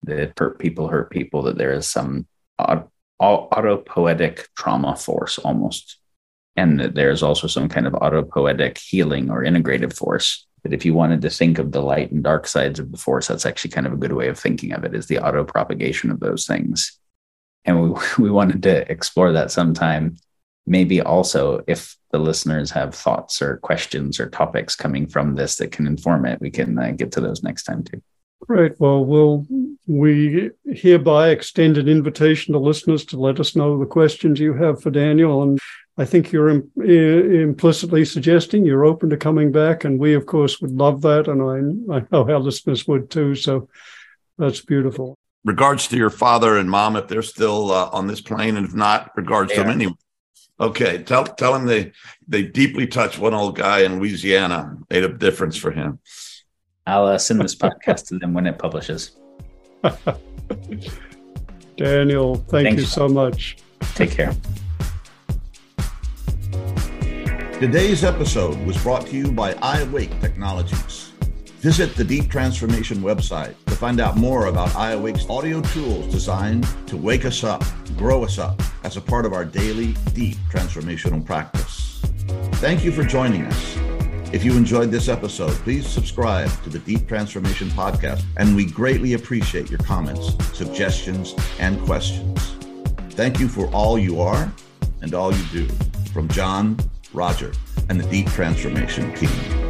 the 0.04 0.32
hurt 0.38 0.60
people 0.60 0.88
hurt 0.88 1.10
people, 1.10 1.44
that 1.44 1.58
there 1.58 1.74
is 1.74 1.88
some 1.88 2.28
autopoietic 3.22 4.46
trauma 4.56 4.96
force 4.96 5.38
almost. 5.40 5.98
And 6.56 6.80
that 6.80 6.96
there's 6.96 7.22
also 7.22 7.48
some 7.48 7.70
kind 7.70 7.86
of 7.86 7.94
autopoietic 7.94 8.80
healing 8.80 9.30
or 9.30 9.44
integrative 9.44 9.96
force 9.96 10.48
that 10.64 10.74
if 10.74 10.86
you 10.86 10.94
wanted 10.94 11.22
to 11.22 11.30
think 11.30 11.60
of 11.60 11.72
the 11.72 11.82
light 11.82 12.12
and 12.12 12.24
dark 12.24 12.48
sides 12.48 12.80
of 12.80 12.92
the 12.92 12.98
force, 12.98 13.28
that's 13.28 13.46
actually 13.46 13.72
kind 13.72 13.86
of 13.86 13.94
a 13.94 13.98
good 13.98 14.14
way 14.14 14.28
of 14.28 14.40
thinking 14.40 14.74
of 14.74 14.84
it 14.84 14.96
is 14.96 15.08
the 15.08 15.20
auto 15.20 15.44
propagation 15.44 16.10
of 16.10 16.20
those 16.20 16.48
things. 16.48 17.00
And 17.66 17.82
we, 17.82 18.00
we 18.20 18.32
wanted 18.32 18.64
to 18.64 18.90
explore 18.92 19.32
that 19.34 19.52
sometime. 19.52 20.18
Maybe 20.66 21.00
also, 21.00 21.64
if 21.68 21.96
the 22.12 22.20
listeners 22.20 22.72
have 22.72 22.94
thoughts 22.94 23.42
or 23.42 23.58
questions 23.58 24.20
or 24.20 24.30
topics 24.30 24.76
coming 24.76 25.08
from 25.08 25.36
this 25.36 25.56
that 25.58 25.72
can 25.72 25.88
inform 25.88 26.26
it, 26.26 26.42
we 26.42 26.52
can 26.52 26.78
uh, 26.78 26.92
get 26.92 27.14
to 27.14 27.22
those 27.22 27.44
next 27.44 27.64
time 27.64 27.84
too. 27.84 28.02
Great. 28.42 28.80
Well, 28.80 29.04
we'll 29.04 29.46
we 29.88 30.52
hereby 30.66 31.30
extend 31.30 31.78
an 31.78 31.88
invitation 31.88 32.54
to 32.54 32.60
listeners 32.60 33.04
to 33.06 33.20
let 33.20 33.40
us 33.40 33.56
know 33.56 33.78
the 33.78 33.86
questions 33.86 34.40
you 34.40 34.54
have 34.54 34.82
for 34.82 34.92
Daniel, 34.92 35.42
and 35.42 35.60
I 35.98 36.06
think 36.06 36.32
you're 36.32 36.50
Im- 36.50 36.72
implicitly 36.78 38.06
suggesting 38.06 38.64
you're 38.64 38.86
open 38.86 39.10
to 39.10 39.18
coming 39.18 39.52
back, 39.52 39.84
and 39.84 40.00
we, 40.00 40.14
of 40.14 40.28
course, 40.28 40.62
would 40.62 40.72
love 40.72 41.02
that, 41.02 41.28
and 41.28 41.92
I, 41.92 41.98
I 41.98 42.06
know 42.12 42.30
our 42.30 42.40
listeners 42.40 42.88
would 42.88 43.10
too. 43.10 43.34
So 43.34 43.70
that's 44.38 44.62
beautiful. 44.62 45.18
Regards 45.44 45.88
to 45.88 45.98
your 45.98 46.10
father 46.10 46.58
and 46.58 46.70
mom, 46.70 46.96
if 46.96 47.08
they're 47.08 47.22
still 47.22 47.72
uh, 47.72 47.90
on 47.92 48.06
this 48.06 48.22
plane, 48.22 48.56
and 48.58 48.68
if 48.68 48.76
not, 48.76 49.12
regards 49.18 49.52
yeah. 49.52 49.58
to 49.58 49.64
them 49.64 49.72
anyway. 49.72 49.96
Okay, 50.60 51.04
tell 51.04 51.24
tell 51.24 51.54
them 51.54 51.66
they 51.66 51.92
they 52.28 52.44
deeply 52.44 52.88
touched 52.88 53.20
one 53.20 53.34
old 53.34 53.56
guy 53.56 53.82
in 53.82 54.00
Louisiana, 54.00 54.78
made 54.90 55.04
a 55.04 55.10
difference 55.10 55.56
for 55.56 55.72
him. 55.72 56.00
I'll 56.88 57.06
uh, 57.06 57.18
send 57.18 57.42
this 57.42 57.54
podcast 57.54 58.08
to 58.08 58.18
them 58.18 58.34
when 58.34 58.48
it 58.48 58.58
publishes. 58.58 59.18
Daniel, 61.76 62.36
thank 62.36 62.68
Thanks. 62.68 62.82
you 62.82 62.88
so 62.88 63.10
much. 63.10 63.58
Take 63.94 64.12
care. 64.12 64.34
Today's 67.60 68.06
episode 68.06 68.58
was 68.66 68.82
brought 68.82 69.06
to 69.08 69.18
you 69.18 69.32
by 69.34 69.54
iAwake 69.56 70.22
Technologies. 70.22 71.12
Visit 71.60 71.96
the 71.96 72.06
Deep 72.06 72.30
Transformation 72.30 73.00
website 73.00 73.54
to 73.66 73.76
find 73.76 74.00
out 74.00 74.16
more 74.16 74.46
about 74.46 74.70
iAwake's 74.70 75.30
audio 75.30 75.60
tools 75.60 76.08
designed 76.08 76.66
to 76.88 76.96
wake 76.96 77.26
us 77.26 77.44
up, 77.44 77.66
grow 77.98 78.24
us 78.24 78.38
up 78.38 78.62
as 78.86 78.96
a 78.96 79.02
part 79.02 79.26
of 79.26 79.34
our 79.34 79.44
daily 79.44 79.94
deep 80.14 80.38
transformational 80.50 81.26
practice. 81.26 82.00
Thank 82.62 82.86
you 82.86 82.94
for 82.94 83.04
joining 83.04 83.44
us. 83.46 83.87
If 84.34 84.44
you 84.44 84.58
enjoyed 84.58 84.92
this 84.92 85.08
episode, 85.08 85.52
please 85.64 85.88
subscribe 85.88 86.50
to 86.64 86.70
the 86.70 86.80
Deep 86.80 87.08
Transformation 87.08 87.70
Podcast, 87.70 88.24
and 88.36 88.56
we 88.56 88.66
greatly 88.66 89.14
appreciate 89.14 89.70
your 89.70 89.80
comments, 89.80 90.36
suggestions, 90.56 91.34
and 91.60 91.80
questions. 91.86 92.56
Thank 93.12 93.40
you 93.40 93.48
for 93.48 93.68
all 93.74 93.98
you 93.98 94.20
are 94.22 94.52
and 95.02 95.14
all 95.14 95.34
you 95.34 95.44
do. 95.52 95.68
From 96.14 96.28
John 96.30 96.78
Roger, 97.14 97.54
and 97.90 98.00
the 98.00 98.10
Deep 98.10 98.28
Transformation 98.28 99.14
team. 99.16 99.67